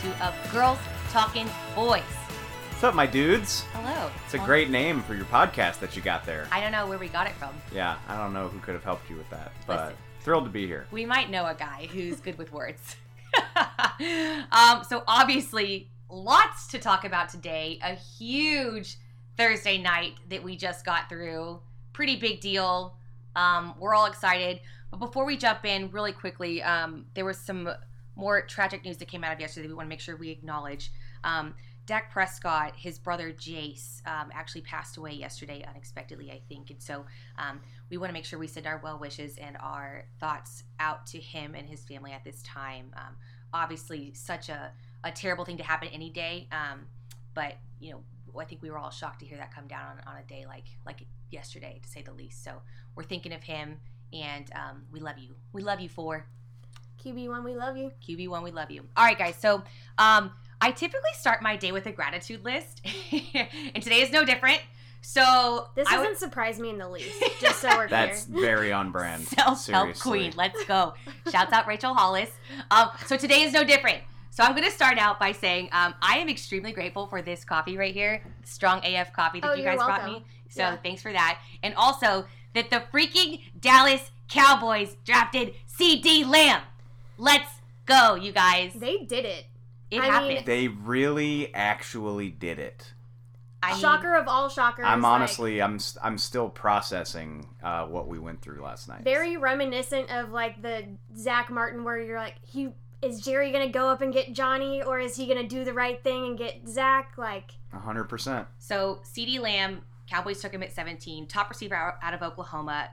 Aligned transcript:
two 0.00 0.10
of 0.22 0.34
Girls 0.50 0.78
Talking 1.10 1.46
Boys. 1.74 2.00
What's 2.70 2.84
up, 2.84 2.94
my 2.94 3.06
dudes? 3.06 3.64
Hello. 3.74 4.10
It's 4.24 4.32
a 4.32 4.38
great 4.38 4.70
name 4.70 5.02
for 5.02 5.14
your 5.14 5.26
podcast 5.26 5.78
that 5.80 5.94
you 5.94 6.00
got 6.00 6.24
there. 6.24 6.48
I 6.50 6.62
don't 6.62 6.72
know 6.72 6.86
where 6.86 6.96
we 6.96 7.08
got 7.08 7.26
it 7.26 7.34
from. 7.34 7.50
Yeah, 7.74 7.98
I 8.08 8.16
don't 8.16 8.32
know 8.32 8.48
who 8.48 8.60
could 8.60 8.72
have 8.72 8.82
helped 8.82 9.10
you 9.10 9.16
with 9.16 9.28
that, 9.28 9.52
but 9.66 9.78
Listen. 9.78 9.96
thrilled 10.20 10.44
to 10.44 10.50
be 10.50 10.66
here. 10.66 10.86
We 10.90 11.04
might 11.04 11.28
know 11.28 11.44
a 11.44 11.54
guy 11.54 11.86
who's 11.92 12.18
good 12.18 12.38
with 12.38 12.50
words. 12.50 12.96
um, 14.52 14.84
so 14.88 15.04
obviously, 15.06 15.90
lots 16.08 16.68
to 16.68 16.78
talk 16.78 17.04
about 17.04 17.28
today. 17.28 17.78
A 17.82 17.94
huge 17.94 18.96
Thursday 19.36 19.76
night 19.76 20.14
that 20.30 20.42
we 20.42 20.56
just 20.56 20.86
got 20.86 21.10
through. 21.10 21.60
Pretty 21.92 22.16
big 22.16 22.40
deal. 22.40 22.96
Um, 23.36 23.74
we're 23.78 23.94
all 23.94 24.06
excited. 24.06 24.60
But 24.90 24.98
before 24.98 25.26
we 25.26 25.36
jump 25.36 25.66
in, 25.66 25.90
really 25.90 26.12
quickly, 26.12 26.62
um, 26.62 27.04
there 27.12 27.26
was 27.26 27.36
some 27.36 27.68
more 28.16 28.42
tragic 28.42 28.84
news 28.84 28.96
that 28.98 29.08
came 29.08 29.24
out 29.24 29.32
of 29.32 29.40
yesterday. 29.40 29.68
We 29.68 29.74
want 29.74 29.86
to 29.86 29.90
make 29.90 30.00
sure 30.00 30.16
we 30.16 30.30
acknowledge. 30.30 30.92
Um, 31.24 31.54
Dak 31.86 32.12
Prescott, 32.12 32.74
his 32.76 32.98
brother 32.98 33.32
Jace, 33.32 34.06
um, 34.06 34.30
actually 34.32 34.60
passed 34.60 34.96
away 34.96 35.12
yesterday 35.12 35.64
unexpectedly, 35.68 36.30
I 36.30 36.40
think. 36.48 36.70
And 36.70 36.80
so 36.80 37.04
um, 37.38 37.60
we 37.88 37.96
want 37.96 38.10
to 38.10 38.12
make 38.12 38.24
sure 38.24 38.38
we 38.38 38.46
send 38.46 38.66
our 38.66 38.80
well 38.82 38.98
wishes 38.98 39.36
and 39.38 39.56
our 39.58 40.04
thoughts 40.20 40.64
out 40.78 41.06
to 41.08 41.18
him 41.18 41.54
and 41.54 41.68
his 41.68 41.84
family 41.84 42.12
at 42.12 42.22
this 42.22 42.42
time. 42.42 42.92
Um, 42.96 43.16
obviously, 43.52 44.12
such 44.14 44.48
a, 44.50 44.72
a 45.02 45.10
terrible 45.10 45.44
thing 45.44 45.56
to 45.56 45.64
happen 45.64 45.88
any 45.88 46.10
day. 46.10 46.48
Um, 46.52 46.86
but, 47.34 47.54
you 47.80 47.92
know, 47.92 48.02
I 48.38 48.44
think 48.44 48.62
we 48.62 48.70
were 48.70 48.78
all 48.78 48.90
shocked 48.90 49.20
to 49.20 49.26
hear 49.26 49.38
that 49.38 49.52
come 49.52 49.66
down 49.66 49.98
on, 50.06 50.14
on 50.14 50.20
a 50.20 50.24
day 50.24 50.44
like 50.46 50.66
like 50.86 51.04
yesterday, 51.30 51.80
to 51.82 51.88
say 51.88 52.02
the 52.02 52.12
least. 52.12 52.44
So 52.44 52.62
we're 52.94 53.02
thinking 53.02 53.32
of 53.32 53.42
him, 53.42 53.78
and 54.12 54.48
um, 54.54 54.82
we 54.92 55.00
love 55.00 55.18
you. 55.18 55.34
We 55.52 55.62
love 55.62 55.80
you 55.80 55.88
for 55.88 56.28
QB1, 57.04 57.44
we 57.44 57.54
love 57.54 57.76
you. 57.76 57.92
QB1. 58.06 58.42
We 58.42 58.50
love 58.50 58.70
you. 58.70 58.84
All 58.96 59.04
right, 59.04 59.18
guys. 59.18 59.36
So 59.36 59.62
um, 59.98 60.30
I 60.60 60.70
typically 60.70 61.10
start 61.18 61.42
my 61.42 61.56
day 61.56 61.72
with 61.72 61.86
a 61.86 61.92
gratitude 61.92 62.44
list, 62.44 62.80
and 63.34 63.82
today 63.82 64.02
is 64.02 64.10
no 64.12 64.24
different. 64.24 64.60
So 65.02 65.68
This 65.74 65.88
I 65.88 65.92
doesn't 65.96 66.10
would- 66.10 66.18
surprise 66.18 66.58
me 66.60 66.68
in 66.70 66.78
the 66.78 66.88
least, 66.88 67.22
just 67.40 67.60
so 67.60 67.68
we're 67.76 67.88
That's 67.88 68.24
clear. 68.26 68.40
very 68.44 68.72
on 68.72 68.90
brand. 68.92 69.22
Self 69.28 69.66
help 69.66 69.98
queen. 69.98 70.32
Let's 70.36 70.62
go. 70.64 70.94
Shouts 71.30 71.52
out 71.52 71.66
Rachel 71.66 71.94
Hollis. 71.94 72.30
Um, 72.70 72.90
so 73.06 73.16
today 73.16 73.42
is 73.42 73.52
no 73.52 73.64
different. 73.64 73.98
So 74.32 74.44
I'm 74.44 74.52
going 74.52 74.64
to 74.64 74.70
start 74.70 74.98
out 74.98 75.18
by 75.18 75.32
saying 75.32 75.70
um, 75.72 75.94
I 76.02 76.18
am 76.18 76.28
extremely 76.28 76.72
grateful 76.72 77.06
for 77.06 77.20
this 77.22 77.44
coffee 77.44 77.76
right 77.76 77.92
here, 77.94 78.22
Strong 78.44 78.84
AF 78.84 79.12
coffee 79.12 79.40
that 79.40 79.50
Oh, 79.50 79.54
you 79.54 79.62
you're 79.64 79.74
guys 79.74 79.84
brought 79.84 80.04
me. 80.04 80.24
So 80.50 80.60
Yeah. 80.62 80.76
thanks 80.76 81.02
for 81.02 81.12
that. 81.12 81.40
And 81.62 81.74
also 81.74 82.26
that 82.54 82.70
the 82.70 82.82
freaking 82.92 83.40
Dallas 83.58 84.10
Cowboys 84.28 84.96
drafted 85.04 85.54
CeeDee 85.66 86.24
Lamb. 86.26 86.62
Let's 87.20 87.50
go, 87.86 88.14
you 88.14 88.32
guys. 88.32 88.72
They 88.74 88.98
did 89.04 89.24
it. 89.26 89.44
It 89.90 90.00
I 90.00 90.06
happened. 90.06 90.28
mean- 90.34 90.44
They 90.46 90.68
really 90.68 91.54
actually 91.54 92.30
did 92.30 92.58
it. 92.58 92.94
I 93.62 93.72
mean, 93.72 93.80
Shocker 93.82 94.14
of 94.16 94.26
all 94.26 94.48
shockers. 94.48 94.86
I'm 94.88 95.02
like, 95.02 95.12
honestly, 95.12 95.60
I'm, 95.60 95.74
s- 95.74 95.98
I'm 96.02 96.16
still 96.16 96.48
processing 96.48 97.46
uh, 97.62 97.84
what 97.84 98.08
we 98.08 98.18
went 98.18 98.40
through 98.40 98.62
last 98.62 98.88
night. 98.88 99.02
very 99.04 99.36
reminiscent 99.36 100.10
of 100.10 100.30
like 100.30 100.62
the 100.62 100.86
Zack 101.14 101.50
Martin, 101.50 101.84
where 101.84 101.98
you're 102.00 102.18
like, 102.18 102.36
he 102.40 102.70
is 103.02 103.20
Jerry 103.20 103.52
gonna 103.52 103.68
go 103.68 103.88
up 103.88 104.00
and 104.00 104.14
get 104.14 104.32
Johnny, 104.32 104.82
or 104.82 104.98
is 104.98 105.14
he 105.16 105.26
gonna 105.26 105.46
do 105.46 105.62
the 105.64 105.74
right 105.74 106.02
thing 106.02 106.24
and 106.24 106.38
get 106.38 106.66
Zack? 106.66 107.18
Like, 107.18 107.50
hundred 107.70 108.04
percent. 108.04 108.46
So 108.58 109.00
CeeDee 109.04 109.38
Lamb, 109.40 109.82
Cowboys 110.08 110.40
took 110.40 110.54
him 110.54 110.62
at 110.62 110.72
17, 110.72 111.26
top 111.26 111.50
receiver 111.50 111.74
out 111.74 111.94
out 112.02 112.14
of 112.14 112.22
Oklahoma. 112.22 112.88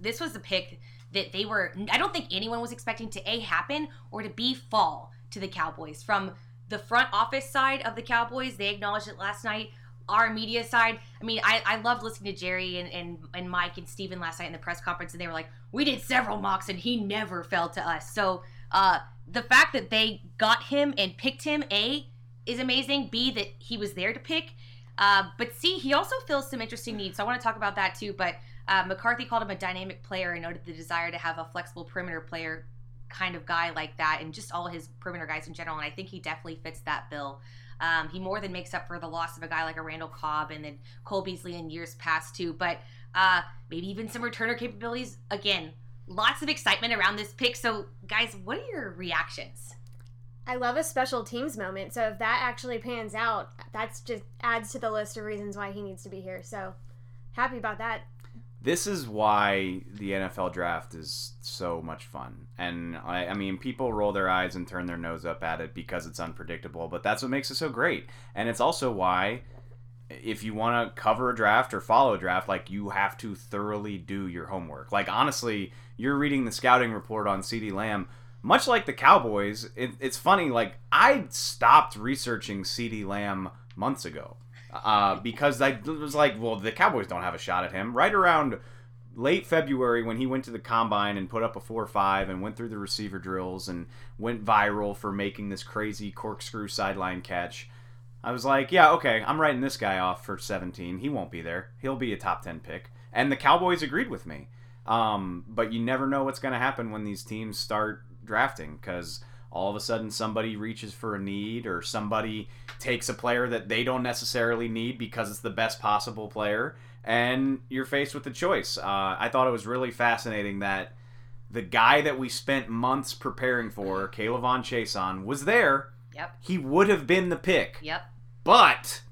This 0.00 0.20
was 0.20 0.32
the 0.32 0.38
pick 0.40 0.80
that 1.14 1.32
they 1.32 1.44
were. 1.44 1.72
I 1.90 1.98
don't 1.98 2.12
think 2.12 2.26
anyone 2.30 2.60
was 2.60 2.72
expecting 2.72 3.08
to 3.10 3.30
a 3.30 3.40
happen 3.40 3.88
or 4.10 4.22
to 4.22 4.28
b 4.28 4.54
fall 4.54 5.12
to 5.30 5.40
the 5.40 5.48
Cowboys 5.48 6.02
from 6.02 6.32
the 6.68 6.78
front 6.78 7.08
office 7.12 7.48
side 7.48 7.82
of 7.82 7.96
the 7.96 8.02
Cowboys. 8.02 8.56
They 8.56 8.68
acknowledged 8.68 9.08
it 9.08 9.18
last 9.18 9.44
night. 9.44 9.70
Our 10.06 10.30
media 10.30 10.64
side. 10.64 10.98
I 11.20 11.24
mean, 11.24 11.40
I, 11.42 11.62
I 11.64 11.76
loved 11.76 12.02
listening 12.02 12.34
to 12.34 12.38
Jerry 12.38 12.76
and, 12.76 12.92
and, 12.92 13.18
and 13.32 13.48
Mike 13.48 13.78
and 13.78 13.88
Stephen 13.88 14.20
last 14.20 14.38
night 14.38 14.46
in 14.46 14.52
the 14.52 14.58
press 14.58 14.78
conference, 14.78 15.14
and 15.14 15.20
they 15.20 15.26
were 15.26 15.32
like, 15.32 15.48
"We 15.72 15.86
did 15.86 16.02
several 16.02 16.36
mocks, 16.36 16.68
and 16.68 16.78
he 16.78 16.98
never 16.98 17.42
fell 17.42 17.70
to 17.70 17.80
us." 17.80 18.12
So 18.12 18.42
uh, 18.70 18.98
the 19.26 19.42
fact 19.42 19.72
that 19.72 19.88
they 19.88 20.20
got 20.36 20.64
him 20.64 20.92
and 20.98 21.16
picked 21.16 21.44
him, 21.44 21.64
a 21.72 22.06
is 22.44 22.60
amazing. 22.60 23.08
B 23.10 23.30
that 23.30 23.48
he 23.58 23.78
was 23.78 23.94
there 23.94 24.12
to 24.12 24.20
pick. 24.20 24.50
Uh, 24.98 25.24
but 25.38 25.54
C, 25.54 25.78
he 25.78 25.94
also 25.94 26.16
fills 26.26 26.50
some 26.50 26.60
interesting 26.60 26.96
needs. 26.96 27.16
So 27.16 27.22
I 27.22 27.26
want 27.26 27.40
to 27.40 27.44
talk 27.44 27.56
about 27.56 27.74
that 27.76 27.94
too. 27.94 28.12
But 28.12 28.34
uh, 28.68 28.84
McCarthy 28.86 29.24
called 29.24 29.42
him 29.42 29.50
a 29.50 29.54
dynamic 29.54 30.02
player 30.02 30.32
and 30.32 30.42
noted 30.42 30.64
the 30.64 30.72
desire 30.72 31.10
to 31.10 31.18
have 31.18 31.38
a 31.38 31.44
flexible 31.52 31.84
perimeter 31.84 32.20
player 32.20 32.66
kind 33.08 33.36
of 33.36 33.46
guy 33.46 33.70
like 33.70 33.96
that 33.98 34.18
and 34.20 34.32
just 34.32 34.52
all 34.52 34.66
his 34.66 34.88
perimeter 35.00 35.26
guys 35.26 35.46
in 35.46 35.54
general. 35.54 35.76
And 35.76 35.84
I 35.84 35.90
think 35.90 36.08
he 36.08 36.18
definitely 36.20 36.60
fits 36.62 36.80
that 36.80 37.10
bill. 37.10 37.40
Um, 37.80 38.08
he 38.08 38.18
more 38.18 38.40
than 38.40 38.52
makes 38.52 38.72
up 38.72 38.86
for 38.88 38.98
the 38.98 39.06
loss 39.06 39.36
of 39.36 39.42
a 39.42 39.48
guy 39.48 39.64
like 39.64 39.76
a 39.76 39.82
Randall 39.82 40.08
Cobb 40.08 40.50
and 40.50 40.64
then 40.64 40.78
Cole 41.04 41.22
Beasley 41.22 41.56
in 41.56 41.70
years 41.70 41.94
past 41.96 42.34
too. 42.34 42.52
But 42.52 42.78
uh, 43.14 43.42
maybe 43.70 43.88
even 43.88 44.08
some 44.08 44.22
returner 44.22 44.56
capabilities. 44.56 45.18
Again, 45.30 45.72
lots 46.06 46.42
of 46.42 46.48
excitement 46.48 46.94
around 46.94 47.16
this 47.16 47.32
pick. 47.32 47.56
So 47.56 47.86
guys, 48.06 48.36
what 48.44 48.58
are 48.58 48.66
your 48.70 48.90
reactions? 48.90 49.74
I 50.46 50.56
love 50.56 50.76
a 50.76 50.84
special 50.84 51.24
teams 51.24 51.56
moment. 51.56 51.94
So 51.94 52.08
if 52.08 52.18
that 52.18 52.40
actually 52.42 52.78
pans 52.78 53.14
out, 53.14 53.50
that's 53.72 54.00
just 54.00 54.24
adds 54.42 54.72
to 54.72 54.78
the 54.78 54.90
list 54.90 55.16
of 55.16 55.24
reasons 55.24 55.56
why 55.56 55.72
he 55.72 55.82
needs 55.82 56.02
to 56.02 56.10
be 56.10 56.20
here. 56.20 56.42
So 56.42 56.74
happy 57.32 57.56
about 57.56 57.78
that. 57.78 58.02
This 58.64 58.86
is 58.86 59.06
why 59.06 59.82
the 59.92 60.12
NFL 60.12 60.54
draft 60.54 60.94
is 60.94 61.34
so 61.42 61.82
much 61.82 62.06
fun. 62.06 62.46
And 62.56 62.96
I, 62.96 63.26
I 63.26 63.34
mean, 63.34 63.58
people 63.58 63.92
roll 63.92 64.10
their 64.10 64.30
eyes 64.30 64.56
and 64.56 64.66
turn 64.66 64.86
their 64.86 64.96
nose 64.96 65.26
up 65.26 65.44
at 65.44 65.60
it 65.60 65.74
because 65.74 66.06
it's 66.06 66.18
unpredictable, 66.18 66.88
but 66.88 67.02
that's 67.02 67.20
what 67.20 67.30
makes 67.30 67.50
it 67.50 67.56
so 67.56 67.68
great. 67.68 68.06
And 68.34 68.48
it's 68.48 68.60
also 68.60 68.90
why, 68.90 69.42
if 70.08 70.42
you 70.42 70.54
want 70.54 70.96
to 70.96 70.98
cover 70.98 71.28
a 71.28 71.36
draft 71.36 71.74
or 71.74 71.82
follow 71.82 72.14
a 72.14 72.18
draft, 72.18 72.48
like 72.48 72.70
you 72.70 72.88
have 72.88 73.18
to 73.18 73.34
thoroughly 73.34 73.98
do 73.98 74.28
your 74.28 74.46
homework. 74.46 74.90
Like, 74.92 75.10
honestly, 75.10 75.74
you're 75.98 76.16
reading 76.16 76.46
the 76.46 76.52
scouting 76.52 76.94
report 76.94 77.26
on 77.26 77.42
CeeDee 77.42 77.70
Lamb. 77.70 78.08
Much 78.40 78.66
like 78.66 78.86
the 78.86 78.94
Cowboys, 78.94 79.68
it, 79.76 79.90
it's 80.00 80.16
funny. 80.16 80.48
Like 80.48 80.76
I 80.90 81.24
stopped 81.28 81.96
researching 81.96 82.62
CeeDee 82.62 83.06
Lamb 83.06 83.50
months 83.76 84.06
ago 84.06 84.38
uh, 84.82 85.16
because 85.20 85.60
I 85.60 85.78
was 85.84 86.14
like, 86.14 86.40
well, 86.40 86.56
the 86.56 86.72
Cowboys 86.72 87.06
don't 87.06 87.22
have 87.22 87.34
a 87.34 87.38
shot 87.38 87.64
at 87.64 87.72
him. 87.72 87.96
Right 87.96 88.12
around 88.12 88.58
late 89.16 89.46
February 89.46 90.02
when 90.02 90.16
he 90.16 90.26
went 90.26 90.44
to 90.44 90.50
the 90.50 90.58
combine 90.58 91.16
and 91.16 91.30
put 91.30 91.42
up 91.42 91.56
a 91.56 91.60
4 91.60 91.86
5 91.86 92.28
and 92.28 92.42
went 92.42 92.56
through 92.56 92.68
the 92.68 92.78
receiver 92.78 93.18
drills 93.18 93.68
and 93.68 93.86
went 94.18 94.44
viral 94.44 94.96
for 94.96 95.12
making 95.12 95.48
this 95.48 95.62
crazy 95.62 96.10
corkscrew 96.10 96.68
sideline 96.68 97.20
catch. 97.20 97.68
I 98.22 98.32
was 98.32 98.44
like, 98.44 98.72
yeah, 98.72 98.90
okay, 98.92 99.22
I'm 99.26 99.40
writing 99.40 99.60
this 99.60 99.76
guy 99.76 99.98
off 99.98 100.24
for 100.24 100.38
17. 100.38 100.98
He 100.98 101.08
won't 101.08 101.30
be 101.30 101.42
there. 101.42 101.70
He'll 101.80 101.96
be 101.96 102.12
a 102.12 102.16
top 102.16 102.42
10 102.42 102.60
pick. 102.60 102.90
And 103.12 103.30
the 103.30 103.36
Cowboys 103.36 103.82
agreed 103.82 104.08
with 104.08 104.26
me. 104.26 104.48
Um, 104.86 105.44
but 105.46 105.72
you 105.72 105.80
never 105.80 106.06
know 106.06 106.24
what's 106.24 106.38
going 106.38 106.52
to 106.52 106.58
happen 106.58 106.90
when 106.90 107.04
these 107.04 107.22
teams 107.22 107.58
start 107.58 108.02
drafting 108.24 108.76
because 108.80 109.20
all 109.54 109.70
of 109.70 109.76
a 109.76 109.80
sudden 109.80 110.10
somebody 110.10 110.56
reaches 110.56 110.92
for 110.92 111.14
a 111.14 111.18
need 111.18 111.66
or 111.66 111.80
somebody 111.80 112.48
takes 112.78 113.08
a 113.08 113.14
player 113.14 113.48
that 113.48 113.68
they 113.68 113.84
don't 113.84 114.02
necessarily 114.02 114.68
need 114.68 114.98
because 114.98 115.30
it's 115.30 115.38
the 115.38 115.48
best 115.48 115.80
possible 115.80 116.28
player 116.28 116.76
and 117.04 117.60
you're 117.68 117.84
faced 117.84 118.14
with 118.14 118.24
the 118.24 118.30
choice. 118.30 118.76
Uh, 118.76 119.16
I 119.18 119.28
thought 119.30 119.46
it 119.46 119.52
was 119.52 119.66
really 119.66 119.90
fascinating 119.90 120.58
that 120.58 120.92
the 121.50 121.62
guy 121.62 122.00
that 122.00 122.18
we 122.18 122.28
spent 122.28 122.68
months 122.68 123.14
preparing 123.14 123.70
for, 123.70 124.08
K'Lavon 124.08 124.60
Chaisson, 124.60 125.24
was 125.24 125.44
there. 125.44 125.90
Yep. 126.14 126.36
He 126.40 126.58
would 126.58 126.88
have 126.88 127.06
been 127.06 127.28
the 127.28 127.36
pick. 127.36 127.78
Yep. 127.82 128.02
But 128.42 129.02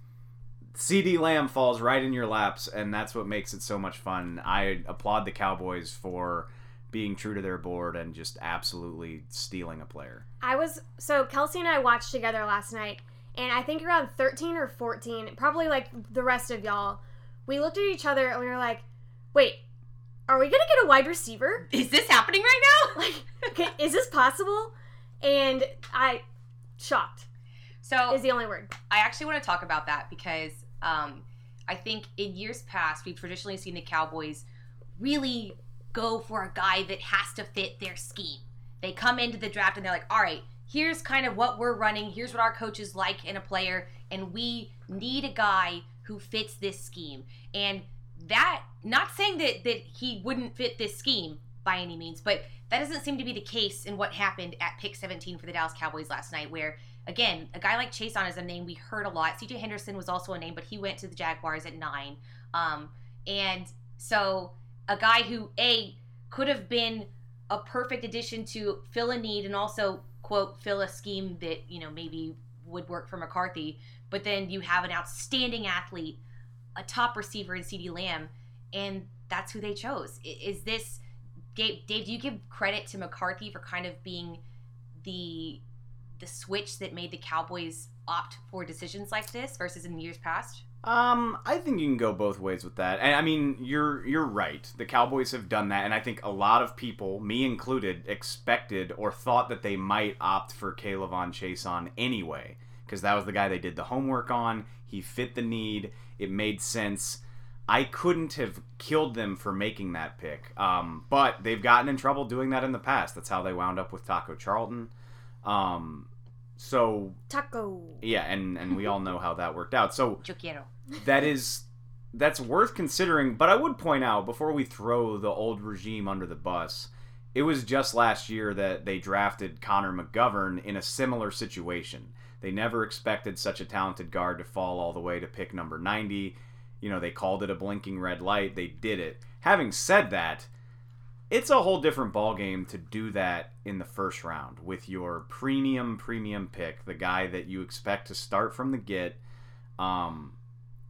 CeeDee 0.74 1.18
Lamb 1.18 1.48
falls 1.48 1.80
right 1.80 2.02
in 2.02 2.12
your 2.12 2.26
laps, 2.26 2.66
and 2.66 2.92
that's 2.92 3.14
what 3.14 3.26
makes 3.26 3.52
it 3.54 3.62
so 3.62 3.78
much 3.78 3.98
fun. 3.98 4.40
I 4.44 4.82
applaud 4.86 5.24
the 5.24 5.32
Cowboys 5.32 5.92
for 5.92 6.48
being 6.92 7.16
true 7.16 7.34
to 7.34 7.42
their 7.42 7.58
board 7.58 7.96
and 7.96 8.14
just 8.14 8.38
absolutely 8.40 9.24
stealing 9.28 9.80
a 9.80 9.86
player. 9.86 10.26
I 10.40 10.54
was 10.54 10.80
so 10.98 11.24
Kelsey 11.24 11.58
and 11.58 11.66
I 11.66 11.80
watched 11.80 12.12
together 12.12 12.44
last 12.44 12.72
night, 12.72 13.00
and 13.34 13.50
I 13.50 13.62
think 13.62 13.82
around 13.82 14.10
13 14.16 14.56
or 14.56 14.68
14, 14.68 15.34
probably 15.36 15.66
like 15.66 15.88
the 16.12 16.22
rest 16.22 16.50
of 16.52 16.62
y'all, 16.62 17.00
we 17.46 17.58
looked 17.58 17.78
at 17.78 17.84
each 17.84 18.06
other 18.06 18.28
and 18.28 18.38
we 18.38 18.46
were 18.46 18.58
like, 18.58 18.82
"Wait, 19.34 19.54
are 20.28 20.38
we 20.38 20.46
gonna 20.46 20.62
get 20.68 20.84
a 20.84 20.86
wide 20.86 21.06
receiver? 21.08 21.66
Is 21.72 21.88
this 21.88 22.06
happening 22.08 22.42
right 22.42 22.60
now? 22.62 23.02
Like, 23.02 23.14
okay, 23.48 23.68
is 23.78 23.92
this 23.92 24.06
possible?" 24.08 24.72
And 25.22 25.64
I 25.94 26.22
shocked 26.76 27.26
So 27.80 28.14
is 28.14 28.22
the 28.22 28.30
only 28.30 28.46
word. 28.46 28.68
I 28.90 28.98
actually 28.98 29.26
want 29.26 29.42
to 29.42 29.46
talk 29.46 29.62
about 29.62 29.86
that 29.86 30.10
because 30.10 30.52
um, 30.82 31.22
I 31.68 31.74
think 31.74 32.04
in 32.16 32.36
years 32.36 32.62
past 32.62 33.04
we've 33.04 33.16
traditionally 33.16 33.56
seen 33.56 33.74
the 33.74 33.80
Cowboys 33.80 34.44
really 35.00 35.56
go 35.92 36.18
for 36.18 36.42
a 36.42 36.52
guy 36.54 36.84
that 36.84 37.00
has 37.00 37.34
to 37.34 37.44
fit 37.44 37.80
their 37.80 37.96
scheme. 37.96 38.40
They 38.80 38.92
come 38.92 39.18
into 39.18 39.38
the 39.38 39.48
draft 39.48 39.76
and 39.76 39.84
they're 39.86 39.92
like, 39.92 40.06
all 40.10 40.20
right, 40.20 40.42
here's 40.70 41.02
kind 41.02 41.26
of 41.26 41.36
what 41.36 41.58
we're 41.58 41.76
running. 41.76 42.10
Here's 42.10 42.32
what 42.32 42.40
our 42.40 42.52
coaches 42.52 42.94
like 42.96 43.24
in 43.24 43.36
a 43.36 43.40
player, 43.40 43.88
and 44.10 44.32
we 44.32 44.72
need 44.88 45.24
a 45.24 45.32
guy 45.32 45.82
who 46.02 46.18
fits 46.18 46.54
this 46.54 46.80
scheme. 46.80 47.24
And 47.54 47.82
that, 48.28 48.62
not 48.82 49.14
saying 49.16 49.38
that 49.38 49.64
that 49.64 49.78
he 49.78 50.20
wouldn't 50.24 50.56
fit 50.56 50.78
this 50.78 50.96
scheme 50.96 51.38
by 51.64 51.78
any 51.78 51.96
means, 51.96 52.20
but 52.20 52.42
that 52.70 52.80
doesn't 52.80 53.02
seem 53.02 53.18
to 53.18 53.24
be 53.24 53.32
the 53.32 53.40
case 53.40 53.84
in 53.84 53.96
what 53.96 54.12
happened 54.12 54.56
at 54.60 54.78
pick 54.80 54.96
17 54.96 55.38
for 55.38 55.46
the 55.46 55.52
Dallas 55.52 55.74
Cowboys 55.78 56.08
last 56.08 56.32
night, 56.32 56.50
where 56.50 56.76
again, 57.06 57.48
a 57.54 57.58
guy 57.58 57.76
like 57.76 57.92
Chaisson 57.92 58.28
is 58.28 58.36
a 58.36 58.42
name 58.42 58.64
we 58.64 58.74
heard 58.74 59.06
a 59.06 59.10
lot. 59.10 59.34
CJ 59.38 59.58
Henderson 59.58 59.96
was 59.96 60.08
also 60.08 60.32
a 60.32 60.38
name, 60.38 60.54
but 60.54 60.64
he 60.64 60.78
went 60.78 60.98
to 60.98 61.08
the 61.08 61.14
Jaguars 61.14 61.66
at 61.66 61.76
nine. 61.76 62.16
Um, 62.54 62.88
and 63.26 63.66
so 63.98 64.52
a 64.88 64.96
guy 64.96 65.22
who 65.22 65.50
a 65.58 65.96
could 66.30 66.48
have 66.48 66.68
been 66.68 67.06
a 67.50 67.58
perfect 67.58 68.04
addition 68.04 68.44
to 68.46 68.78
fill 68.90 69.10
a 69.10 69.18
need 69.18 69.44
and 69.44 69.54
also 69.54 70.00
quote 70.22 70.62
fill 70.62 70.80
a 70.80 70.88
scheme 70.88 71.36
that 71.40 71.62
you 71.68 71.78
know 71.78 71.90
maybe 71.90 72.34
would 72.66 72.88
work 72.88 73.08
for 73.08 73.16
McCarthy. 73.16 73.78
But 74.10 74.24
then 74.24 74.50
you 74.50 74.60
have 74.60 74.84
an 74.84 74.92
outstanding 74.92 75.66
athlete, 75.66 76.18
a 76.76 76.82
top 76.82 77.16
receiver 77.16 77.54
in 77.54 77.62
CeeDee 77.62 77.90
Lamb, 77.90 78.28
and 78.72 79.06
that's 79.28 79.52
who 79.52 79.60
they 79.60 79.74
chose. 79.74 80.20
Is 80.24 80.62
this 80.62 81.00
Dave? 81.54 81.86
Dave, 81.86 82.06
do 82.06 82.12
you 82.12 82.18
give 82.18 82.38
credit 82.48 82.86
to 82.88 82.98
McCarthy 82.98 83.50
for 83.50 83.58
kind 83.60 83.86
of 83.86 84.02
being 84.02 84.38
the 85.04 85.60
the 86.18 86.26
switch 86.26 86.78
that 86.78 86.94
made 86.94 87.10
the 87.10 87.18
Cowboys 87.18 87.88
opt 88.06 88.36
for 88.50 88.64
decisions 88.64 89.10
like 89.10 89.30
this 89.32 89.56
versus 89.56 89.84
in 89.84 89.98
years 89.98 90.18
past? 90.18 90.62
Um, 90.84 91.38
I 91.46 91.58
think 91.58 91.78
you 91.80 91.86
can 91.86 91.96
go 91.96 92.12
both 92.12 92.40
ways 92.40 92.64
with 92.64 92.76
that. 92.76 92.98
And 93.00 93.14
I 93.14 93.22
mean, 93.22 93.58
you're 93.60 94.04
you're 94.04 94.26
right. 94.26 94.68
The 94.76 94.84
Cowboys 94.84 95.30
have 95.30 95.48
done 95.48 95.68
that, 95.68 95.84
and 95.84 95.94
I 95.94 96.00
think 96.00 96.20
a 96.24 96.30
lot 96.30 96.62
of 96.62 96.76
people, 96.76 97.20
me 97.20 97.44
included, 97.44 98.02
expected 98.08 98.92
or 98.96 99.12
thought 99.12 99.48
that 99.48 99.62
they 99.62 99.76
might 99.76 100.16
opt 100.20 100.52
for 100.52 100.74
K'Lavon 100.74 101.30
Chaisson 101.32 101.90
anyway, 101.96 102.56
because 102.84 103.00
that 103.02 103.14
was 103.14 103.24
the 103.26 103.32
guy 103.32 103.48
they 103.48 103.60
did 103.60 103.76
the 103.76 103.84
homework 103.84 104.30
on. 104.30 104.64
He 104.84 105.00
fit 105.00 105.34
the 105.36 105.42
need. 105.42 105.92
It 106.18 106.30
made 106.30 106.60
sense. 106.60 107.20
I 107.68 107.84
couldn't 107.84 108.34
have 108.34 108.60
killed 108.78 109.14
them 109.14 109.36
for 109.36 109.52
making 109.52 109.92
that 109.92 110.18
pick. 110.18 110.52
Um, 110.58 111.04
but 111.08 111.44
they've 111.44 111.62
gotten 111.62 111.88
in 111.88 111.96
trouble 111.96 112.24
doing 112.24 112.50
that 112.50 112.64
in 112.64 112.72
the 112.72 112.78
past. 112.80 113.14
That's 113.14 113.28
how 113.28 113.42
they 113.42 113.52
wound 113.52 113.78
up 113.78 113.92
with 113.92 114.04
Taco 114.04 114.34
Charlton. 114.34 114.90
Um, 115.44 116.08
so 116.56 117.14
Taco. 117.28 117.80
yeah, 118.02 118.24
and 118.24 118.58
and 118.58 118.76
we 118.76 118.86
all 118.86 119.00
know 119.00 119.18
how 119.18 119.34
that 119.34 119.54
worked 119.54 119.74
out. 119.74 119.94
So 119.94 120.20
Yo 120.26 120.34
quiero. 120.34 120.64
That 121.04 121.24
is 121.24 121.64
that's 122.14 122.40
worth 122.40 122.74
considering 122.74 123.34
but 123.34 123.48
i 123.48 123.56
would 123.56 123.78
point 123.78 124.04
out 124.04 124.26
before 124.26 124.52
we 124.52 124.64
throw 124.64 125.16
the 125.16 125.28
old 125.28 125.60
regime 125.60 126.06
under 126.06 126.26
the 126.26 126.34
bus 126.34 126.88
it 127.34 127.42
was 127.42 127.64
just 127.64 127.94
last 127.94 128.28
year 128.28 128.52
that 128.54 128.84
they 128.84 128.98
drafted 128.98 129.60
connor 129.60 129.92
mcgovern 129.92 130.62
in 130.64 130.76
a 130.76 130.82
similar 130.82 131.30
situation. 131.30 132.12
They 132.40 132.50
never 132.50 132.84
expected 132.84 133.38
such 133.38 133.60
a 133.60 133.64
talented 133.64 134.10
guard 134.10 134.38
to 134.38 134.44
fall 134.44 134.78
all 134.78 134.92
the 134.92 135.00
way 135.00 135.18
to 135.20 135.26
pick 135.26 135.54
number 135.54 135.78
90 135.78 136.36
you 136.80 136.90
know 136.90 136.98
they 136.98 137.12
called 137.12 137.44
it 137.44 137.50
a 137.50 137.54
blinking 137.54 138.00
red 138.00 138.20
light. 138.20 138.56
They 138.56 138.66
did 138.66 138.98
it. 138.98 139.22
Having 139.40 139.72
said 139.72 140.10
that 140.10 140.46
it's 141.30 141.48
a 141.48 141.62
whole 141.62 141.80
different 141.80 142.12
ballgame 142.12 142.68
to 142.68 142.76
do 142.76 143.10
that 143.12 143.52
in 143.64 143.78
the 143.78 143.84
first 143.86 144.22
round 144.22 144.58
with 144.58 144.88
your 144.88 145.20
premium 145.28 145.96
premium 145.96 146.48
pick 146.52 146.84
the 146.84 146.92
guy 146.92 147.28
that 147.28 147.46
you 147.46 147.62
expect 147.62 148.08
to 148.08 148.14
start 148.14 148.54
from 148.54 148.72
the 148.72 148.78
get. 148.78 149.16
Um, 149.78 150.32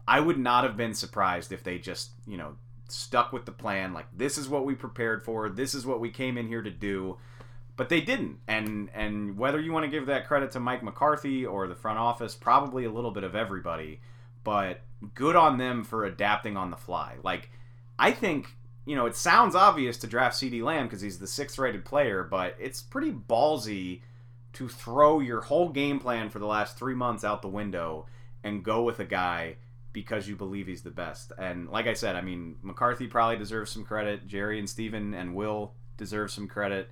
I 0.06 0.20
would 0.20 0.38
not 0.38 0.64
have 0.64 0.76
been 0.76 0.94
surprised 0.94 1.52
if 1.52 1.62
they 1.62 1.78
just, 1.78 2.10
you 2.26 2.36
know, 2.36 2.56
stuck 2.88 3.32
with 3.32 3.46
the 3.46 3.52
plan. 3.52 3.92
Like 3.92 4.06
this 4.16 4.38
is 4.38 4.48
what 4.48 4.64
we 4.64 4.74
prepared 4.74 5.24
for. 5.24 5.48
This 5.48 5.74
is 5.74 5.86
what 5.86 6.00
we 6.00 6.10
came 6.10 6.36
in 6.36 6.48
here 6.48 6.62
to 6.62 6.70
do. 6.70 7.18
But 7.76 7.88
they 7.88 8.00
didn't. 8.00 8.38
And 8.46 8.90
and 8.94 9.38
whether 9.38 9.60
you 9.60 9.72
want 9.72 9.84
to 9.84 9.90
give 9.90 10.06
that 10.06 10.26
credit 10.26 10.50
to 10.52 10.60
Mike 10.60 10.82
McCarthy 10.82 11.46
or 11.46 11.66
the 11.66 11.74
front 11.74 11.98
office, 11.98 12.34
probably 12.34 12.84
a 12.84 12.90
little 12.90 13.10
bit 13.10 13.24
of 13.24 13.34
everybody. 13.34 14.00
But 14.44 14.80
good 15.14 15.36
on 15.36 15.58
them 15.58 15.84
for 15.84 16.04
adapting 16.04 16.56
on 16.56 16.70
the 16.70 16.76
fly. 16.76 17.16
Like 17.22 17.50
I 17.98 18.12
think 18.12 18.56
you 18.84 18.96
know 18.96 19.06
it 19.06 19.16
sounds 19.16 19.54
obvious 19.54 19.96
to 19.98 20.06
draft 20.06 20.36
CeeDee 20.36 20.62
Lamb 20.62 20.86
because 20.86 21.00
he's 21.00 21.18
the 21.18 21.26
sixth 21.26 21.58
rated 21.58 21.84
player, 21.84 22.24
but 22.24 22.56
it's 22.58 22.82
pretty 22.82 23.12
ballsy 23.12 24.02
to 24.54 24.68
throw 24.68 25.20
your 25.20 25.40
whole 25.40 25.70
game 25.70 25.98
plan 25.98 26.28
for 26.28 26.38
the 26.38 26.46
last 26.46 26.76
three 26.76 26.94
months 26.94 27.24
out 27.24 27.40
the 27.40 27.48
window 27.48 28.06
and 28.44 28.64
go 28.64 28.82
with 28.82 29.00
a 29.00 29.04
guy 29.04 29.56
because 29.92 30.28
you 30.28 30.36
believe 30.36 30.66
he's 30.66 30.82
the 30.82 30.90
best. 30.90 31.32
And 31.38 31.68
like 31.68 31.86
I 31.86 31.94
said, 31.94 32.16
I 32.16 32.20
mean, 32.20 32.56
McCarthy 32.62 33.06
probably 33.06 33.36
deserves 33.36 33.70
some 33.70 33.84
credit. 33.84 34.26
Jerry 34.26 34.58
and 34.58 34.68
Stephen 34.68 35.14
and 35.14 35.34
Will 35.34 35.74
deserve 35.96 36.30
some 36.30 36.48
credit, 36.48 36.90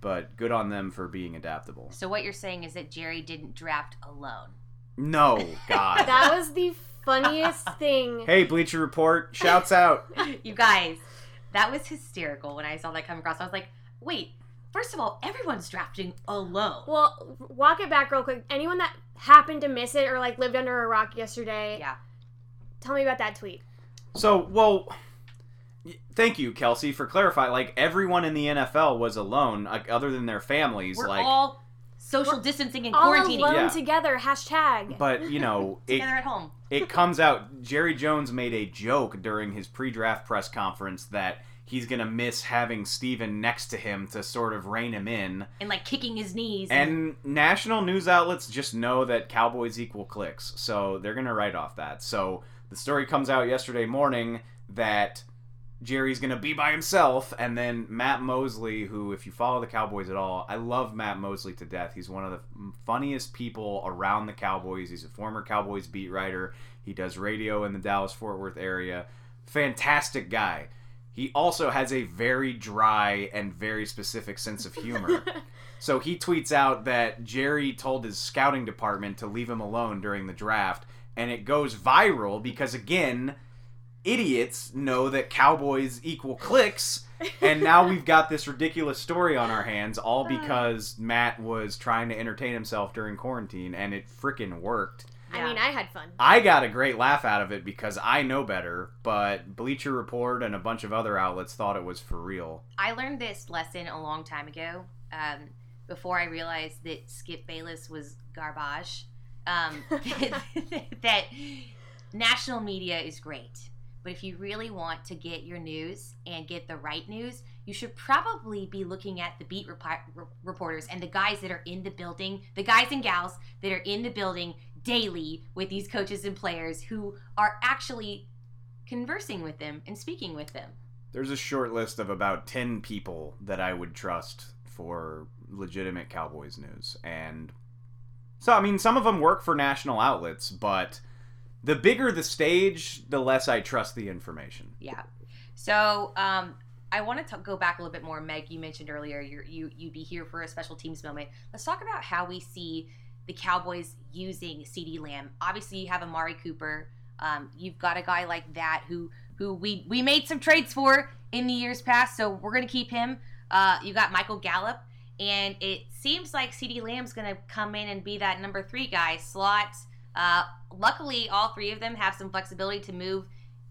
but 0.00 0.36
good 0.36 0.50
on 0.50 0.68
them 0.68 0.90
for 0.90 1.08
being 1.08 1.36
adaptable. 1.36 1.90
So 1.92 2.08
what 2.08 2.24
you're 2.24 2.32
saying 2.32 2.64
is 2.64 2.74
that 2.74 2.90
Jerry 2.90 3.22
didn't 3.22 3.54
draft 3.54 3.96
alone. 4.02 4.48
No, 4.96 5.46
God. 5.68 5.98
That 6.06 6.34
was 6.36 6.52
the 6.52 6.74
funniest 7.04 7.68
thing. 7.78 8.24
hey, 8.26 8.44
Bleacher 8.44 8.78
Report, 8.78 9.30
shouts 9.32 9.72
out. 9.72 10.06
you 10.42 10.54
guys, 10.54 10.96
that 11.52 11.70
was 11.72 11.86
hysterical 11.86 12.56
when 12.56 12.64
I 12.64 12.76
saw 12.76 12.90
that 12.92 13.06
come 13.06 13.18
across. 13.18 13.40
I 13.40 13.44
was 13.44 13.52
like, 13.52 13.68
wait, 14.00 14.32
first 14.72 14.92
of 14.92 15.00
all, 15.00 15.18
everyone's 15.22 15.68
drafting 15.68 16.12
alone. 16.28 16.82
Well, 16.86 17.36
walk 17.48 17.80
it 17.80 17.88
back 17.88 18.10
real 18.10 18.22
quick. 18.22 18.44
Anyone 18.50 18.78
that 18.78 18.94
happened 19.16 19.62
to 19.62 19.68
miss 19.68 19.94
it 19.94 20.08
or 20.08 20.18
like 20.18 20.38
lived 20.38 20.56
under 20.56 20.84
a 20.84 20.86
rock 20.86 21.16
yesterday, 21.16 21.78
yeah. 21.78 21.94
Tell 22.80 22.94
me 22.94 23.02
about 23.02 23.18
that 23.18 23.34
tweet. 23.36 23.62
So, 24.14 24.38
well, 24.50 24.88
thank 26.14 26.38
you, 26.38 26.52
Kelsey, 26.52 26.92
for 26.92 27.06
clarifying. 27.06 27.52
Like, 27.52 27.72
everyone 27.76 28.24
in 28.24 28.34
the 28.34 28.46
NFL 28.46 28.98
was 28.98 29.16
alone, 29.16 29.64
like, 29.64 29.90
other 29.90 30.10
than 30.10 30.26
their 30.26 30.40
families. 30.40 30.96
We're 30.98 31.08
like, 31.08 31.24
all 31.24 31.62
social 31.98 32.38
distancing 32.40 32.86
and 32.86 32.94
All 32.94 33.12
quarantining 33.12 33.38
alone 33.38 33.54
Yeah. 33.54 33.68
together. 33.68 34.18
Hashtag. 34.18 34.98
but, 34.98 35.30
you 35.30 35.38
know, 35.38 35.78
it, 35.86 35.94
together 35.98 36.16
at 36.16 36.24
home. 36.24 36.50
it 36.70 36.88
comes 36.88 37.20
out 37.20 37.62
Jerry 37.62 37.94
Jones 37.94 38.32
made 38.32 38.52
a 38.54 38.66
joke 38.66 39.22
during 39.22 39.52
his 39.52 39.66
pre-draft 39.68 40.26
press 40.26 40.48
conference 40.48 41.04
that 41.06 41.38
he's 41.64 41.86
going 41.86 42.00
to 42.00 42.04
miss 42.04 42.42
having 42.42 42.84
Stephen 42.84 43.40
next 43.40 43.68
to 43.68 43.76
him 43.76 44.08
to 44.08 44.24
sort 44.24 44.52
of 44.54 44.66
rein 44.66 44.92
him 44.92 45.06
in. 45.06 45.46
And 45.60 45.68
like 45.68 45.84
kicking 45.84 46.16
his 46.16 46.34
knees. 46.34 46.68
And 46.70 47.14
national 47.22 47.82
news 47.82 48.08
outlets 48.08 48.48
just 48.48 48.74
know 48.74 49.04
that 49.04 49.28
Cowboys 49.28 49.78
equal 49.78 50.04
clicks, 50.04 50.52
so 50.56 50.98
they're 50.98 51.14
going 51.14 51.26
to 51.26 51.34
write 51.34 51.54
off 51.54 51.76
that. 51.76 52.02
So 52.02 52.42
the 52.70 52.76
story 52.76 53.06
comes 53.06 53.28
out 53.28 53.48
yesterday 53.48 53.84
morning 53.84 54.40
that 54.70 55.22
Jerry's 55.82 56.20
going 56.20 56.30
to 56.30 56.36
be 56.36 56.52
by 56.52 56.70
himself, 56.70 57.32
and 57.38 57.56
then 57.56 57.86
Matt 57.88 58.22
Mosley, 58.22 58.84
who, 58.84 59.12
if 59.12 59.26
you 59.26 59.32
follow 59.32 59.60
the 59.60 59.66
Cowboys 59.66 60.10
at 60.10 60.16
all, 60.16 60.46
I 60.48 60.56
love 60.56 60.94
Matt 60.94 61.18
Mosley 61.18 61.52
to 61.54 61.64
death. 61.64 61.92
He's 61.94 62.10
one 62.10 62.24
of 62.24 62.30
the 62.30 62.40
funniest 62.86 63.32
people 63.32 63.82
around 63.86 64.26
the 64.26 64.32
Cowboys. 64.32 64.90
He's 64.90 65.04
a 65.04 65.08
former 65.08 65.42
Cowboys 65.42 65.86
beat 65.86 66.10
writer. 66.10 66.54
He 66.82 66.92
does 66.92 67.18
radio 67.18 67.64
in 67.64 67.72
the 67.72 67.78
Dallas 67.78 68.12
Fort 68.12 68.38
Worth 68.38 68.56
area. 68.56 69.06
Fantastic 69.46 70.30
guy. 70.30 70.68
He 71.12 71.32
also 71.34 71.70
has 71.70 71.92
a 71.92 72.04
very 72.04 72.52
dry 72.52 73.30
and 73.32 73.52
very 73.52 73.84
specific 73.84 74.38
sense 74.38 74.64
of 74.64 74.74
humor. 74.74 75.24
So 75.80 75.98
he 75.98 76.18
tweets 76.18 76.52
out 76.52 76.84
that 76.84 77.24
Jerry 77.24 77.72
told 77.72 78.04
his 78.04 78.18
scouting 78.18 78.66
department 78.66 79.16
to 79.18 79.26
leave 79.26 79.48
him 79.48 79.60
alone 79.60 80.02
during 80.02 80.26
the 80.26 80.34
draft, 80.34 80.84
and 81.16 81.30
it 81.30 81.44
goes 81.44 81.74
viral 81.74 82.42
because 82.42 82.74
again, 82.74 83.34
idiots 84.04 84.72
know 84.74 85.08
that 85.10 85.30
cowboys 85.30 86.00
equal 86.02 86.36
clicks 86.36 87.04
and 87.40 87.62
now 87.62 87.86
we've 87.86 88.04
got 88.04 88.28
this 88.28 88.48
ridiculous 88.48 88.98
story 88.98 89.36
on 89.36 89.50
our 89.50 89.62
hands 89.62 89.98
all 89.98 90.24
because 90.28 90.98
Matt 90.98 91.40
was 91.40 91.76
trying 91.76 92.08
to 92.08 92.18
entertain 92.18 92.52
himself 92.52 92.92
during 92.92 93.16
quarantine 93.16 93.74
and 93.74 93.92
it 93.94 94.06
freaking 94.08 94.60
worked. 94.60 95.06
I 95.32 95.44
mean, 95.44 95.58
I 95.58 95.70
had 95.70 95.88
fun. 95.90 96.08
I 96.18 96.40
got 96.40 96.64
a 96.64 96.68
great 96.68 96.98
laugh 96.98 97.24
out 97.24 97.40
of 97.40 97.52
it 97.52 97.64
because 97.64 97.96
I 98.02 98.22
know 98.22 98.42
better, 98.42 98.90
but 99.04 99.54
Bleacher 99.54 99.92
Report 99.92 100.42
and 100.42 100.56
a 100.56 100.58
bunch 100.58 100.82
of 100.82 100.92
other 100.92 101.16
outlets 101.16 101.54
thought 101.54 101.76
it 101.76 101.84
was 101.84 102.00
for 102.00 102.20
real. 102.20 102.64
I 102.76 102.92
learned 102.92 103.20
this 103.20 103.48
lesson 103.48 103.86
a 103.86 104.02
long 104.02 104.24
time 104.24 104.48
ago. 104.48 104.84
Um, 105.12 105.50
before 105.86 106.18
I 106.18 106.24
realized 106.24 106.84
that 106.84 107.10
Skip 107.10 107.46
Bayless 107.46 107.90
was 107.90 108.16
garbage. 108.32 109.06
Um, 109.46 109.82
that 111.02 111.24
national 112.12 112.60
media 112.60 112.98
is 112.98 113.20
great, 113.20 113.70
but 114.02 114.12
if 114.12 114.22
you 114.22 114.36
really 114.36 114.70
want 114.70 115.04
to 115.06 115.14
get 115.14 115.44
your 115.44 115.58
news 115.58 116.14
and 116.26 116.46
get 116.46 116.68
the 116.68 116.76
right 116.76 117.08
news, 117.08 117.42
you 117.64 117.74
should 117.74 117.94
probably 117.96 118.66
be 118.66 118.84
looking 118.84 119.20
at 119.20 119.34
the 119.38 119.44
beat 119.44 119.68
rep- 119.68 120.28
reporters 120.42 120.86
and 120.90 121.02
the 121.02 121.06
guys 121.06 121.40
that 121.40 121.50
are 121.50 121.62
in 121.66 121.82
the 121.82 121.90
building, 121.90 122.42
the 122.54 122.62
guys 122.62 122.88
and 122.90 123.02
gals 123.02 123.38
that 123.62 123.72
are 123.72 123.82
in 123.84 124.02
the 124.02 124.10
building 124.10 124.54
daily 124.82 125.44
with 125.54 125.68
these 125.68 125.86
coaches 125.86 126.24
and 126.24 126.34
players 126.34 126.82
who 126.82 127.14
are 127.36 127.56
actually 127.62 128.28
conversing 128.86 129.42
with 129.42 129.58
them 129.58 129.82
and 129.86 129.96
speaking 129.96 130.34
with 130.34 130.52
them. 130.52 130.70
There's 131.12 131.30
a 131.30 131.36
short 131.36 131.72
list 131.72 131.98
of 131.98 132.08
about 132.08 132.46
10 132.46 132.80
people 132.80 133.36
that 133.40 133.60
I 133.60 133.72
would 133.72 133.94
trust 133.94 134.46
for 134.64 135.26
legitimate 135.48 136.08
Cowboys 136.08 136.56
news. 136.58 136.96
And 137.02 137.52
so, 138.40 138.52
I 138.52 138.60
mean, 138.60 138.78
some 138.78 138.96
of 138.96 139.04
them 139.04 139.20
work 139.20 139.42
for 139.42 139.54
national 139.54 140.00
outlets, 140.00 140.50
but 140.50 141.00
the 141.62 141.76
bigger 141.76 142.10
the 142.10 142.22
stage, 142.22 143.02
the 143.08 143.20
less 143.20 143.46
I 143.46 143.60
trust 143.60 143.94
the 143.94 144.08
information. 144.08 144.72
Yeah. 144.80 145.02
So, 145.54 146.12
um, 146.16 146.54
I 146.92 147.02
want 147.02 147.24
to 147.26 147.36
go 147.38 147.56
back 147.56 147.78
a 147.78 147.82
little 147.82 147.92
bit 147.92 148.02
more. 148.02 148.20
Meg, 148.20 148.50
you 148.50 148.58
mentioned 148.58 148.90
earlier 148.90 149.20
you're, 149.20 149.44
you 149.44 149.70
you'd 149.76 149.92
be 149.92 150.02
here 150.02 150.24
for 150.24 150.42
a 150.42 150.48
special 150.48 150.74
teams 150.74 151.04
moment. 151.04 151.28
Let's 151.52 151.64
talk 151.64 151.82
about 151.82 152.02
how 152.02 152.24
we 152.24 152.40
see 152.40 152.88
the 153.26 153.32
Cowboys 153.32 153.94
using 154.12 154.62
CeeDee 154.62 154.98
Lamb. 154.98 155.30
Obviously, 155.40 155.78
you 155.78 155.88
have 155.88 156.02
Amari 156.02 156.34
Cooper. 156.34 156.88
Um, 157.20 157.50
you've 157.56 157.78
got 157.78 157.96
a 157.96 158.02
guy 158.02 158.24
like 158.24 158.54
that 158.54 158.84
who 158.88 159.10
who 159.36 159.54
we 159.54 159.84
we 159.88 160.02
made 160.02 160.26
some 160.26 160.40
trades 160.40 160.72
for 160.72 161.12
in 161.30 161.46
the 161.46 161.52
years 161.52 161.80
past, 161.80 162.16
so 162.16 162.30
we're 162.30 162.52
gonna 162.52 162.66
keep 162.66 162.90
him. 162.90 163.18
Uh, 163.50 163.78
you 163.84 163.94
got 163.94 164.10
Michael 164.10 164.38
Gallup, 164.38 164.80
and 165.20 165.54
it 165.60 165.82
seems 165.90 166.34
like 166.34 166.50
CeeDee 166.50 166.82
Lamb's 166.82 167.12
gonna 167.12 167.36
come 167.46 167.74
in 167.74 167.88
and 167.88 168.02
be 168.02 168.18
that 168.18 168.40
number 168.40 168.62
three 168.62 168.86
guy 168.86 169.18
slot. 169.18 169.76
Uh, 170.16 170.42
luckily, 170.76 171.28
all 171.28 171.48
three 171.50 171.70
of 171.70 171.78
them 171.78 171.94
have 171.94 172.14
some 172.14 172.30
flexibility 172.30 172.80
to 172.80 172.92
move, 172.92 173.26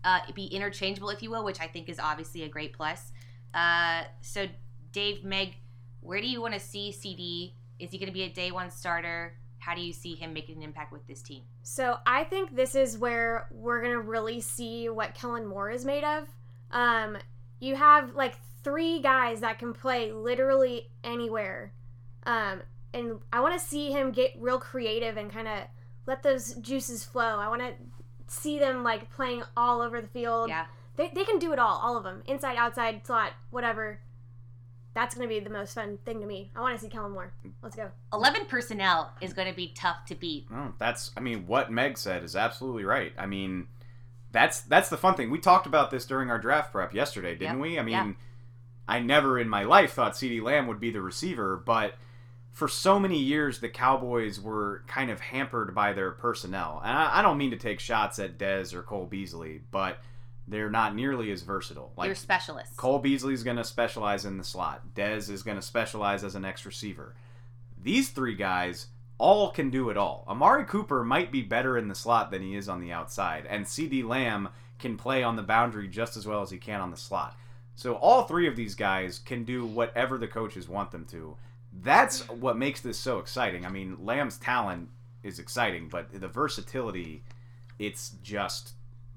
uh, 0.06 0.20
be 0.34 0.46
interchangeable, 0.46 1.10
if 1.10 1.22
you 1.22 1.30
will, 1.30 1.44
which 1.44 1.60
I 1.60 1.68
think 1.68 1.90
is 1.90 2.00
obviously 2.00 2.44
a 2.44 2.48
great 2.48 2.72
plus. 2.72 3.12
Uh, 3.54 4.04
so, 4.22 4.48
Dave, 4.94 5.26
Meg, 5.26 5.56
where 6.00 6.22
do 6.22 6.28
you 6.28 6.40
want 6.40 6.54
to 6.54 6.60
see 6.60 6.94
CeeDee? 6.96 7.54
Is 7.84 7.92
he 7.92 7.98
going 7.98 8.08
to 8.08 8.14
be 8.14 8.24
a 8.24 8.30
day 8.30 8.52
one 8.52 8.70
starter? 8.70 9.36
How 9.60 9.76
do 9.76 9.82
you 9.82 9.92
see 9.92 10.16
him 10.16 10.34
making 10.34 10.58
an 10.58 10.64
impact 10.64 10.92
with 10.92 11.06
this 11.08 11.22
team? 11.22 11.42
So 11.64 11.98
I 12.06 12.24
think 12.24 12.56
this 12.56 12.76
is 12.76 12.98
where 12.98 13.48
we're 13.52 13.82
gonna 13.82 14.00
really 14.00 14.42
see 14.42 14.90
what 14.90 15.14
Kellen 15.14 15.46
Moore 15.46 15.70
is 15.70 15.86
made 15.86 16.04
of. 16.04 16.28
Um, 16.72 17.18
you 17.60 17.76
have 17.76 18.16
like 18.16 18.36
three 18.64 19.02
guys 19.02 19.42
that 19.42 19.60
can 19.60 19.74
play 19.74 20.12
literally 20.12 20.90
anywhere, 21.04 21.74
um, 22.26 22.62
and 22.94 23.20
I 23.32 23.40
want 23.42 23.60
to 23.60 23.66
see 23.66 23.92
him 23.92 24.12
get 24.12 24.32
real 24.40 24.60
creative 24.60 25.18
and 25.18 25.32
kind 25.32 25.48
of 25.48 25.64
let 26.06 26.24
those 26.24 26.54
juices 26.56 27.04
flow. 27.04 27.38
I 27.40 27.48
want 27.48 27.62
to 27.62 27.74
see 28.28 28.60
them 28.60 28.84
like 28.84 29.12
playing 29.12 29.44
all 29.56 29.82
over 29.82 30.02
the 30.02 30.08
field. 30.08 30.50
Yeah, 30.50 30.66
they 30.96 31.10
they 31.14 31.24
can 31.24 31.40
do 31.40 31.54
it 31.54 31.60
all, 31.60 31.80
all 31.80 31.98
of 31.98 32.04
them, 32.04 32.24
inside, 32.26 32.58
outside, 32.58 33.06
slot, 33.06 33.34
whatever 33.52 34.00
that's 34.96 35.16
going 35.16 35.28
to 35.28 35.34
be 35.34 35.40
the 35.40 35.50
most 35.50 35.76
fun 35.76 35.98
thing 36.04 36.20
to 36.20 36.26
me. 36.26 36.52
I 36.56 36.62
want 36.62 36.76
to 36.78 36.84
see 36.84 36.90
Kellen 36.90 37.12
Moore. 37.12 37.32
Let's 37.62 37.76
go. 37.76 37.90
11 38.12 38.46
personnel 38.48 39.14
is 39.22 39.34
going 39.34 39.48
to 39.48 39.56
be 39.56 39.72
tough 39.76 40.04
to 40.08 40.16
beat. 40.16 40.48
Oh, 40.54 40.74
that's, 40.80 41.12
I 41.16 41.20
mean, 41.20 41.46
what 41.48 41.72
Meg 41.72 41.98
said 41.98 42.24
is 42.24 42.36
absolutely 42.36 42.84
right. 42.86 43.14
I 43.18 43.26
mean, 43.28 43.68
that's 44.32 44.62
that's 44.62 44.90
the 44.90 44.98
fun 44.98 45.16
thing. 45.16 45.30
We 45.32 45.40
talked 45.40 45.68
about 45.68 45.90
this 45.92 46.06
during 46.06 46.30
our 46.30 46.38
draft 46.40 46.72
prep 46.72 46.94
yesterday, 46.94 47.34
didn't 47.36 47.58
Yep. 47.58 47.62
we? 47.62 47.80
I 47.80 47.82
mean, 47.84 47.92
Yeah. 47.94 48.12
I 48.90 49.00
never 49.00 49.38
in 49.38 49.48
my 49.48 49.64
life 49.64 49.94
thought 49.94 50.14
CeeDee 50.14 50.42
Lamb 50.42 50.66
would 50.68 50.80
be 50.80 50.90
the 50.90 51.02
receiver, 51.02 51.56
but 51.56 51.94
for 52.52 52.68
so 52.68 53.00
many 53.00 53.20
years, 53.20 53.60
the 53.60 53.70
Cowboys 53.70 54.40
were 54.40 54.84
kind 54.88 55.12
of 55.12 55.20
hampered 55.20 55.76
by 55.76 55.94
their 55.94 56.12
personnel. 56.12 56.82
And 56.84 56.98
I, 56.98 57.20
I 57.20 57.22
don't 57.22 57.38
mean 57.38 57.52
to 57.52 57.58
take 57.58 57.80
shots 57.80 58.18
at 58.18 58.40
Dez 58.40 58.74
or 58.74 58.82
Cole 58.82 59.06
Beasley, 59.06 59.62
but 59.70 60.00
they're 60.48 60.72
not 60.72 60.96
nearly 60.96 61.32
as 61.32 61.44
versatile. 61.44 61.94
You're 62.04 62.16
specialists. 62.16 62.76
Cole 62.76 62.98
Beasley's 62.98 63.44
going 63.44 63.58
to 63.58 63.64
specialize 63.64 64.26
in 64.26 64.38
the 64.38 64.44
slot. 64.44 64.82
Dez 64.96 65.30
is 65.30 65.44
going 65.44 65.58
to 65.58 65.62
specialize 65.62 66.24
as 66.24 66.34
an 66.34 66.44
X 66.44 66.66
receiver. 66.66 67.14
These 67.82 68.10
three 68.10 68.36
guys 68.36 68.88
all 69.20 69.52
can 69.52 69.70
do 69.70 69.92
it 69.92 69.98
all. 69.98 70.26
Amari 70.28 70.66
Cooper 70.66 71.04
might 71.04 71.32
be 71.32 71.44
better 71.44 71.78
in 71.78 71.90
the 71.90 71.96
slot 71.96 72.32
than 72.32 72.42
he 72.42 72.56
is 72.56 72.68
on 72.68 72.82
the 72.82 72.92
outside, 72.92 73.46
and 73.48 73.66
CeeDee 73.66 74.04
Lamb 74.04 74.50
can 74.80 74.98
play 74.98 75.22
on 75.22 75.36
the 75.36 75.44
boundary 75.44 75.88
just 75.88 76.18
as 76.18 76.26
well 76.26 76.42
as 76.42 76.50
he 76.50 76.58
can 76.58 76.82
on 76.82 76.90
the 76.90 76.98
slot. 76.98 77.38
So 77.80 77.94
all 77.94 78.24
three 78.24 78.46
of 78.46 78.58
these 78.58 78.76
guys 78.76 79.20
can 79.20 79.46
do 79.46 79.66
whatever 79.66 80.18
the 80.18 80.28
coaches 80.28 80.68
want 80.68 80.92
them 80.92 81.06
to. 81.12 81.38
That's 81.82 82.28
what 82.28 82.58
makes 82.58 82.82
this 82.82 83.00
so 83.00 83.20
exciting. 83.20 83.66
I 83.66 83.70
mean, 83.70 83.96
Lamb's 84.02 84.38
talent 84.38 84.90
is 85.24 85.40
exciting, 85.40 85.88
but 85.88 86.12
the 86.12 86.28
versatility, 86.28 87.24
it's 87.78 88.16
just 88.22 88.74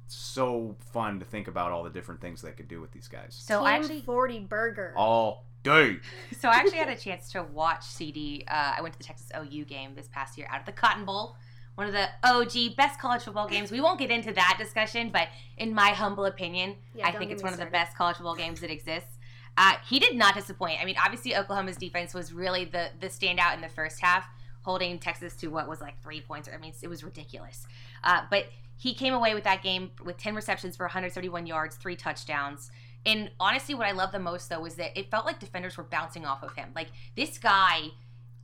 so 0.07 0.76
fun 0.92 1.19
to 1.19 1.25
think 1.25 1.49
about 1.49 1.73
all 1.73 1.83
the 1.83 1.90
different 1.90 2.21
things 2.21 2.40
they 2.40 2.52
could 2.52 2.69
do 2.69 2.81
with 2.81 2.92
these 2.92 3.09
guys. 3.09 3.35
So 3.37 3.59
Team 3.59 3.66
I 3.66 3.73
actually, 3.73 4.02
40 4.02 4.38
burger. 4.40 4.95
All 4.97 5.45
day. 5.64 5.97
so 6.40 6.49
I 6.49 6.52
actually 6.54 6.78
had 6.78 6.88
a 6.88 6.97
chance 6.97 7.33
to 7.33 7.42
watch 7.42 7.81
CeeDee. 7.81 8.45
Uh, 8.47 8.75
I 8.76 8.81
went 8.81 8.92
to 8.92 8.99
the 8.99 9.04
Texas 9.04 9.33
OU 9.37 9.64
game 9.64 9.97
this 9.97 10.07
past 10.07 10.38
year 10.38 10.47
out 10.52 10.61
of 10.61 10.66
the 10.66 10.73
Cotton 10.73 11.04
Bowl, 11.04 11.35
one 11.75 11.87
of 11.87 11.93
the 11.93 12.09
OG 12.23 12.76
best 12.76 13.00
college 13.00 13.23
football 13.23 13.49
games. 13.49 13.71
We 13.71 13.81
won't 13.81 13.99
get 13.99 14.11
into 14.11 14.33
that 14.33 14.57
discussion, 14.59 15.11
but 15.11 15.29
in 15.57 15.75
my 15.75 15.91
humble 15.91 16.26
opinion, 16.26 16.76
Yeah, 16.95 17.09
I 17.09 17.12
think 17.12 17.31
it's 17.31 17.43
one 17.43 17.52
of 17.52 17.59
the 17.59 17.67
best 17.67 17.97
college 17.97 18.17
football 18.17 18.35
games 18.35 18.61
that 18.61 18.71
exists. 18.71 19.19
Uh, 19.57 19.75
he 19.87 19.99
did 19.99 20.17
not 20.17 20.35
disappoint. 20.35 20.81
I 20.81 20.85
mean, 20.85 20.97
obviously 21.02 21.37
Oklahoma's 21.37 21.76
defense 21.76 22.14
was 22.14 22.33
really 22.33 22.64
the 22.64 22.88
the 23.00 23.09
standout 23.09 23.55
in 23.55 23.61
the 23.61 23.69
first 23.69 24.00
half, 24.00 24.26
holding 24.62 24.99
Texas 24.99 25.35
to 25.37 25.49
what 25.49 25.69
was 25.69 25.81
like 25.81 26.00
three 26.02 26.21
points. 26.21 26.49
I 26.52 26.59
mean, 26.59 26.73
it 26.83 26.88
was 26.88 27.05
ridiculous. 27.05 27.67
Uh, 28.02 28.23
but 28.31 28.47
he 28.76 28.95
came 28.95 29.14
away 29.14 29.35
with 29.35 29.45
that 29.45 29.62
game 29.62 29.91
with 30.05 30.17
10 30.17 30.35
receptions 30.35 30.76
for 30.76 30.85
131 30.85 31.47
yards, 31.47 31.76
three 31.76 31.97
touchdowns. 31.97 32.71
And 33.05 33.31
honestly, 33.38 33.75
what 33.75 33.87
I 33.87 33.93
love 33.93 34.12
the 34.12 34.19
most 34.19 34.49
though 34.49 34.64
is 34.64 34.76
that 34.76 34.99
it 34.99 35.11
felt 35.11 35.26
like 35.26 35.38
defenders 35.38 35.76
were 35.76 35.85
bouncing 35.85 36.25
off 36.25 36.43
of 36.43 36.55
him. 36.55 36.71
Like 36.75 36.88
this 37.17 37.38
guy 37.38 37.88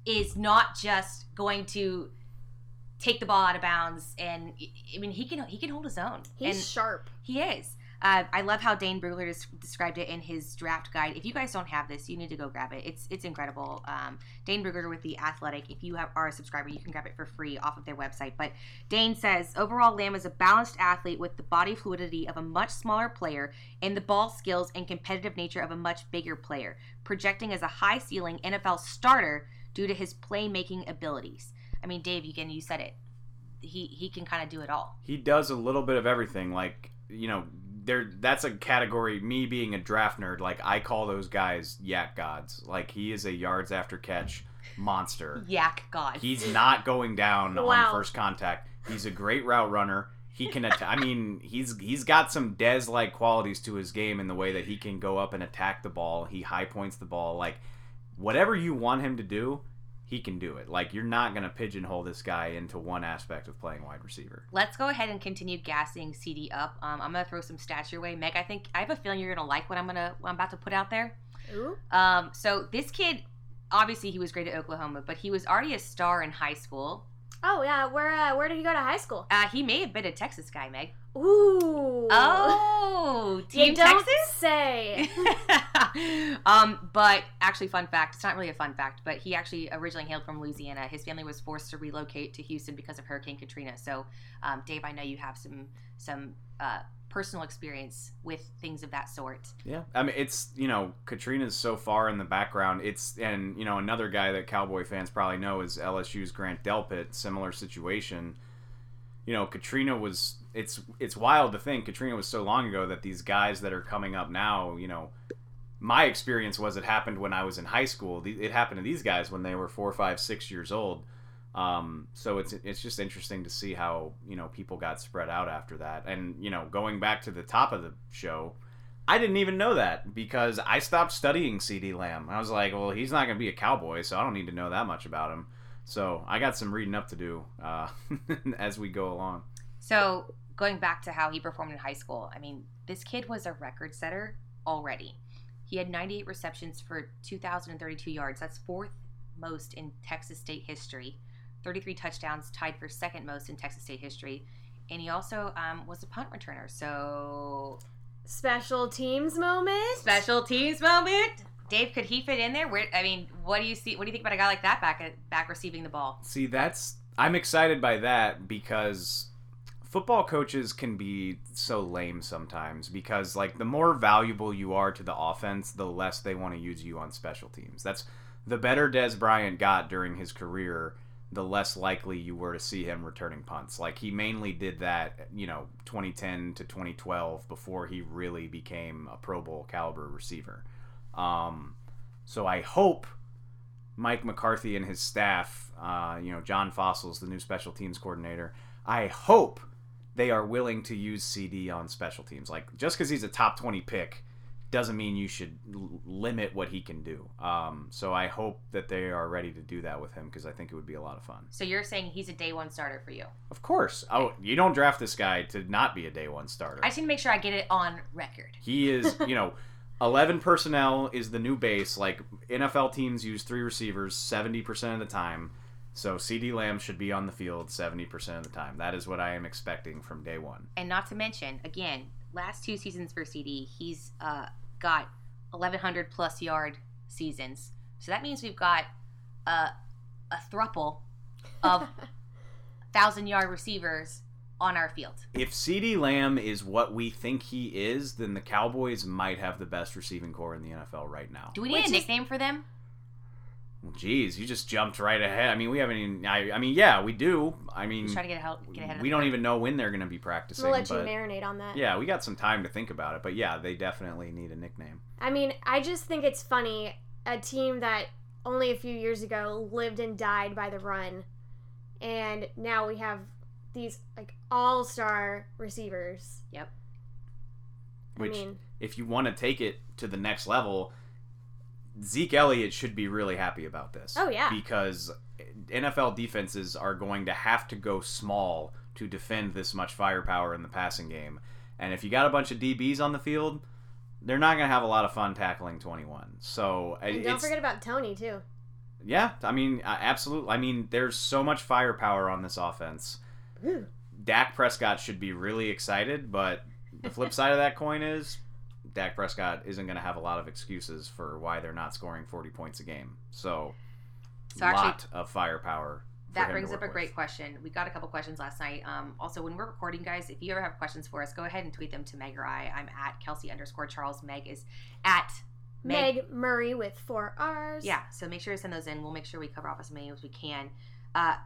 is 0.05 0.37
not 0.37 0.77
just 0.79 1.35
going 1.35 1.65
to 1.67 2.11
take 2.99 3.21
the 3.21 3.27
ball 3.27 3.45
out 3.45 3.57
of 3.57 3.63
bounds, 3.63 4.15
and 4.19 4.53
I 4.95 4.99
mean 4.99 5.11
he 5.11 5.27
can 5.27 5.45
he 5.47 5.59
can 5.59 5.71
hold 5.71 5.85
his 5.85 5.99
own. 5.99 6.23
He's 6.37 6.57
and 6.57 6.65
sharp. 6.65 7.11
he 7.23 7.41
is. 7.41 7.77
Uh, 8.01 8.23
I 8.33 8.43
love 8.43 8.61
how 8.61 8.77
Dane 8.77 9.01
Brugler 9.01 9.27
des- 9.27 9.57
described 9.59 9.99
it 9.99 10.09
in 10.09 10.21
his 10.21 10.55
draft 10.55 10.93
guide. 10.93 11.17
If 11.17 11.25
you 11.25 11.33
guys 11.35 11.53
don't 11.53 11.67
have 11.67 11.89
this, 11.89 12.09
you 12.09 12.17
need 12.17 12.31
to 12.31 12.37
go 12.37 12.49
grab 12.49 12.73
it. 12.73 12.85
It's 12.87 13.09
it's 13.11 13.25
incredible. 13.25 13.85
Um, 13.89 14.21
Dane 14.45 14.63
Brugler 14.63 14.89
with 14.89 15.03
the 15.03 15.19
Athletic. 15.19 15.69
If 15.69 15.83
you 15.83 15.97
have, 15.97 16.11
are 16.15 16.29
a 16.29 16.33
subscriber, 16.33 16.69
you 16.69 16.79
can 16.79 16.93
grab 16.93 17.07
it 17.07 17.17
for 17.17 17.27
free 17.27 17.59
off 17.59 17.77
of 17.77 17.85
their 17.85 17.97
website. 17.97 18.35
But 18.39 18.53
Dane 18.89 19.17
says 19.17 19.53
overall, 19.57 19.97
Lamb 19.97 20.15
is 20.15 20.27
a 20.27 20.31
balanced 20.31 20.77
athlete 20.79 21.19
with 21.19 21.37
the 21.37 21.43
body 21.43 21.75
fluidity 21.75 22.29
of 22.29 22.37
a 22.37 22.43
much 22.43 22.71
smaller 22.71 23.09
player 23.09 23.53
and 23.83 23.97
the 23.97 24.01
ball 24.01 24.29
skills 24.29 24.71
and 24.77 24.87
competitive 24.87 25.37
nature 25.37 25.61
of 25.61 25.73
a 25.73 25.77
much 25.77 26.09
bigger 26.13 26.37
player, 26.37 26.77
projecting 27.03 27.53
as 27.53 27.63
a 27.63 27.67
high 27.67 27.99
ceiling 27.99 28.39
NFL 28.45 28.79
starter 28.79 29.49
due 29.75 29.89
to 29.89 29.95
his 29.95 30.15
playmaking 30.15 30.89
abilities. 30.89 31.53
I 31.83 31.87
mean, 31.87 32.03
Dave, 32.03 32.25
you 32.25 32.35
can 32.35 32.51
you 32.51 32.61
said 32.61 32.81
it. 32.81 32.95
He 33.61 33.87
he 33.87 34.09
can 34.09 34.25
kind 34.25 34.43
of 34.43 34.49
do 34.49 34.61
it 34.61 34.71
all. 34.71 34.99
He 35.03 35.17
does 35.17 35.51
a 35.51 35.55
little 35.57 35.83
bit 35.83 35.97
of 35.97 36.07
everything. 36.07 36.53
Like 36.53 36.91
you 37.09 37.29
know, 37.29 37.45
there. 37.85 38.11
That's 38.21 38.45
a 38.45 38.51
category. 38.53 39.21
Me 39.21 39.47
being 39.47 39.75
a 39.75 39.79
draft 39.79 40.21
nerd, 40.21 40.41
like 40.41 40.61
I 40.65 40.81
call 40.81 41.07
those 41.07 41.29
guys 41.29 41.79
YAC 41.85 42.15
gods. 42.17 42.63
Like 42.67 42.91
he 42.91 43.13
is 43.13 43.25
a 43.25 43.33
yards 43.33 43.73
after 43.73 43.97
catch 43.99 44.45
monster. 44.77 45.45
YAC 45.49 45.81
God. 45.91 46.19
He's 46.19 46.47
not 46.53 46.85
going 46.85 47.17
down 47.17 47.55
Wow. 47.57 47.87
on 47.87 47.91
first 47.93 48.15
contact. 48.15 48.69
He's 48.87 49.07
a 49.07 49.11
great 49.11 49.45
route 49.45 49.71
runner. 49.71 50.09
He 50.33 50.47
can. 50.47 50.65
I 50.65 50.95
mean, 50.97 51.41
he's 51.43 51.77
he's 51.79 52.05
got 52.05 52.31
some 52.31 52.55
Dez 52.55 52.89
like 52.89 53.13
qualities 53.13 53.61
to 53.63 53.75
his 53.75 53.91
game 53.91 54.21
in 54.21 54.29
the 54.29 54.35
way 54.37 54.53
that 54.53 54.67
he 54.67 54.77
can 54.77 55.01
go 55.01 55.19
up 55.19 55.33
and 55.33 55.43
attack 55.43 55.83
the 55.83 55.89
ball. 55.89 56.27
He 56.27 56.43
high 56.43 56.65
points 56.65 56.95
the 56.97 57.07
ball. 57.07 57.37
Like 57.37 57.57
whatever 58.17 58.55
you 58.55 58.73
want 58.73 59.03
him 59.03 59.17
to 59.17 59.23
do, 59.25 59.61
he 60.09 60.21
can 60.21 60.39
do 60.39 60.57
it. 60.57 60.69
Like 60.69 60.95
you're 60.95 61.05
not 61.05 61.35
gonna 61.35 61.51
pigeonhole 61.51 62.03
this 62.03 62.23
guy 62.23 62.49
into 62.49 62.79
one 62.79 63.05
aspect 63.05 63.47
of 63.47 63.61
playing 63.61 63.85
wide 63.85 64.03
receiver. 64.03 64.45
Let's 64.53 64.77
go 64.77 64.89
ahead 64.89 65.11
and 65.11 65.21
continue 65.21 65.59
gassing 65.59 66.13
CeeDee 66.13 66.49
up. 66.51 66.77
Um, 66.83 67.03
I'm 67.03 67.13
gonna 67.13 67.27
throw 67.27 67.43
some 67.43 67.59
stats 67.59 67.93
your 67.93 68.01
way, 68.01 68.17
Meg. 68.17 68.33
I 68.35 68.43
think 68.43 68.69
I 68.75 68.81
have 68.81 68.91
a 68.91 68.97
feeling 68.97 69.21
you're 69.21 69.35
gonna 69.35 69.47
like 69.47 69.69
what 69.69 69.79
I'm 69.79 69.87
gonna 69.87 70.15
I'm 70.25 70.35
about 70.35 70.51
to 70.51 70.57
put 70.57 70.73
out 70.73 70.89
there. 70.89 71.17
Ooh. 71.55 71.77
Um, 71.91 72.31
so 72.33 72.67
this 72.73 72.91
kid, 72.91 73.23
obviously 73.71 74.11
he 74.11 74.19
was 74.19 74.33
great 74.33 74.49
at 74.49 74.57
Oklahoma, 74.57 75.03
but 75.07 75.19
he 75.19 75.31
was 75.31 75.47
already 75.47 75.75
a 75.75 75.79
star 75.79 76.23
in 76.23 76.31
high 76.31 76.55
school. 76.55 77.05
Oh 77.43 77.63
yeah, 77.63 77.87
where 77.87 78.13
uh, 78.13 78.37
where 78.37 78.49
did 78.49 78.59
he 78.59 78.65
go 78.65 78.73
to 78.73 78.79
high 78.79 78.97
school? 78.97 79.27
Uh, 79.31 79.49
he 79.49 79.63
may 79.63 79.81
have 79.81 79.93
been 79.93 80.07
a 80.07 80.13
Texas 80.13 80.51
guy, 80.51 80.69
Meg. 80.69 80.91
Ooh. 81.17 82.07
Oh, 82.11 83.43
Team 83.49 83.71
you 83.71 83.75
don't 83.75 84.05
Texas? 84.05 84.33
say. 84.37 85.11
um, 86.47 86.91
but 86.93 87.25
actually, 87.41 87.69
fun 87.69 87.87
fact. 87.87 88.17
It's 88.17 88.25
not 88.25 88.37
really 88.37 88.51
a 88.51 88.55
fun 88.55 88.75
fact, 88.75 89.03
but 89.05 89.19
he 89.19 89.35
actually 89.35 89.69
originally 89.73 90.09
hailed 90.09 90.25
from 90.25 90.41
Louisiana. 90.41 90.87
His 90.89 91.05
family 91.05 91.25
was 91.25 91.41
forced 91.41 91.71
to 91.71 91.79
relocate 91.79 92.35
to 92.35 92.43
Houston 92.43 92.75
because 92.75 92.99
of 92.99 93.07
Hurricane 93.07 93.37
Katrina. 93.37 93.77
So, 93.77 94.07
um, 94.43 94.63
Dave, 94.67 94.83
I 94.85 94.93
know 94.93 95.03
you 95.03 95.17
have 95.17 95.37
some 95.37 95.67
some 95.97 96.35
uh, 96.61 96.81
personal 97.09 97.45
experience 97.45 98.13
with 98.23 98.41
things 98.61 98.83
of 98.83 98.91
that 98.91 99.09
sort. 99.09 99.49
Yeah, 99.65 99.83
I 99.95 100.03
mean 100.03 100.15
it's 100.17 100.49
you 100.57 100.69
know 100.69 100.93
Katrina's 101.07 101.55
so 101.55 101.77
far 101.77 102.09
in 102.09 102.19
the 102.19 102.25
background. 102.25 102.83
It's 102.85 103.19
and 103.19 103.59
you 103.59 103.65
know 103.65 103.79
another 103.79 104.09
guy 104.09 104.33
that 104.33 104.47
Cowboy 104.47 104.85
fans 104.85 105.11
probably 105.11 105.39
know 105.39 105.61
is 105.61 105.79
LSU's 105.79 106.31
Grant 106.31 106.63
Delpit. 106.63 107.15
Similar 107.15 107.53
situation. 107.53 108.37
You 109.27 109.35
know 109.35 109.47
Katrina 109.47 109.97
was 109.97 110.37
it's 110.55 110.81
it's 110.99 111.17
wild 111.17 111.53
to 111.53 111.59
think 111.59 111.85
Katrina 111.85 112.17
was 112.17 112.27
so 112.27 112.43
long 112.43 112.69
ago 112.69 112.87
that 112.87 113.03
these 113.03 113.23
guys 113.23 113.61
that 113.61 113.73
are 113.73 113.81
coming 113.81 114.15
up 114.15 114.31
now. 114.31 114.77
You 114.77 114.89
know, 114.89 115.11
my 115.81 116.05
experience 116.05 116.59
was 116.59 116.77
it 116.77 116.85
happened 116.85 117.19
when 117.19 117.33
I 117.33 117.45
was 117.45 117.59
in 117.59 117.67
high 117.67 117.85
school. 117.85 118.23
It 118.25 118.53
happened 118.53 118.79
to 118.79 118.85
these 118.85 119.03
guys 119.03 119.31
when 119.31 119.43
they 119.43 119.55
were 119.55 119.69
four, 119.69 119.93
five, 119.93 120.19
six 120.21 120.51
years 120.51 120.73
old. 120.73 121.03
Um, 121.55 122.09
so 122.13 122.39
it's 122.39 122.53
it's 122.53 122.81
just 122.81 123.01
interesting 123.01 123.45
to 123.45 123.51
see 123.51 123.75
how 123.75 124.13
you 124.29 124.37
know 124.37 124.49
people 124.49 124.77
got 124.77 125.01
spread 125.01 125.29
out 125.29 125.49
after 125.49 125.79
that, 125.79 126.05
and 126.07 126.37
you 126.41 126.51
know 126.51 126.67
going 126.71 127.01
back 127.01 127.23
to 127.23 127.31
the 127.31 127.43
top 127.43 127.73
of 127.73 127.83
the 127.83 127.95
show, 128.11 128.55
I 129.09 129.19
didn't 129.19 129.39
even 129.39 129.57
know 129.57 129.75
that 129.75 130.15
because 130.15 130.59
I 130.59 130.79
stopped 130.81 131.13
studying 131.13 131.59
CeeDee 131.59 131.97
Lamb. 131.97 132.29
I 132.29 132.39
was 132.39 132.51
like, 132.51 132.75
well, 132.75 132.91
he's 132.91 133.11
not 133.11 133.25
going 133.25 133.37
to 133.37 133.41
be 133.41 133.49
a 133.49 133.55
cowboy, 133.55 134.03
so 134.03 134.19
I 134.19 134.23
don't 134.23 134.35
need 134.35 134.47
to 134.47 134.55
know 134.55 134.71
that 134.71 134.87
much 134.87 135.07
about 135.07 135.33
him. 135.33 135.47
So 135.85 136.23
I 136.29 136.39
got 136.39 136.57
some 136.57 136.73
reading 136.73 136.95
up 136.95 137.09
to 137.09 137.17
do 137.17 137.45
uh, 137.63 137.89
as 138.59 138.79
we 138.79 138.91
go 138.91 139.11
along. 139.11 139.43
So 139.81 140.35
going 140.55 140.79
back 140.79 141.01
to 141.05 141.13
how 141.13 141.31
he 141.31 141.41
performed 141.41 141.73
in 141.73 141.79
high 141.79 141.95
school, 141.95 142.31
I 142.35 142.39
mean, 142.39 142.65
this 142.87 143.03
kid 143.03 143.27
was 143.27 143.47
a 143.47 143.55
record 143.55 143.95
setter 143.95 144.37
already. 144.67 145.15
He 145.65 145.79
had 145.79 145.89
98 145.89 146.27
receptions 146.27 146.81
for 146.81 147.11
2,032 147.23 148.11
yards. 148.11 148.41
That's 148.41 148.59
fourth 148.59 148.91
most 149.39 149.73
in 149.75 149.93
Texas 150.07 150.39
State 150.39 150.65
history. 150.67 151.17
33 151.69 151.93
touchdowns, 151.95 152.51
tied 152.51 152.75
for 152.77 152.89
second 152.89 153.27
most 153.27 153.51
in 153.51 153.57
Texas 153.57 153.83
State 153.83 154.01
history. 154.01 154.43
And 154.91 155.03
he 155.03 155.11
also 155.11 155.53
um, 155.55 155.87
was 155.87 156.03
a 156.03 156.07
punt 156.07 156.29
returner. 156.31 156.71
So 156.71 157.79
Special 158.25 158.89
teams 158.89 159.39
moment. 159.39 159.97
special 159.99 160.43
teams 160.43 160.81
moment. 160.81 161.45
Dave, 161.69 161.93
could 161.93 162.07
he 162.07 162.23
fit 162.23 162.39
in 162.39 162.55
there? 162.55 162.69
Where 162.69 162.87
I 162.95 163.03
mean, 163.03 163.29
what 163.45 163.61
do 163.61 163.67
you 163.67 163.75
see? 163.75 163.97
What 163.97 164.05
do 164.05 164.09
you 164.09 164.13
think 164.13 164.23
about 164.23 164.33
a 164.33 164.39
guy 164.39 164.47
like 164.47 164.63
that 164.63 164.81
back 164.81 165.03
at 165.03 165.13
back 165.29 165.51
receiving 165.51 165.83
the 165.83 165.91
ball? 165.91 166.21
See, 166.23 166.47
that's 166.47 166.97
I'm 167.19 167.35
excited 167.35 167.83
by 167.83 167.99
that 167.99 168.49
because 168.49 169.27
football 169.85 170.25
coaches 170.25 170.73
can 170.73 170.97
be 170.97 171.39
so 171.53 171.81
lame 171.81 172.23
sometimes 172.23 172.89
because 172.89 173.37
like 173.37 173.59
the 173.59 173.65
more 173.67 173.93
valuable 173.93 174.55
you 174.55 174.73
are 174.73 174.91
to 174.93 175.03
the 175.03 175.15
offense, 175.15 175.73
the 175.73 175.85
less 175.87 176.21
they 176.21 176.35
want 176.35 176.55
to 176.55 176.61
use 176.61 176.83
you 176.83 176.99
on 176.99 177.13
special 177.13 177.51
teams. 177.51 177.83
That's 177.83 178.05
the 178.47 178.59
better 178.59 178.91
Dez 178.91 179.19
Bryant 179.19 179.59
got 179.59 179.91
during 179.91 180.17
his 180.17 180.33
career, 180.33 180.95
the 181.31 181.45
less 181.45 181.77
likely 181.77 182.19
you 182.19 182.35
were 182.35 182.55
to 182.55 182.59
see 182.59 182.85
him 182.85 183.05
returning 183.05 183.43
punts. 183.43 183.79
Like 183.79 183.99
he 183.99 184.11
mainly 184.11 184.53
did 184.53 184.81
that, 184.81 185.29
you 185.35 185.47
know, 185.47 185.67
2010 185.85 186.55
to 186.55 186.65
2012 186.65 187.47
before 187.49 187.87
he 187.87 188.01
really 188.01 188.47
became 188.47 189.09
a 189.13 189.17
Pro 189.17 189.41
Bowl 189.41 189.67
caliber 189.71 190.09
receiver. 190.09 190.65
Um, 191.15 191.75
so 192.25 192.47
I 192.47 192.63
hope 192.63 193.07
Mike 193.97 194.25
McCarthy 194.25 194.77
and 194.77 194.87
his 194.87 195.01
staff, 195.01 195.71
uh, 195.81 196.19
you 196.23 196.33
know, 196.33 196.41
John 196.41 196.71
Fassel's 196.71 197.21
the 197.21 197.27
new 197.27 197.41
special 197.41 197.73
teams 197.73 197.99
coordinator. 197.99 198.55
I 198.87 199.09
hope 199.09 199.61
they 200.15 200.31
are 200.31 200.47
willing 200.47 200.83
to 200.85 200.97
use 200.97 201.25
CeeDee 201.25 201.73
on 201.75 201.89
special 201.89 202.25
teams. 202.25 202.49
Like 202.49 202.75
just 202.77 202.97
because 202.97 203.11
he's 203.11 203.23
a 203.23 203.29
top 203.29 203.59
20 203.59 203.83
pick 203.83 204.25
doesn't 204.71 204.97
mean 204.97 205.17
you 205.17 205.29
should 205.29 205.59
l- 205.73 206.01
limit 206.05 206.55
what 206.55 206.69
he 206.69 206.81
can 206.81 207.03
do. 207.03 207.29
Um, 207.39 207.87
so 207.91 208.13
I 208.13 208.27
hope 208.27 208.61
that 208.73 208.89
they 208.89 209.05
are 209.05 209.29
ready 209.29 209.51
to 209.53 209.61
do 209.61 209.83
that 209.83 210.01
with 210.01 210.13
him 210.13 210.27
because 210.27 210.45
I 210.45 210.53
think 210.53 210.71
it 210.71 210.75
would 210.75 210.87
be 210.87 210.95
a 210.95 211.01
lot 211.01 211.17
of 211.17 211.23
fun. 211.23 211.47
So 211.51 211.65
you're 211.65 211.83
saying 211.83 212.07
he's 212.07 212.29
a 212.29 212.33
day 212.33 212.53
one 212.53 212.71
starter 212.71 213.01
for 213.05 213.11
you? 213.11 213.25
Of 213.51 213.63
course. 213.63 214.05
Oh, 214.11 214.35
you 214.43 214.57
don't 214.57 214.75
draft 214.75 215.01
this 215.01 215.15
guy 215.15 215.43
to 215.45 215.65
not 215.71 215.95
be 215.95 216.07
a 216.07 216.11
day 216.11 216.29
one 216.29 216.49
starter. 216.49 216.85
I 216.85 216.89
just 216.89 216.99
need 216.99 217.05
to 217.05 217.09
make 217.09 217.19
sure 217.19 217.33
I 217.33 217.39
get 217.39 217.55
it 217.55 217.67
on 217.71 218.01
record. 218.13 218.57
He 218.61 218.91
is, 218.91 219.17
you 219.27 219.35
know, 219.35 219.55
11 220.01 220.41
personnel 220.41 221.11
is 221.13 221.31
the 221.31 221.39
new 221.39 221.57
base. 221.57 221.97
Like 221.97 222.21
NFL 222.51 222.93
teams 222.93 223.25
use 223.25 223.43
three 223.43 223.63
receivers 223.63 224.15
70% 224.15 224.93
of 224.95 225.01
the 225.01 225.07
time. 225.07 225.53
So 225.95 226.15
CeeDee 226.15 226.55
Lamb 226.55 226.79
should 226.79 226.99
be 226.99 227.11
on 227.11 227.27
the 227.27 227.33
field 227.33 227.69
70% 227.69 228.37
of 228.37 228.45
the 228.45 228.51
time. 228.51 228.77
That 228.79 228.95
is 228.95 229.09
what 229.09 229.19
I 229.19 229.35
am 229.35 229.45
expecting 229.45 230.01
from 230.01 230.23
day 230.23 230.39
one. 230.39 230.69
And 230.77 230.89
not 230.89 231.09
to 231.09 231.17
mention, 231.17 231.59
again, 231.65 232.07
last 232.33 232.65
two 232.65 232.77
seasons 232.77 233.13
for 233.13 233.25
CeeDee, 233.25 233.67
he's 233.69 234.13
uh, 234.21 234.47
got 234.79 235.09
1,100 235.51 236.11
plus 236.11 236.41
yard 236.43 236.77
seasons. 237.09 237.73
So 237.99 238.11
that 238.13 238.23
means 238.23 238.43
we've 238.43 238.57
got 238.57 238.85
a, 239.47 239.71
a 240.31 240.37
thruple 240.53 240.99
of 241.63 241.89
thousand 242.93 243.27
yard 243.27 243.51
receivers 243.51 244.23
on 244.61 244.77
our 244.77 244.89
field. 244.89 245.15
If 245.35 245.51
CeeDee 245.53 245.97
Lamb 245.99 246.37
is 246.37 246.65
what 246.65 246.93
we 246.93 247.11
think 247.11 247.45
he 247.45 247.67
is, 247.67 248.15
then 248.15 248.35
the 248.35 248.41
Cowboys 248.41 249.05
might 249.05 249.39
have 249.39 249.59
the 249.59 249.67
best 249.67 249.95
receiving 249.95 250.33
corps 250.33 250.55
in 250.57 250.63
the 250.63 250.71
NFL 250.71 251.09
right 251.09 251.31
now. 251.33 251.53
Do 251.55 251.63
we 251.63 251.69
need 251.69 251.75
Which 251.75 251.83
a 251.83 251.87
is- 251.87 251.93
nickname 251.93 252.25
for 252.25 252.39
them? 252.39 252.65
Well, 253.83 253.93
Jeez, 253.93 254.37
you 254.37 254.45
just 254.45 254.69
jumped 254.69 254.99
right 254.99 255.21
ahead. 255.23 255.51
I 255.51 255.55
mean, 255.55 255.71
we 255.71 255.79
haven't 255.79 255.97
even. 255.99 256.27
I, 256.27 256.51
I 256.51 256.59
mean, 256.59 256.75
yeah, 256.75 257.01
we 257.03 257.13
do. 257.13 257.55
I 257.75 257.87
mean, 257.87 258.05
Just 258.07 258.15
try 258.15 258.23
to 258.23 258.29
get, 258.29 258.39
ahead, 258.39 258.57
get 258.73 258.85
ahead 258.85 258.97
of 258.97 259.03
we 259.03 259.09
the 259.09 259.11
don't 259.13 259.21
curve. 259.21 259.29
even 259.29 259.43
know 259.43 259.59
when 259.59 259.77
they're 259.77 259.91
going 259.91 260.01
to 260.01 260.07
be 260.07 260.19
practicing. 260.19 260.65
gonna 260.65 260.75
let 260.75 260.91
you 260.91 260.97
but 260.97 261.07
marinate 261.07 261.45
on 261.45 261.59
that. 261.59 261.77
yeah, 261.77 261.97
we 261.97 262.05
got 262.05 262.25
some 262.25 262.35
time 262.35 262.65
to 262.65 262.69
think 262.69 262.91
about 262.91 263.15
it. 263.15 263.23
But 263.23 263.37
yeah, 263.37 263.57
they 263.59 263.75
definitely 263.75 264.33
need 264.33 264.51
a 264.51 264.57
nickname. 264.57 265.01
I 265.21 265.31
mean, 265.31 265.53
I 265.63 265.81
just 265.81 266.05
think 266.07 266.25
it's 266.25 266.43
funny 266.43 266.97
a 267.25 267.39
team 267.39 267.81
that 267.81 268.07
only 268.45 268.73
a 268.73 268.77
few 268.77 268.93
years 268.95 269.23
ago 269.23 269.69
lived 269.71 270.01
and 270.01 270.17
died 270.19 270.57
by 270.57 270.71
the 270.71 270.79
run, 270.81 271.23
and 272.01 272.49
now 272.57 272.89
we 272.89 272.97
have 272.97 273.21
these 273.75 273.99
like 274.17 274.35
all-star 274.51 275.47
receivers. 275.57 276.41
Yep. 276.53 276.69
Which, 278.17 278.31
I 278.35 278.39
mean, 278.39 278.59
if 278.81 278.99
you 278.99 279.07
want 279.07 279.27
to 279.29 279.33
take 279.33 279.61
it 279.61 279.81
to 279.99 280.09
the 280.09 280.17
next 280.17 280.47
level, 280.49 280.93
Zeke 282.03 282.35
Elliott 282.35 282.73
should 282.73 282.95
be 282.95 283.09
really 283.09 283.37
happy 283.37 283.65
about 283.65 283.93
this. 283.93 284.15
Oh, 284.19 284.29
yeah. 284.29 284.51
Because 284.51 285.11
NFL 285.67 286.17
defenses 286.17 286.77
are 286.77 286.95
going 286.95 287.27
to 287.27 287.33
have 287.33 287.69
to 287.69 287.77
go 287.77 288.01
small 288.01 288.73
to 288.97 289.07
defend 289.07 289.55
this 289.55 289.75
much 289.75 289.95
firepower 289.95 290.55
in 290.55 290.63
the 290.63 290.69
passing 290.69 291.09
game. 291.09 291.41
And 291.79 291.95
if 291.95 292.03
you 292.03 292.11
got 292.11 292.27
a 292.27 292.31
bunch 292.31 292.51
of 292.51 292.59
DBs 292.59 293.01
on 293.01 293.13
the 293.13 293.19
field, 293.19 293.61
they're 294.21 294.39
not 294.39 294.57
going 294.57 294.69
to 294.69 294.75
have 294.75 294.83
a 294.83 294.87
lot 294.87 295.05
of 295.05 295.13
fun 295.13 295.35
tackling 295.35 295.79
21. 295.79 296.39
So 296.41 296.99
and 297.01 297.23
don't 297.23 297.41
forget 297.41 297.59
about 297.59 297.81
Tony 297.83 298.17
too. 298.17 298.43
yeah, 299.05 299.31
I 299.43 299.53
mean, 299.53 299.81
absolutely. 299.85 300.51
I 300.51 300.57
mean, 300.57 300.89
there's 300.91 301.17
so 301.17 301.45
much 301.45 301.63
firepower 301.63 302.29
on 302.29 302.43
this 302.43 302.57
offense. 302.57 303.19
Ooh. 303.65 303.87
Dak 304.25 304.57
Prescott 304.57 304.99
should 304.99 305.21
be 305.21 305.33
really 305.33 305.71
excited, 305.71 306.33
but 306.33 306.65
the 307.01 307.11
flip 307.11 307.33
side 307.33 307.53
of 307.53 307.59
that 307.59 307.77
coin 307.77 308.03
is 308.03 308.39
Dak 308.95 309.15
Prescott 309.15 309.63
isn't 309.67 309.87
going 309.87 309.97
to 309.97 310.03
have 310.03 310.17
a 310.17 310.21
lot 310.21 310.39
of 310.39 310.49
excuses 310.49 311.09
for 311.09 311.39
why 311.39 311.61
they're 311.61 311.73
not 311.73 311.95
scoring 311.95 312.25
40 312.27 312.51
points 312.51 312.81
a 312.81 312.85
game. 312.85 313.17
So, 313.31 313.75
So 314.57 314.65
actually- 314.67 314.83
lot 314.89 315.07
of 315.13 315.31
firepower. 315.31 316.05
for 316.29 316.33
That 316.35 316.47
him 316.47 316.53
brings 316.53 316.69
to 316.71 316.75
up 316.77 316.83
a 316.83 316.85
work 316.87 316.93
great 316.93 317.09
with. 317.09 317.15
question. 317.15 317.59
We 317.63 317.71
got 317.71 317.87
a 317.87 317.91
couple 317.91 318.07
questions 318.09 318.39
last 318.39 318.61
night. 318.61 318.83
Um, 318.87 319.15
also, 319.19 319.43
when 319.43 319.57
we're 319.57 319.67
recording, 319.67 320.03
guys, 320.03 320.29
if 320.31 320.43
you 320.43 320.53
ever 320.53 320.63
have 320.63 320.77
questions 320.79 321.07
for 321.09 321.23
us, 321.23 321.33
go 321.33 321.45
ahead 321.45 321.65
and 321.65 321.73
tweet 321.73 321.91
them 321.91 322.05
to 322.05 322.17
Meg 322.17 322.37
or 322.39 322.45
I. 322.45 322.71
I'm 322.75 322.89
at 322.89 323.19
Kelsey 323.21 323.51
underscore 323.51 323.87
Charles. 323.87 324.23
Meg 324.23 324.47
is 324.47 324.65
at 325.05 325.33
Meg. 325.85 326.17
Meg 326.17 326.31
Murray 326.31 326.75
with 326.75 326.99
four 326.99 327.35
R's. 327.39 327.85
Yeah, 327.85 328.03
so 328.11 328.29
make 328.29 328.41
sure 328.43 328.53
to 328.55 328.59
send 328.59 328.73
those 328.75 328.87
in. 328.87 329.03
We'll 329.03 329.13
make 329.13 329.25
sure 329.25 329.41
we 329.41 329.49
cover 329.49 329.69
off 329.69 329.81
as 329.81 329.91
many 329.91 330.11
as 330.11 330.23
we 330.23 330.29
can. 330.29 330.71
Uh, 331.15 331.37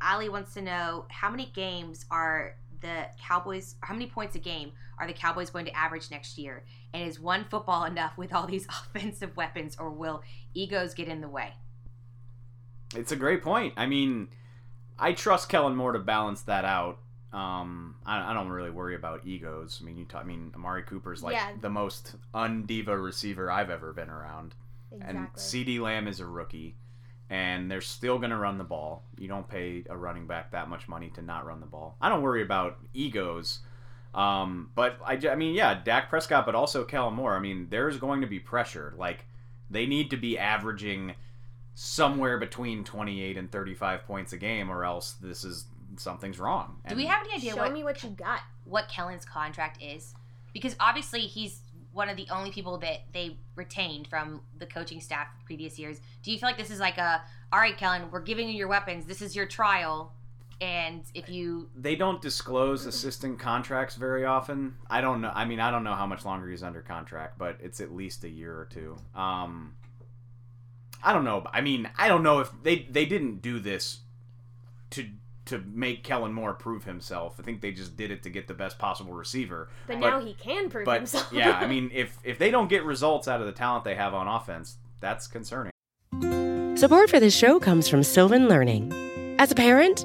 Ali 0.00 0.28
wants 0.28 0.54
to 0.54 0.62
know 0.62 1.06
how 1.10 1.30
many 1.30 1.46
games 1.46 2.04
are 2.10 2.56
the 2.80 3.08
Cowboys, 3.20 3.74
how 3.82 3.92
many 3.94 4.06
points 4.06 4.36
a 4.36 4.38
game 4.38 4.72
are 5.00 5.06
the 5.06 5.12
Cowboys 5.12 5.50
going 5.50 5.64
to 5.66 5.76
average 5.76 6.10
next 6.10 6.38
year? 6.38 6.64
And 6.92 7.06
is 7.08 7.18
one 7.20 7.44
football 7.50 7.84
enough 7.92 8.16
with 8.16 8.32
all 8.34 8.46
these 8.46 8.66
offensive 8.68 9.36
weapons, 9.36 9.76
or 9.78 9.90
will 9.90 10.22
egos 10.54 10.94
get 10.94 11.08
in 11.08 11.20
the 11.20 11.28
way? 11.28 11.52
It's 12.94 13.12
a 13.12 13.16
great 13.16 13.42
point. 13.42 13.74
I 13.76 13.86
mean, 13.86 14.28
I 14.98 15.12
trust 15.12 15.48
Kellen 15.48 15.76
Moore 15.76 15.92
to 15.92 15.98
balance 15.98 16.42
that 16.42 16.64
out. 16.64 16.98
Um, 17.32 17.96
I, 18.06 18.30
I 18.30 18.34
don't 18.34 18.48
really 18.48 18.70
worry 18.70 18.94
about 18.94 19.26
egos. 19.26 19.78
I 19.82 19.84
mean, 19.84 19.98
you 19.98 20.06
talk, 20.06 20.22
I 20.22 20.24
mean, 20.24 20.50
Amari 20.54 20.82
Cooper's 20.82 21.22
like 21.22 21.34
Yeah. 21.34 21.50
the 21.60 21.68
most 21.68 22.16
undiva 22.34 23.00
receiver 23.02 23.50
I've 23.50 23.68
ever 23.68 23.92
been 23.92 24.08
around. 24.08 24.54
exactly. 24.90 25.18
And 25.18 25.28
CeeDee 25.34 25.80
Lamb 25.80 26.08
is 26.08 26.20
a 26.20 26.26
rookie, 26.26 26.74
and 27.28 27.70
they're 27.70 27.82
still 27.82 28.16
going 28.16 28.30
to 28.30 28.38
run 28.38 28.56
the 28.56 28.64
ball. 28.64 29.02
You 29.18 29.28
don't 29.28 29.46
pay 29.46 29.84
a 29.90 29.96
running 29.96 30.26
back 30.26 30.52
that 30.52 30.70
much 30.70 30.88
money 30.88 31.10
to 31.10 31.20
not 31.22 31.44
run 31.44 31.60
the 31.60 31.66
ball. 31.66 31.96
I 32.00 32.08
don't 32.08 32.22
worry 32.22 32.40
about 32.42 32.78
egos. 32.94 33.58
Um, 34.18 34.70
but 34.74 34.98
I 35.04 35.34
mean, 35.34 35.54
yeah, 35.54 35.80
Dak 35.82 36.10
Prescott, 36.10 36.46
but 36.46 36.54
also 36.54 36.84
Kellen 36.84 37.14
Moore. 37.14 37.36
I 37.36 37.40
mean, 37.40 37.68
there's 37.70 37.96
going 37.98 38.20
to 38.22 38.26
be 38.26 38.40
pressure. 38.40 38.94
Like, 38.96 39.26
they 39.70 39.86
need 39.86 40.10
to 40.10 40.16
be 40.16 40.38
averaging 40.38 41.14
somewhere 41.74 42.38
between 42.38 42.82
28 42.82 43.36
and 43.36 43.52
35 43.52 44.04
points 44.04 44.32
a 44.32 44.36
game, 44.36 44.70
or 44.70 44.84
else 44.84 45.12
this 45.12 45.44
is 45.44 45.66
something's 45.96 46.38
wrong. 46.38 46.78
Do 46.88 46.96
we 46.96 47.06
have 47.06 47.24
any 47.24 47.34
idea 47.34 47.52
Show 47.52 47.58
what, 47.58 47.72
me 47.72 47.84
what 47.84 48.02
you 48.02 48.10
got. 48.10 48.40
what 48.64 48.88
Kellen's 48.88 49.24
contract 49.24 49.80
is? 49.82 50.14
because 50.52 50.76
obviously 50.80 51.20
he's 51.20 51.60
one 51.92 52.08
of 52.08 52.16
the 52.16 52.26
only 52.30 52.50
people 52.50 52.78
that 52.78 53.00
they 53.12 53.36
retained 53.56 54.06
from 54.06 54.40
the 54.58 54.66
coaching 54.66 55.00
staff 55.00 55.26
previous 55.44 55.78
years. 55.78 56.00
Do 56.22 56.30
you 56.30 56.38
feel 56.38 56.48
like 56.48 56.58
this 56.58 56.70
is 56.70 56.80
like 56.80 56.98
a 56.98 57.22
all 57.52 57.58
right, 57.58 57.76
Kellen, 57.76 58.10
we're 58.10 58.20
giving 58.20 58.48
you 58.48 58.54
your 58.54 58.68
weapons. 58.68 59.06
This 59.06 59.22
is 59.22 59.34
your 59.34 59.46
trial, 59.46 60.12
and 60.60 61.02
if 61.14 61.28
you 61.28 61.68
They 61.76 61.94
don't 61.96 62.20
disclose 62.20 62.86
assistant 62.86 63.38
contracts 63.38 63.94
very 63.94 64.24
often. 64.24 64.76
I 64.90 65.00
don't 65.00 65.20
know. 65.20 65.30
I 65.34 65.44
mean, 65.44 65.60
I 65.60 65.70
don't 65.70 65.84
know 65.84 65.94
how 65.94 66.06
much 66.06 66.24
longer 66.24 66.48
he's 66.48 66.62
under 66.62 66.80
contract, 66.82 67.38
but 67.38 67.58
it's 67.62 67.80
at 67.80 67.92
least 67.94 68.24
a 68.24 68.28
year 68.28 68.52
or 68.58 68.64
two. 68.66 68.96
Um, 69.14 69.74
I 71.02 71.12
don't 71.12 71.24
know. 71.24 71.44
I 71.52 71.60
mean, 71.60 71.88
I 71.96 72.08
don't 72.08 72.22
know 72.22 72.40
if 72.40 72.50
they 72.62 72.86
they 72.90 73.06
didn't 73.06 73.40
do 73.42 73.60
this 73.60 74.00
to 74.90 75.06
to 75.46 75.62
make 75.72 76.02
Kellen 76.04 76.34
Moore 76.34 76.52
prove 76.52 76.84
himself. 76.84 77.36
I 77.38 77.42
think 77.42 77.60
they 77.62 77.72
just 77.72 77.96
did 77.96 78.10
it 78.10 78.22
to 78.24 78.30
get 78.30 78.48
the 78.48 78.52
best 78.54 78.78
possible 78.78 79.14
receiver. 79.14 79.70
But, 79.86 79.98
But- 80.00 80.10
now 80.10 80.20
he 80.20 80.34
can 80.34 80.68
prove 80.68 80.84
But 80.84 80.98
himself. 80.98 81.32
yeah, 81.32 81.52
I 81.52 81.66
mean, 81.72 81.90
if 81.94 82.18
if 82.24 82.38
they 82.38 82.50
don't 82.50 82.68
get 82.68 82.84
results 82.84 83.28
out 83.28 83.40
of 83.40 83.46
the 83.46 83.52
talent 83.52 83.84
they 83.84 83.94
have 83.94 84.12
on 84.12 84.26
offense, 84.28 84.76
that's 85.00 85.26
concerning. 85.28 85.70
Support 86.76 87.10
for 87.10 87.18
this 87.20 87.34
show 87.36 87.58
comes 87.58 87.88
from 87.88 88.02
Sylvan 88.02 88.46
Learning. 88.48 88.92
As 89.38 89.50
a 89.50 89.54
parent, 89.54 90.04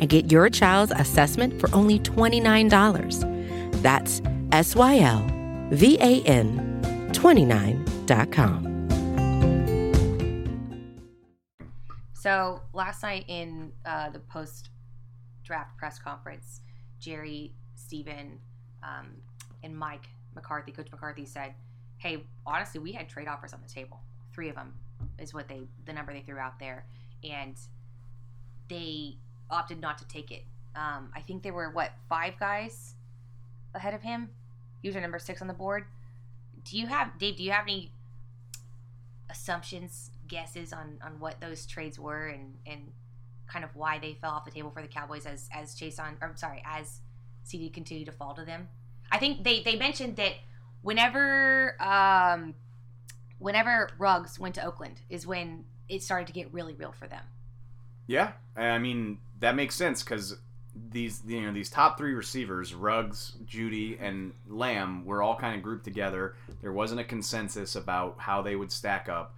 and 0.00 0.08
get 0.08 0.30
your 0.30 0.48
child's 0.48 0.92
assessment 0.92 1.60
for 1.60 1.68
only 1.74 1.98
$29. 1.98 3.82
That's 3.82 4.22
S 4.52 4.74
Y 4.74 4.98
L 4.98 5.26
V 5.70 5.98
A 6.00 6.22
N 6.22 6.68
29.com. 7.12 8.68
So 12.12 12.60
last 12.72 13.02
night 13.02 13.24
in 13.28 13.72
uh, 13.86 14.10
the 14.10 14.18
post 14.18 14.70
draft 15.44 15.76
press 15.78 15.98
conference, 15.98 16.60
Jerry, 17.00 17.54
Stephen, 17.74 18.38
um, 18.82 19.06
and 19.62 19.76
Mike 19.76 20.08
McCarthy, 20.34 20.72
Coach 20.72 20.88
McCarthy 20.90 21.24
said, 21.24 21.54
"Hey, 21.98 22.24
honestly, 22.46 22.80
we 22.80 22.92
had 22.92 23.08
trade 23.08 23.28
offers 23.28 23.52
on 23.52 23.60
the 23.66 23.72
table. 23.72 24.00
Three 24.34 24.48
of 24.48 24.56
them 24.56 24.74
is 25.18 25.32
what 25.32 25.48
they 25.48 25.62
the 25.86 25.92
number 25.92 26.12
they 26.12 26.20
threw 26.20 26.38
out 26.38 26.58
there, 26.58 26.84
and 27.24 27.56
they 28.68 29.16
opted 29.50 29.80
not 29.80 29.98
to 29.98 30.06
take 30.06 30.30
it. 30.30 30.44
Um, 30.76 31.10
I 31.14 31.20
think 31.20 31.42
there 31.42 31.52
were 31.52 31.70
what 31.70 31.92
five 32.08 32.38
guys 32.38 32.94
ahead 33.74 33.94
of 33.94 34.02
him. 34.02 34.30
He 34.82 34.88
was 34.88 34.96
our 34.96 35.02
number 35.02 35.18
six 35.18 35.40
on 35.42 35.48
the 35.48 35.54
board. 35.54 35.84
Do 36.64 36.78
you 36.78 36.86
have 36.86 37.18
Dave? 37.18 37.36
Do 37.36 37.42
you 37.42 37.50
have 37.50 37.64
any 37.64 37.92
assumptions, 39.30 40.10
guesses 40.26 40.72
on 40.72 40.98
on 41.02 41.20
what 41.20 41.40
those 41.40 41.66
trades 41.66 41.98
were 41.98 42.26
and 42.26 42.54
and 42.66 42.92
kind 43.46 43.64
of 43.64 43.74
why 43.74 43.98
they 43.98 44.14
fell 44.14 44.32
off 44.32 44.44
the 44.44 44.50
table 44.50 44.70
for 44.70 44.82
the 44.82 44.88
Cowboys 44.88 45.26
as 45.26 45.48
as 45.52 45.74
Chaisson 45.74 46.16
I'm 46.20 46.36
sorry 46.36 46.62
as 46.64 47.00
CeeDee 47.46 47.72
continued 47.72 48.06
to 48.06 48.12
fall 48.12 48.34
to 48.34 48.44
them. 48.44 48.68
I 49.10 49.18
think 49.18 49.44
they 49.44 49.62
they 49.62 49.76
mentioned 49.76 50.16
that 50.16 50.34
whenever 50.82 51.80
um 51.82 52.54
whenever 53.38 53.90
Ruggs 53.98 54.38
went 54.38 54.54
to 54.56 54.64
Oakland 54.64 55.00
is 55.08 55.26
when 55.26 55.64
it 55.88 56.02
started 56.02 56.26
to 56.26 56.32
get 56.32 56.52
really 56.52 56.74
real 56.74 56.92
for 56.92 57.06
them. 57.06 57.22
Yeah, 58.06 58.32
I 58.56 58.78
mean 58.78 59.18
that 59.40 59.54
makes 59.54 59.74
sense 59.74 60.02
because 60.02 60.36
these 60.90 61.22
you 61.26 61.40
know 61.40 61.52
these 61.52 61.70
top 61.70 61.98
three 61.98 62.14
receivers, 62.14 62.74
Ruggs, 62.74 63.32
Jeudy, 63.46 63.96
and 64.00 64.32
Lamb, 64.48 65.04
were 65.04 65.22
all 65.22 65.36
kind 65.36 65.56
of 65.56 65.62
grouped 65.62 65.84
together. 65.84 66.34
There 66.60 66.72
wasn't 66.72 67.00
a 67.00 67.04
consensus 67.04 67.74
about 67.74 68.16
how 68.18 68.42
they 68.42 68.56
would 68.56 68.72
stack 68.72 69.08
up, 69.08 69.34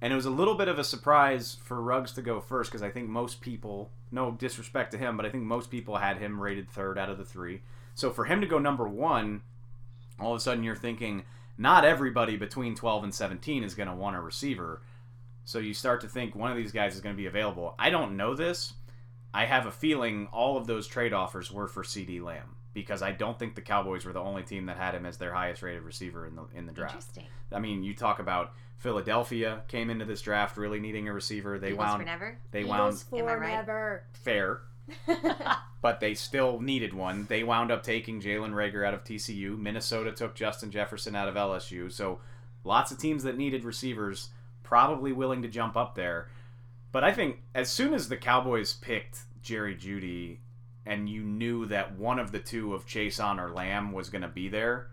and 0.00 0.12
it 0.12 0.16
was 0.16 0.26
a 0.26 0.30
little 0.30 0.54
bit 0.54 0.68
of 0.68 0.78
a 0.78 0.84
surprise 0.84 1.56
for 1.62 1.80
Ruggs 1.80 2.12
to 2.12 2.22
go 2.22 2.40
first 2.40 2.70
because 2.70 2.82
I 2.82 2.90
think 2.90 3.08
most 3.08 3.40
people, 3.40 3.90
no 4.10 4.32
disrespect 4.32 4.92
to 4.92 4.98
him, 4.98 5.16
but 5.16 5.26
I 5.26 5.30
think 5.30 5.44
most 5.44 5.70
people 5.70 5.96
had 5.96 6.18
him 6.18 6.40
rated 6.40 6.70
third 6.70 6.98
out 6.98 7.10
of 7.10 7.18
the 7.18 7.24
three. 7.24 7.62
So 7.94 8.10
for 8.10 8.24
him 8.24 8.40
to 8.40 8.46
go 8.46 8.58
number 8.58 8.88
one, 8.88 9.42
all 10.18 10.32
of 10.32 10.38
a 10.38 10.40
sudden 10.40 10.64
you're 10.64 10.74
thinking 10.74 11.24
not 11.58 11.84
everybody 11.84 12.36
between 12.36 12.74
12 12.74 13.04
and 13.04 13.14
17 13.14 13.62
is 13.62 13.74
going 13.74 13.88
to 13.88 13.94
want 13.94 14.16
a 14.16 14.20
receiver. 14.20 14.82
So 15.44 15.58
you 15.58 15.74
start 15.74 16.00
to 16.00 16.08
think 16.08 16.34
one 16.34 16.50
of 16.50 16.56
these 16.56 16.72
guys 16.72 16.94
is 16.94 17.00
going 17.00 17.14
to 17.14 17.20
be 17.20 17.26
available. 17.26 17.74
I 17.78 17.90
don't 17.90 18.16
know 18.16 18.34
this. 18.34 18.72
I 19.34 19.46
have 19.46 19.66
a 19.66 19.70
feeling 19.70 20.28
all 20.32 20.56
of 20.56 20.66
those 20.66 20.86
trade 20.86 21.12
offers 21.12 21.50
were 21.50 21.66
for 21.68 21.82
CeeDee 21.82 22.22
Lamb 22.22 22.56
because 22.74 23.02
I 23.02 23.12
don't 23.12 23.38
think 23.38 23.54
the 23.54 23.60
Cowboys 23.62 24.04
were 24.04 24.12
the 24.12 24.20
only 24.20 24.42
team 24.42 24.66
that 24.66 24.76
had 24.76 24.94
him 24.94 25.06
as 25.06 25.16
their 25.18 25.32
highest 25.32 25.62
rated 25.62 25.82
receiver 25.82 26.26
in 26.26 26.36
the 26.36 26.44
in 26.54 26.66
the 26.66 26.72
draft. 26.72 26.94
Interesting. 26.94 27.24
I 27.50 27.58
mean, 27.58 27.82
you 27.82 27.94
talk 27.94 28.18
about 28.18 28.52
Philadelphia 28.78 29.62
came 29.68 29.90
into 29.90 30.04
this 30.04 30.22
draft 30.22 30.56
really 30.56 30.80
needing 30.80 31.08
a 31.08 31.12
receiver. 31.12 31.58
They 31.58 31.68
Eagles 31.68 31.78
wound 31.78 32.00
for 32.00 32.06
never. 32.06 32.38
they 32.50 32.64
wound 32.64 32.94
Eagles 32.94 33.06
Am 33.12 33.28
I 33.28 33.34
right? 33.34 33.64
forever. 33.64 34.04
fair, 34.12 34.60
but 35.82 36.00
they 36.00 36.14
still 36.14 36.60
needed 36.60 36.92
one. 36.92 37.26
They 37.28 37.44
wound 37.44 37.70
up 37.70 37.82
taking 37.82 38.20
Jalen 38.20 38.52
Reagor 38.52 38.86
out 38.86 38.94
of 38.94 39.04
TCU. 39.04 39.58
Minnesota 39.58 40.12
took 40.12 40.34
Justin 40.34 40.70
Jefferson 40.70 41.14
out 41.14 41.28
of 41.28 41.34
LSU. 41.34 41.90
So 41.92 42.20
lots 42.64 42.90
of 42.90 42.98
teams 42.98 43.22
that 43.22 43.36
needed 43.36 43.64
receivers 43.64 44.30
probably 44.62 45.12
willing 45.12 45.42
to 45.42 45.48
jump 45.48 45.76
up 45.76 45.94
there. 45.94 46.28
But 46.92 47.04
I 47.04 47.12
think 47.12 47.40
as 47.54 47.70
soon 47.70 47.94
as 47.94 48.08
the 48.08 48.16
Cowboys 48.16 48.74
picked 48.74 49.20
Jerry 49.42 49.74
Jeudy 49.74 50.38
and 50.84 51.08
you 51.08 51.22
knew 51.22 51.66
that 51.66 51.96
one 51.96 52.18
of 52.18 52.32
the 52.32 52.38
two 52.38 52.74
of 52.74 52.86
Chaisson 52.86 53.38
or 53.40 53.50
Lamb 53.50 53.92
was 53.92 54.10
going 54.10 54.22
to 54.22 54.28
be 54.28 54.48
there, 54.48 54.88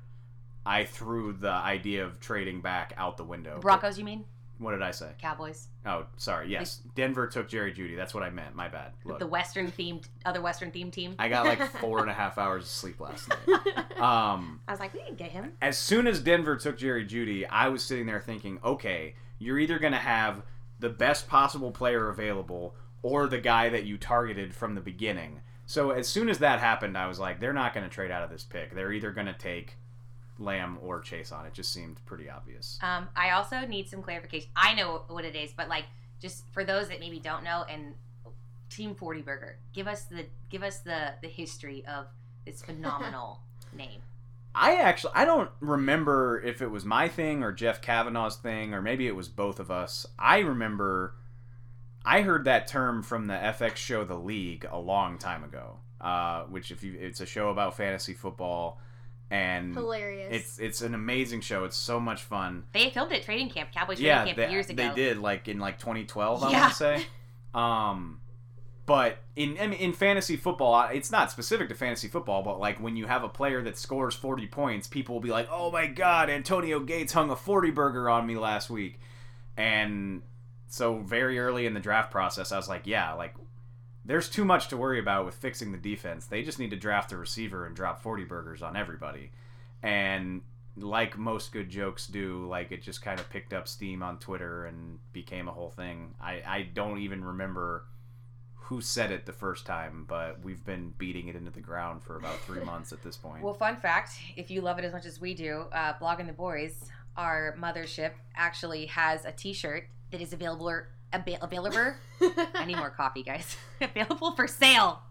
I 0.66 0.86
threw 0.86 1.34
the 1.34 1.52
idea 1.52 2.06
of 2.06 2.20
trading 2.20 2.62
back 2.62 2.94
out 2.98 3.18
the 3.18 3.24
window. 3.24 3.60
Broncos, 3.60 3.98
you 3.98 4.06
mean? 4.06 4.24
What 4.60 4.72
did 4.72 4.82
I 4.82 4.92
say? 4.92 5.08
Cowboys. 5.22 5.70
Oh, 5.86 6.06
sorry. 6.18 6.50
Yes. 6.50 6.82
Denver 6.94 7.28
took 7.28 7.48
Jerry 7.48 7.72
Jeudy. 7.74 7.96
That's 7.96 8.14
what 8.14 8.24
I 8.24 8.30
meant. 8.30 8.56
My 8.56 8.68
bad. 8.68 8.92
Look. 9.06 9.20
The 9.20 9.26
Western 9.28 9.72
themed, 9.72 10.04
other 10.26 10.42
Western 10.42 10.70
themed 10.70 10.92
team. 10.92 11.16
I 11.18 11.30
got 11.30 11.46
like 11.46 11.62
four 11.80 12.02
and 12.02 12.10
a 12.10 12.14
half 12.14 12.38
hours 12.38 12.64
of 12.64 12.70
sleep 12.70 13.00
last 13.00 13.30
night. 13.30 13.40
Um, 14.00 14.62
I 14.66 14.72
was 14.72 14.80
like, 14.80 14.94
we 14.94 15.02
didn't 15.02 15.18
get 15.18 15.32
him. 15.32 15.52
as 15.62 15.78
soon 15.78 16.08
as 16.08 16.22
Denver 16.22 16.56
took 16.56 16.78
Jerry 16.78 17.06
Jeudy, 17.06 17.46
I 17.50 17.68
was 17.68 17.84
sitting 17.84 18.06
there 18.06 18.22
thinking, 18.22 18.58
okay, 18.64 19.16
you're 19.40 19.60
either 19.60 19.78
going 19.78 19.92
to 19.92 20.00
have 20.00 20.42
the 20.80 20.90
best 20.90 21.28
possible 21.28 21.72
player 21.72 22.10
available 22.10 22.76
or 23.02 23.28
the 23.28 23.40
guy 23.40 23.70
that 23.70 23.86
you 23.86 23.98
targeted 23.98 24.54
from 24.54 24.76
the 24.76 24.82
beginning. 24.82 25.42
So 25.66 25.92
as 25.92 26.08
soon 26.08 26.30
as 26.30 26.40
that 26.40 26.60
happened, 26.60 26.98
I 26.98 27.08
was 27.08 27.20
like, 27.20 27.40
they're 27.40 27.54
not 27.54 27.74
going 27.74 27.88
to 27.88 27.94
trade 27.94 28.12
out 28.12 28.24
of 28.24 28.30
this 28.30 28.44
pick. 28.44 28.74
They're 28.74 28.92
either 28.92 29.12
going 29.12 29.28
to 29.28 29.34
take 29.34 29.76
Lamb 30.40 30.80
or 30.82 31.02
Chaisson. 31.02 31.46
It 31.46 31.54
just 31.54 31.72
seemed 31.72 32.04
pretty 32.06 32.30
obvious. 32.30 32.80
Um, 32.82 33.08
I 33.16 33.32
also 33.32 33.66
need 33.68 33.88
some 33.88 34.02
clarification. 34.02 34.50
I 34.56 34.74
know 34.74 35.04
what 35.08 35.26
it 35.26 35.36
is, 35.36 35.52
but 35.56 35.70
like 35.70 35.86
just 36.20 36.44
for 36.52 36.64
those 36.64 36.90
that 36.90 37.00
maybe 37.00 37.20
don't 37.20 37.44
know, 37.44 37.66
and 37.70 37.94
Team 38.70 38.96
Forty 38.96 39.22
Burger, 39.22 39.58
give 39.74 39.88
us 39.88 40.04
the 40.04 40.26
give 40.50 40.64
us 40.64 40.80
the 40.80 41.14
the 41.22 41.28
history 41.28 41.86
of 41.86 42.08
this 42.46 42.62
phenomenal 42.64 43.40
name. 43.74 44.02
I 44.62 44.76
actually 44.76 45.14
I 45.16 45.24
don't 45.26 45.50
remember 45.62 46.42
if 46.42 46.62
it 46.62 46.68
was 46.70 46.84
my 46.86 47.08
thing 47.08 47.44
or 47.44 47.52
Jeff 47.54 47.82
Kavanaugh's 47.82 48.36
thing 48.36 48.74
or 48.74 48.82
maybe 48.82 49.08
it 49.08 49.16
was 49.16 49.30
both 49.30 49.60
of 49.60 49.72
us. 49.72 50.06
I 50.18 50.40
remember 50.40 51.16
I 52.06 52.22
heard 52.22 52.46
that 52.46 52.68
term 52.68 53.02
from 53.04 53.28
the 53.28 53.34
FX 53.36 53.78
show 53.78 54.04
The 54.04 54.16
League 54.18 54.68
a 54.70 54.78
long 54.78 55.18
time 55.18 55.44
ago. 55.44 55.78
Uh, 56.02 56.44
which 56.44 56.72
if 56.72 56.84
you 56.84 56.96
it's 57.00 57.20
a 57.22 57.26
show 57.26 57.50
about 57.50 57.76
fantasy 57.76 58.14
football 58.14 58.80
and 59.32 59.76
Hilarious. 59.76 60.30
it's 60.34 60.60
it's 60.60 60.82
an 60.82 60.94
amazing 60.94 61.42
show. 61.42 61.64
It's 61.66 61.76
so 61.78 62.00
much 62.00 62.22
fun. 62.24 62.64
They 62.74 62.90
filmed 62.90 63.12
it 63.12 63.20
at 63.20 63.24
Trading 63.26 63.50
Camp, 63.50 63.72
Cowboys 63.74 63.98
Trading 63.98 64.06
Yeah, 64.08 64.26
Camp 64.26 64.38
they, 64.38 64.50
years 64.52 64.70
ago. 64.70 64.88
they 64.90 64.96
did 64.96 65.18
like 65.20 65.48
in 65.48 65.60
like 65.60 65.78
2012 65.80 66.44
I 66.44 66.52
Yeah. 66.52 66.60
want 66.62 66.72
to 66.72 66.78
say. 66.78 67.06
Um 67.54 68.22
but 68.90 69.20
in 69.36 69.56
in 69.56 69.94
fantasy 69.94 70.36
football, 70.36 70.90
it's 70.92 71.12
not 71.12 71.30
specific 71.30 71.70
to 71.70 71.76
fantasy 71.76 72.08
football, 72.08 72.42
but 72.42 72.60
like 72.60 72.82
when 72.82 72.96
you 72.96 73.06
have 73.06 73.24
a 73.24 73.30
player 73.30 73.62
that 73.62 73.78
scores 73.78 74.16
40 74.16 74.48
points, 74.48 74.88
people 74.88 75.14
will 75.14 75.22
be 75.22 75.30
like, 75.30 75.48
"Oh 75.52 75.70
my 75.70 75.86
god, 75.86 76.28
Antonio 76.28 76.80
Gates 76.80 77.14
hung 77.14 77.30
a 77.30 77.36
40 77.36 77.70
burger 77.70 78.10
on 78.10 78.26
me 78.26 78.36
last 78.36 78.68
week." 78.68 79.00
And 79.56 80.24
so 80.70 80.98
very 80.98 81.38
early 81.38 81.68
in 81.68 81.76
the 81.76 81.80
draft 81.80 82.10
process, 82.10 82.52
I 82.52 82.58
was 82.58 82.68
like, 82.68 82.88
yeah, 82.88 83.14
like 83.14 83.36
there's 84.04 84.28
too 84.28 84.44
much 84.44 84.70
to 84.70 84.78
worry 84.78 84.98
about 84.98 85.24
with 85.24 85.36
fixing 85.36 85.72
the 85.72 85.78
defense. 85.78 86.26
They 86.26 86.42
just 86.42 86.58
need 86.58 86.72
to 86.72 86.76
draft 86.76 87.12
a 87.12 87.18
receiver 87.18 87.68
and 87.68 87.76
drop 87.76 88.02
40 88.02 88.24
burgers 88.24 88.64
on 88.64 88.76
everybody. 88.76 89.30
And 89.84 90.42
like 90.76 91.16
most 91.16 91.52
good 91.52 91.70
jokes 91.70 92.08
do, 92.08 92.48
like 92.48 92.72
it 92.72 92.82
just 92.82 93.04
kind 93.04 93.20
of 93.20 93.30
picked 93.30 93.54
up 93.54 93.68
steam 93.68 94.02
on 94.02 94.18
Twitter 94.18 94.66
and 94.66 94.98
became 95.14 95.48
a 95.48 95.52
whole 95.52 95.70
thing. 95.70 96.16
I, 96.20 96.42
I 96.44 96.70
don't 96.74 96.98
even 96.98 97.24
remember 97.24 97.84
who 98.70 98.82
said 98.82 99.12
it 99.12 99.26
the 99.26 99.34
first 99.34 99.66
time, 99.66 100.06
but 100.08 100.40
we've 100.44 100.64
been 100.64 100.94
beating 101.00 101.28
it 101.28 101.36
into 101.36 101.50
the 101.50 101.60
ground 101.60 102.04
for 102.04 102.18
about 102.18 102.40
three 102.42 102.64
months 102.64 102.94
at 102.94 103.02
this 103.02 103.18
point. 103.18 103.42
Well, 103.42 103.56
fun 103.56 103.76
fact 103.78 104.12
if 104.38 104.52
you 104.52 104.62
love 104.62 104.78
it 104.78 104.86
as 104.86 104.94
much 104.94 105.08
as 105.08 105.20
we 105.20 105.34
do, 105.34 105.66
uh, 105.72 105.94
Blogging 105.94 106.28
the 106.28 106.34
Boys, 106.34 106.76
our 107.18 107.56
mothership, 107.60 108.12
actually 108.36 108.86
has 108.86 109.26
a 109.26 109.32
t 109.32 109.54
shirt 109.54 109.88
that 110.12 110.22
is 110.22 110.34
available. 110.34 110.84
Available. 111.12 111.96
I 112.22 112.66
need 112.68 112.78
more 112.78 112.92
coffee, 112.92 113.24
guys. 113.24 113.58
available 113.82 114.36
for 114.36 114.46
sale. 114.46 115.02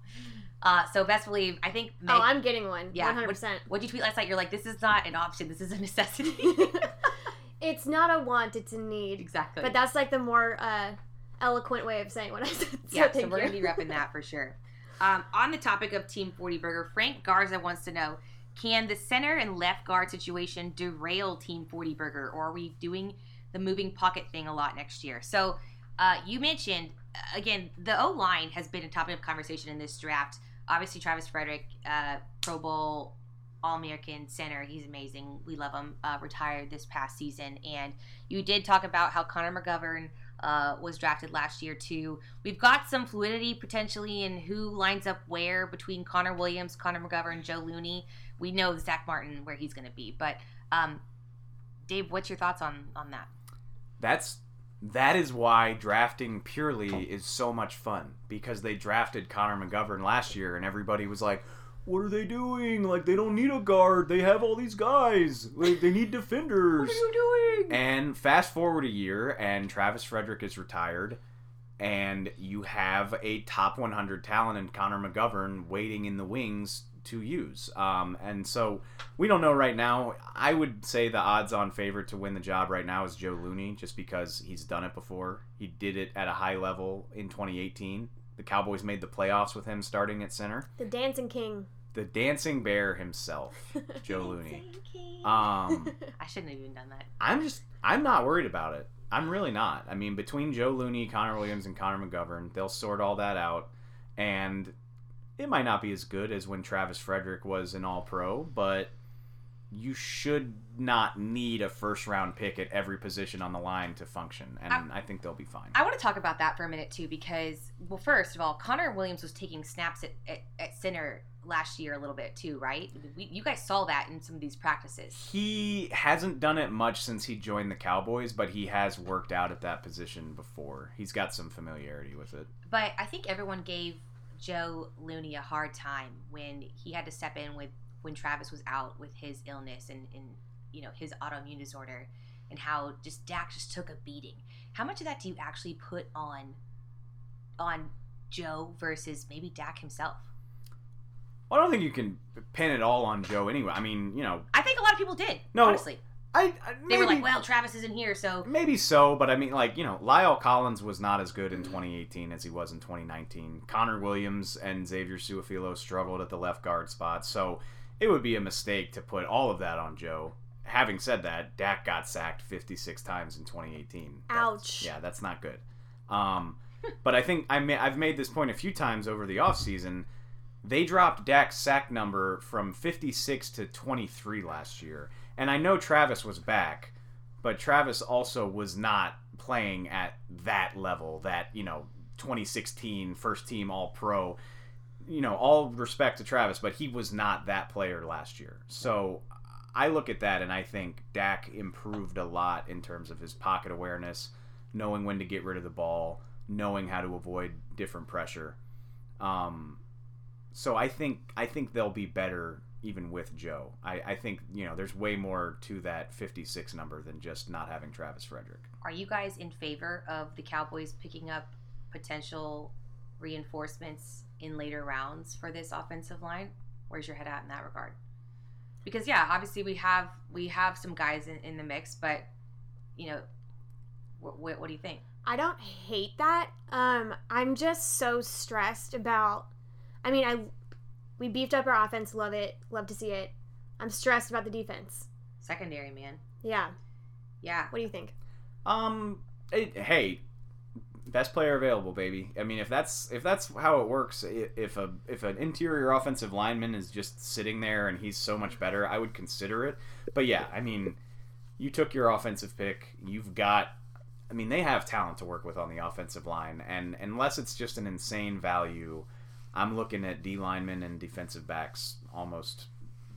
Uh, 0.63 0.85
so 0.93 1.03
best 1.03 1.25
believe, 1.25 1.59
I 1.61 1.71
think. 1.71 1.95
Meg, 2.01 2.15
oh, 2.17 2.23
I'm 2.23 2.41
getting 2.41 2.69
one. 2.69 2.91
Yeah, 2.93 3.07
100. 3.07 3.29
percent 3.29 3.61
What'd 3.67 3.83
you 3.83 3.89
tweet 3.89 4.03
last 4.03 4.17
night? 4.17 4.29
You're 4.29 4.37
like, 4.37 4.53
this 4.53 4.67
is 4.67 4.81
not 4.81 5.05
an 5.05 5.17
option. 5.17 5.49
This 5.49 5.61
is 5.61 5.73
a 5.73 5.79
necessity. 5.81 6.37
it's 7.61 7.87
not 7.87 8.21
a 8.21 8.23
want. 8.23 8.55
It's 8.55 8.73
a 8.73 8.79
need. 8.79 9.19
Exactly. 9.19 9.65
But 9.65 9.73
that's 9.73 9.97
like 9.97 10.13
the 10.13 10.21
more 10.21 10.57
uh, 10.61 10.93
eloquent 11.41 11.87
way 11.87 12.01
of 12.01 12.11
saying 12.11 12.33
what 12.33 12.43
I 12.43 12.47
said. 12.53 12.69
So 12.69 12.79
yeah, 12.91 13.13
so 13.13 13.29
we're 13.29 13.39
gonna 13.41 13.53
be 13.53 13.61
repping 13.61 13.89
that 13.89 14.13
for 14.13 14.23
sure. 14.23 14.57
Um, 15.01 15.25
on 15.33 15.51
the 15.51 15.59
topic 15.59 15.93
of 15.93 16.07
Team 16.09 16.33
40 16.37 16.59
Burger, 16.59 16.91
Frank 16.93 17.23
Garza 17.23 17.59
wants 17.59 17.85
to 17.85 17.93
know: 17.93 18.17
Can 18.61 18.89
the 18.89 18.97
center 18.97 19.37
and 19.37 19.57
left 19.57 19.87
guard 19.87 20.11
situation 20.11 20.73
derail 20.77 21.37
Team 21.37 21.67
40 21.67 21.95
Burger, 21.95 22.31
or 22.31 22.47
are 22.47 22.53
we 22.53 22.71
doing 22.81 23.15
the 23.53 23.59
moving 23.59 23.93
pocket 23.93 24.25
thing 24.33 24.49
a 24.49 24.55
lot 24.55 24.77
next 24.77 25.05
year? 25.05 25.21
So, 25.23 25.57
uh, 25.99 26.17
you 26.27 26.41
mentioned 26.41 26.91
again 27.35 27.71
the 27.79 28.01
O 28.01 28.11
line 28.11 28.51
has 28.51 28.69
been 28.69 28.85
a 28.85 28.89
topic 28.89 29.15
of 29.15 29.23
conversation 29.23 29.71
in 29.71 29.79
this 29.79 29.99
draft 29.99 30.39
obviously 30.69 31.01
Travis 31.01 31.27
Frederick, 31.27 31.67
uh, 31.87 32.17
Pro 32.41 32.59
Bowl 32.59 33.15
All 33.63 33.77
American 33.77 34.29
center. 34.29 34.63
He's 34.63 34.87
amazing. 34.87 35.41
We 35.45 35.57
love 35.57 35.73
him. 35.73 35.97
Uh, 36.05 36.19
retired 36.21 36.71
this 36.71 36.87
past 36.87 37.17
season, 37.17 37.59
and 37.67 37.93
you 38.29 38.43
did 38.43 38.65
talk 38.65 38.85
about 38.85 39.11
how 39.13 39.25
Connor 39.25 39.61
McGovern 39.61 40.11
uh, 40.41 40.77
was 40.81 40.99
drafted 40.99 41.33
last 41.33 41.63
year 41.63 41.75
too. 41.75 42.19
We've 42.45 42.59
got 42.59 42.89
some 42.89 43.07
fluidity 43.07 43.55
potentially 43.55 44.25
in 44.25 44.39
who 44.39 44.71
lines 44.71 45.07
up 45.07 45.21
where 45.27 45.67
between 45.67 46.05
Connor 46.05 46.35
Williams, 46.35 46.77
Connor 46.77 47.01
McGovern, 47.01 47.43
Joe 47.43 47.59
Looney. 47.59 48.07
We 48.39 48.53
know 48.53 48.77
Zack 48.77 49.05
Martin 49.07 49.45
where 49.45 49.57
he's 49.57 49.75
going 49.75 49.87
to 49.87 49.95
be, 49.95 50.15
but 50.17 50.37
um, 50.71 51.01
Dave, 51.87 52.11
what's 52.13 52.29
your 52.29 52.39
thoughts 52.39 52.63
on 52.63 52.89
on 52.95 53.11
that? 53.11 53.29
That's 54.01 54.39
that 54.81 55.17
is 55.17 55.33
why 55.33 55.73
drafting 55.73 56.41
purely 56.41 57.03
is 57.03 57.25
so 57.25 57.53
much 57.53 57.75
fun 57.75 58.15
because 58.29 58.63
they 58.63 58.77
drafted 58.77 59.29
Connor 59.29 59.67
McGovern 59.67 60.05
last 60.05 60.37
year 60.37 60.57
and 60.57 60.65
everybody 60.65 61.07
was 61.07 61.21
like, 61.21 61.43
"What 61.89 62.05
are 62.05 62.09
they 62.09 62.25
doing? 62.25 62.85
Like 62.85 63.05
they 63.05 63.17
don't 63.17 63.35
need 63.35 63.51
a 63.51 63.61
guard. 63.61 64.09
They 64.09 64.21
have 64.21 64.43
all 64.43 64.55
these 64.55 64.75
guys. 64.75 65.49
Like 65.55 65.81
they 65.81 65.91
need 65.91 66.11
defenders." 66.11 66.89
what 66.89 66.91
are 66.91 66.95
you 66.95 67.13
doing? 67.13 67.73
And 67.73 68.17
fast 68.17 68.53
forward 68.55 68.85
a 68.85 68.89
year 68.89 69.37
and 69.39 69.69
Travis 69.69 70.05
Frederick 70.05 70.43
is 70.43 70.57
retired 70.57 71.19
and 71.81 72.31
you 72.37 72.63
have 72.63 73.15
a 73.23 73.41
top 73.43 73.79
100 73.79 74.25
talent 74.25 74.59
in 74.59 74.69
Connor 74.69 74.99
McGovern 74.99 75.69
waiting 75.69 76.07
in 76.07 76.17
the 76.17 76.25
wings 76.25 76.85
to 77.05 77.23
use. 77.23 77.71
Um, 77.77 78.19
and 78.23 78.47
so 78.47 78.83
we 79.17 79.29
don't 79.29 79.41
know 79.41 79.53
right 79.53 79.77
now. 79.77 80.15
I 80.35 80.55
would 80.55 80.85
say 80.85 81.09
the 81.09 81.19
odds 81.19 81.53
on 81.53 81.71
favorite 81.71 82.09
to 82.09 82.17
win 82.17 82.35
the 82.35 82.41
job 82.41 82.71
right 82.71 82.85
now 82.85 83.05
is 83.05 83.17
Joe 83.17 83.39
Looney, 83.41 83.77
just 83.77 83.97
because 83.97 84.43
he's 84.45 84.65
done 84.65 84.85
it 84.85 84.95
before. 84.95 85.43
He 85.59 85.69
did 85.69 85.97
it 85.97 86.11
at 86.17 86.29
a 86.29 86.33
high 86.33 86.57
level 86.57 87.09
in 87.15 87.29
2018. 87.29 88.09
The 88.37 88.43
Cowboys 88.43 88.85
made 88.85 89.01
the 89.01 89.07
playoffs 89.07 89.55
with 89.55 89.65
him 89.65 89.83
starting 89.83 90.23
at 90.23 90.33
center. 90.33 90.69
The 90.77 90.85
Dancing 90.85 91.29
King. 91.29 91.67
The 91.99 92.05
dancing 92.05 92.63
bear 92.63 92.95
himself, 92.95 93.77
Joe 94.05 94.21
Looney. 94.21 94.71
Um, 95.25 95.93
I 96.21 96.27
shouldn't 96.29 96.53
have 96.53 96.61
even 96.61 96.73
done 96.73 96.91
that. 96.91 97.03
I'm 97.21 97.43
just, 97.43 97.63
I'm 97.83 98.05
not 98.05 98.25
worried 98.25 98.47
about 98.47 98.75
it. 98.75 98.89
I'm 99.11 99.29
really 99.29 99.51
not. 99.51 99.85
I 99.91 99.97
mean, 99.97 100.15
between 100.15 100.53
Joe 100.53 100.71
Looney, 100.71 101.09
Connor 101.09 101.37
Williams, 101.37 101.67
and 101.67 101.77
Connor 101.77 102.07
McGovern, 102.07 102.55
they'll 102.55 102.69
sort 102.69 103.01
all 103.01 103.17
that 103.17 103.37
out. 103.37 103.71
And 104.17 104.73
it 105.39 105.49
might 105.49 105.65
not 105.65 105.83
be 105.83 105.91
as 105.91 106.05
good 106.05 106.31
as 106.31 106.47
when 106.47 106.63
Travis 106.63 106.99
Frederick 106.99 107.45
was 107.45 107.75
an 107.75 107.85
All 107.85 108.03
Pro, 108.03 108.45
but 108.45 108.91
you 109.71 109.93
should 109.93 110.55
not 110.79 111.19
need 111.19 111.61
a 111.61 111.69
first 111.69 112.07
round 112.07 112.37
pick 112.37 112.59
at 112.59 112.69
every 112.73 112.99
position 112.99 113.43
on 113.43 113.53
the 113.53 113.59
line 113.59 113.95
to 113.95 114.07
function, 114.07 114.59
and 114.63 114.73
I, 114.73 114.83
I, 114.95 115.01
think 115.01 115.23
they'll 115.23 115.35
be 115.35 115.45
fine. 115.45 115.71
I 115.75 115.83
want 115.83 115.95
to 115.95 116.01
talk 116.01 116.17
about 116.17 116.39
that 116.39 116.57
for 116.57 116.65
a 116.65 116.69
minute 116.69 116.91
too, 116.91 117.09
because 117.09 117.73
well, 117.89 117.99
first 117.99 118.35
of 118.35 118.41
all, 118.41 118.55
Connor 118.55 118.93
Williams 118.93 119.23
was 119.23 119.33
taking 119.33 119.65
snaps 119.65 120.05
at, 120.05 120.13
at, 120.27 120.43
at 120.59 120.75
center 120.75 121.23
last 121.45 121.79
year 121.79 121.95
a 121.95 121.99
little 121.99 122.15
bit 122.15 122.37
too, 122.37 122.59
right? 122.59 122.91
We, 123.17 123.25
you 123.25 123.43
guys 123.43 123.65
saw 123.65 123.85
that 123.87 124.09
in 124.11 124.21
some 124.21 124.35
of 124.35 124.41
these 124.41 124.57
practices. 124.57 125.29
He 125.31 125.89
hasn't 125.93 126.41
done 126.41 126.59
it 126.59 126.71
much 126.71 127.03
since 127.03 127.25
he 127.25 127.37
joined 127.37 127.71
the 127.71 127.77
Cowboys, 127.77 128.33
but 128.33 128.51
he 128.51 128.67
has 128.67 128.99
worked 128.99 129.33
out 129.33 129.51
at 129.51 129.63
that 129.63 129.83
position 129.83 130.35
before. 130.35 130.93
He's 130.97 131.13
got 131.13 131.35
some 131.35 131.51
familiarity 131.51 132.15
with 132.15 132.35
it. 132.35 132.47
But 132.71 132.93
I 132.99 133.07
think 133.07 133.29
everyone 133.29 133.63
gave 133.63 133.97
Joe 134.39 134.89
Looney 135.01 135.35
a 135.35 135.41
hard 135.41 135.75
time 135.75 136.11
when 136.31 136.65
he 136.75 136.93
had 136.93 137.07
to 137.07 137.11
step 137.11 137.37
in 137.37 137.55
with 137.55 137.71
when 138.03 138.15
Travis 138.15 138.51
was 138.51 138.63
out 138.67 138.99
with 138.99 139.15
his 139.15 139.43
illness 139.47 139.89
and, 139.91 140.07
and 140.15 140.25
you 140.73 140.83
know 140.83 140.91
his 140.95 141.13
autoimmune 141.23 141.59
disorder 141.59 142.09
and 142.51 142.59
how 142.59 142.95
just 143.03 143.27
Dak 143.27 143.53
just 143.53 143.73
took 143.73 143.91
a 143.91 143.95
beating. 144.05 144.37
How 144.73 144.85
much 144.85 145.01
of 145.01 145.07
that 145.07 145.21
do 145.21 145.29
you 145.29 145.37
actually 145.39 145.75
put 145.75 146.07
on 146.15 146.55
on 147.59 147.91
Joe 148.31 148.75
versus 148.79 149.27
maybe 149.29 149.51
Dak 149.51 149.79
himself? 149.79 150.17
Well, 151.51 151.59
I 151.59 151.63
don't 151.63 151.71
think 151.71 151.83
you 151.83 151.91
can 151.91 152.19
pin 152.53 152.71
it 152.71 152.83
all 152.83 153.05
on 153.05 153.23
Joe 153.25 153.49
anyway. 153.49 153.73
I 153.75 153.81
mean, 153.81 154.17
you 154.17 154.23
know, 154.23 154.43
I 154.53 154.63
think 154.63 154.79
a 154.79 154.83
lot 154.83 154.93
of 154.93 154.99
people 154.99 155.15
did. 155.15 155.41
No, 155.55 155.65
honestly, 155.65 155.99
I, 156.35 156.55
I 156.65 156.75
maybe, 156.83 156.89
they 156.91 156.97
were 156.99 157.07
like, 157.07 157.23
well, 157.23 157.41
Travis 157.41 157.75
isn't 157.75 157.93
here, 157.93 158.15
so 158.15 158.45
maybe 158.47 158.77
so. 158.77 159.17
But 159.17 159.31
I 159.31 159.37
mean, 159.37 159.51
like 159.51 159.77
you 159.77 159.85
know, 159.85 159.99
La'el 160.03 160.41
Collins 160.41 160.83
was 160.83 161.01
not 161.01 161.21
as 161.21 161.33
good 161.33 161.53
in 161.53 161.63
2018 161.63 162.33
as 162.33 162.43
he 162.43 162.51
was 162.51 162.71
in 162.71 162.81
2019. 162.81 163.63
Connor 163.67 163.99
Williams 163.99 164.57
and 164.57 164.87
Xavier 164.87 165.17
Su'a-Filo 165.17 165.75
struggled 165.75 166.21
at 166.21 166.29
the 166.29 166.39
left 166.39 166.63
guard 166.63 166.91
spot, 166.91 167.25
so 167.25 167.61
it 168.01 168.09
would 168.09 168.23
be 168.23 168.37
a 168.37 168.41
mistake 168.41 168.93
to 168.93 169.01
put 169.01 169.25
all 169.25 169.51
of 169.51 169.59
that 169.59 169.79
on 169.79 169.97
Joe. 169.97 170.35
Having 170.65 170.99
said 170.99 171.23
that, 171.23 171.57
Dak 171.57 171.85
got 171.85 172.09
sacked 172.09 172.43
56 172.43 173.03
times 173.03 173.37
in 173.37 173.45
2018. 173.45 174.23
Ouch. 174.31 174.63
That's, 174.63 174.85
yeah, 174.85 175.01
that's 175.01 175.23
not 175.23 175.41
good. 175.41 175.59
Um, 176.11 176.57
but 177.03 177.15
I 177.15 177.23
think 177.23 177.47
I 177.49 177.59
may, 177.59 177.77
I've 177.77 177.97
made 177.97 178.17
this 178.17 178.29
point 178.29 178.51
a 178.51 178.55
few 178.55 178.73
times 178.73 179.09
over 179.09 179.27
the 179.27 179.39
offseason. 179.39 180.05
They 180.63 180.85
dropped 180.85 181.25
Dak's 181.25 181.57
sack 181.57 181.91
number 181.91 182.41
from 182.41 182.75
56 182.75 183.51
to 183.51 183.67
23 183.67 184.43
last 184.43 184.83
year 184.83 185.11
and 185.39 185.51
I 185.51 185.57
know 185.57 185.79
Travis 185.79 186.25
was 186.25 186.41
back, 186.41 186.93
but 187.43 187.61
Travis 187.61 188.03
also 188.03 188.47
was 188.47 188.77
not 188.77 189.15
playing 189.39 189.89
at 189.89 190.15
that 190.45 190.73
level, 190.77 191.21
that, 191.21 191.47
you 191.53 191.63
know, 191.63 191.87
2016 192.19 193.15
first 193.15 193.47
team 193.47 193.71
all 193.71 193.91
pro. 193.91 194.37
You 195.09 195.21
know, 195.21 195.35
all 195.35 195.71
respect 195.71 196.19
to 196.19 196.25
Travis, 196.25 196.59
but 196.59 196.75
he 196.75 196.89
was 196.89 197.13
not 197.13 197.47
that 197.47 197.71
player 197.71 198.05
last 198.05 198.39
year. 198.39 198.59
So 198.69 199.23
I 199.75 199.89
look 199.89 200.09
at 200.09 200.21
that 200.21 200.43
and 200.43 200.53
I 200.53 200.63
think 200.63 201.05
Dak 201.13 201.51
improved 201.55 202.19
a 202.19 202.25
lot 202.25 202.69
in 202.69 202.83
terms 202.83 203.11
of 203.11 203.21
his 203.21 203.33
pocket 203.33 203.73
awareness, 203.73 204.31
knowing 204.75 205.05
when 205.05 205.19
to 205.19 205.25
get 205.25 205.45
rid 205.45 205.57
of 205.57 205.63
the 205.63 205.71
ball, 205.71 206.21
knowing 206.49 206.89
how 206.89 207.01
to 207.01 207.15
avoid 207.15 207.53
different 207.77 208.07
pressure. 208.07 208.57
Um, 209.21 209.79
so 210.53 210.77
I 210.77 210.89
think 210.89 211.33
I 211.37 211.47
think 211.47 211.73
they'll 211.73 211.91
be 211.91 212.07
better 212.07 212.63
even 212.83 213.11
with 213.11 213.37
Joe. 213.37 213.73
I, 213.83 214.01
I 214.07 214.15
think, 214.15 214.41
you 214.53 214.65
know, 214.65 214.77
there's 214.77 214.95
way 214.95 215.17
more 215.17 215.59
to 215.63 215.81
that 215.81 216.15
56 216.15 216.75
number 216.75 217.03
than 217.03 217.21
just 217.21 217.51
not 217.51 217.69
having 217.69 217.91
Travis 217.91 218.25
Frederick. 218.25 218.61
Are 218.83 218.91
you 218.91 219.07
guys 219.07 219.37
in 219.37 219.51
favor 219.51 220.05
of 220.09 220.35
the 220.37 220.43
Cowboys 220.43 220.93
picking 220.93 221.31
up 221.31 221.49
potential 221.91 222.73
reinforcements 223.21 224.25
in 224.41 224.57
later 224.57 224.85
rounds 224.85 225.35
for 225.35 225.51
this 225.51 225.73
offensive 225.73 226.23
line? 226.23 226.51
Where's 226.89 227.07
your 227.07 227.17
head 227.17 227.27
at 227.27 227.43
in 227.43 227.49
that 227.49 227.65
regard? 227.65 227.93
Because 228.85 229.07
yeah, 229.07 229.27
obviously 229.31 229.63
we 229.63 229.75
have 229.75 230.09
we 230.33 230.49
have 230.49 230.79
some 230.79 230.95
guys 230.95 231.27
in, 231.27 231.37
in 231.39 231.57
the 231.57 231.63
mix, 231.63 231.95
but 231.95 232.21
you 232.97 233.09
know, 233.09 233.21
what, 234.21 234.39
what, 234.39 234.61
what 234.61 234.67
do 234.69 234.73
you 234.73 234.79
think? 234.79 235.01
I 235.27 235.37
don't 235.37 235.61
hate 235.61 236.17
that. 236.19 236.51
Um, 236.73 237.15
I'm 237.29 237.55
just 237.55 237.99
so 237.99 238.21
stressed 238.21 238.95
about. 238.95 239.47
I 240.05 240.11
mean, 240.11 240.25
I 240.25 240.39
we 241.19 241.29
beefed 241.29 241.55
up 241.55 241.67
our 241.67 241.85
offense. 241.85 242.15
Love 242.15 242.33
it. 242.33 242.57
Love 242.71 242.87
to 242.87 242.95
see 242.95 243.11
it. 243.11 243.33
I'm 243.79 243.91
stressed 243.91 244.31
about 244.31 244.45
the 244.45 244.51
defense. 244.51 245.09
Secondary, 245.41 245.91
man. 245.91 246.15
Yeah. 246.43 246.69
Yeah. 247.43 247.67
What 247.71 247.79
do 247.79 247.83
you 247.83 247.89
think? 247.89 248.15
Um. 248.65 249.21
It, 249.53 249.77
hey, 249.77 250.21
best 251.09 251.33
player 251.33 251.57
available, 251.57 251.93
baby. 251.93 252.31
I 252.39 252.45
mean, 252.45 252.59
if 252.59 252.69
that's 252.69 253.11
if 253.11 253.23
that's 253.23 253.53
how 253.55 253.81
it 253.81 253.89
works, 253.89 254.25
if 254.25 254.77
a 254.77 254.91
if 255.07 255.23
an 255.23 255.39
interior 255.39 255.93
offensive 255.93 256.33
lineman 256.33 256.75
is 256.75 256.91
just 256.91 257.25
sitting 257.25 257.61
there 257.61 257.89
and 257.89 257.99
he's 257.99 258.17
so 258.17 258.39
much 258.39 258.61
better, 258.61 258.87
I 258.87 258.99
would 258.99 259.15
consider 259.15 259.67
it. 259.67 259.79
But 260.15 260.27
yeah, 260.27 260.47
I 260.53 260.61
mean, 260.61 260.97
you 261.57 261.71
took 261.71 261.95
your 261.95 262.11
offensive 262.11 262.57
pick. 262.57 262.97
You've 263.05 263.35
got 263.35 263.69
I 264.31 264.35
mean, 264.35 264.51
they 264.51 264.63
have 264.63 264.85
talent 264.85 265.19
to 265.19 265.25
work 265.25 265.45
with 265.45 265.57
on 265.57 265.71
the 265.71 265.85
offensive 265.85 266.27
line, 266.27 266.63
and 266.69 266.97
unless 267.01 267.39
it's 267.39 267.55
just 267.55 267.79
an 267.79 267.87
insane 267.87 268.39
value, 268.39 269.05
I'm 269.55 269.77
looking 269.77 270.05
at 270.05 270.23
D 270.23 270.37
linemen 270.37 270.83
and 270.83 271.01
defensive 271.01 271.47
backs 271.47 271.97
almost 272.13 272.67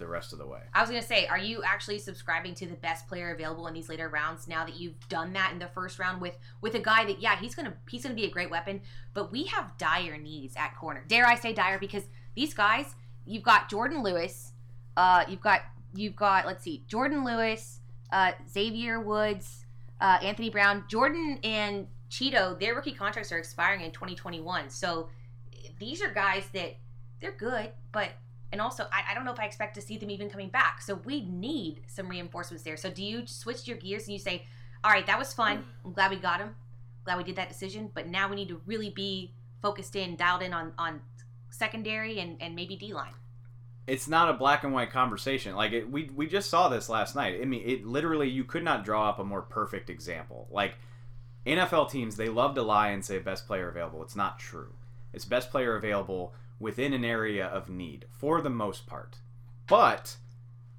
the 0.01 0.07
rest 0.07 0.33
of 0.33 0.39
the 0.39 0.45
way. 0.45 0.59
I 0.73 0.81
was 0.81 0.89
gonna 0.89 1.01
say, 1.01 1.27
are 1.27 1.37
you 1.37 1.63
actually 1.63 1.99
subscribing 1.99 2.53
to 2.55 2.65
the 2.65 2.75
best 2.75 3.07
player 3.07 3.33
available 3.33 3.67
in 3.67 3.73
these 3.73 3.87
later 3.87 4.09
rounds 4.09 4.47
now 4.47 4.65
that 4.65 4.75
you've 4.75 5.07
done 5.07 5.31
that 5.33 5.53
in 5.53 5.59
the 5.59 5.67
first 5.67 5.99
round 5.99 6.21
with 6.21 6.37
with 6.59 6.75
a 6.75 6.79
guy 6.79 7.05
that 7.05 7.21
yeah 7.21 7.39
he's 7.39 7.55
gonna 7.55 7.73
he's 7.89 8.03
gonna 8.03 8.15
be 8.15 8.25
a 8.25 8.29
great 8.29 8.49
weapon, 8.49 8.81
but 9.13 9.31
we 9.31 9.45
have 9.45 9.77
dire 9.77 10.17
needs 10.17 10.55
at 10.57 10.75
corner. 10.75 11.05
Dare 11.07 11.25
I 11.25 11.35
say 11.35 11.53
dire 11.53 11.79
because 11.79 12.03
these 12.35 12.53
guys 12.53 12.95
you've 13.25 13.43
got 13.43 13.69
Jourdan 13.69 14.03
Lewis, 14.03 14.51
uh, 14.97 15.23
you've 15.29 15.41
got 15.41 15.61
you've 15.93 16.15
got 16.15 16.45
let's 16.45 16.63
see 16.63 16.83
Jourdan 16.89 17.23
Lewis, 17.23 17.79
uh, 18.11 18.33
Xavier 18.49 18.99
Woods, 18.99 19.65
uh, 20.01 20.17
Anthony 20.21 20.49
Brown, 20.49 20.83
Jourdan 20.91 21.39
and 21.45 21.87
Chido. 22.09 22.59
Their 22.59 22.75
rookie 22.75 22.93
contracts 22.93 23.31
are 23.31 23.37
expiring 23.37 23.81
in 23.81 23.91
2021, 23.91 24.69
so 24.69 25.09
these 25.79 26.01
are 26.01 26.11
guys 26.11 26.43
that 26.53 26.75
they're 27.21 27.31
good, 27.31 27.69
but 27.91 28.09
and 28.51 28.61
also 28.61 28.85
I, 28.91 29.11
I 29.11 29.13
don't 29.13 29.25
know 29.25 29.31
if 29.31 29.39
I 29.39 29.45
expect 29.45 29.75
to 29.75 29.81
see 29.81 29.97
them 29.97 30.09
even 30.09 30.29
coming 30.29 30.49
back. 30.49 30.81
So 30.81 30.95
we 30.95 31.25
need 31.25 31.81
some 31.87 32.07
reinforcements 32.07 32.63
there. 32.63 32.77
So 32.77 32.89
do 32.89 33.03
you 33.03 33.25
switch 33.25 33.67
your 33.67 33.77
gears 33.77 34.03
and 34.03 34.13
you 34.13 34.19
say, 34.19 34.45
all 34.83 34.91
right, 34.91 35.05
that 35.07 35.17
was 35.19 35.33
fun. 35.33 35.57
Mm-hmm. 35.57 35.87
I'm 35.87 35.93
glad 35.93 36.11
we 36.11 36.17
got 36.17 36.39
him. 36.39 36.55
Glad 37.05 37.17
we 37.17 37.23
did 37.23 37.35
that 37.35 37.49
decision. 37.49 37.89
But 37.93 38.07
now 38.07 38.29
we 38.29 38.35
need 38.35 38.49
to 38.49 38.61
really 38.65 38.89
be 38.89 39.33
focused 39.61 39.95
in, 39.95 40.15
dialed 40.15 40.41
in 40.41 40.53
on 40.53 40.73
on 40.77 41.01
secondary 41.49 42.19
and 42.19 42.37
and 42.41 42.55
maybe 42.55 42.75
D 42.75 42.93
line. 42.93 43.13
It's 43.87 44.07
not 44.07 44.29
a 44.29 44.33
black 44.33 44.63
and 44.63 44.73
white 44.73 44.91
conversation. 44.91 45.55
Like 45.55 45.71
it, 45.71 45.89
we 45.89 46.09
we 46.15 46.27
just 46.27 46.49
saw 46.49 46.69
this 46.69 46.89
last 46.89 47.15
night. 47.15 47.39
I 47.41 47.45
mean, 47.45 47.63
it 47.65 47.85
literally 47.85 48.29
you 48.29 48.43
could 48.43 48.63
not 48.63 48.85
draw 48.85 49.09
up 49.09 49.19
a 49.19 49.23
more 49.23 49.41
perfect 49.41 49.89
example. 49.89 50.47
Like 50.51 50.75
NFL 51.45 51.89
teams, 51.89 52.15
they 52.15 52.29
love 52.29 52.55
to 52.55 52.61
lie 52.61 52.89
and 52.89 53.03
say 53.03 53.17
best 53.19 53.47
player 53.47 53.69
available. 53.69 54.03
It's 54.03 54.15
not 54.15 54.39
true. 54.39 54.73
It's 55.13 55.25
best 55.25 55.51
player 55.51 55.75
available 55.75 56.33
within 56.61 56.93
an 56.93 57.03
area 57.03 57.45
of 57.45 57.69
need 57.69 58.05
for 58.09 58.39
the 58.39 58.49
most 58.49 58.85
part. 58.85 59.17
But 59.67 60.15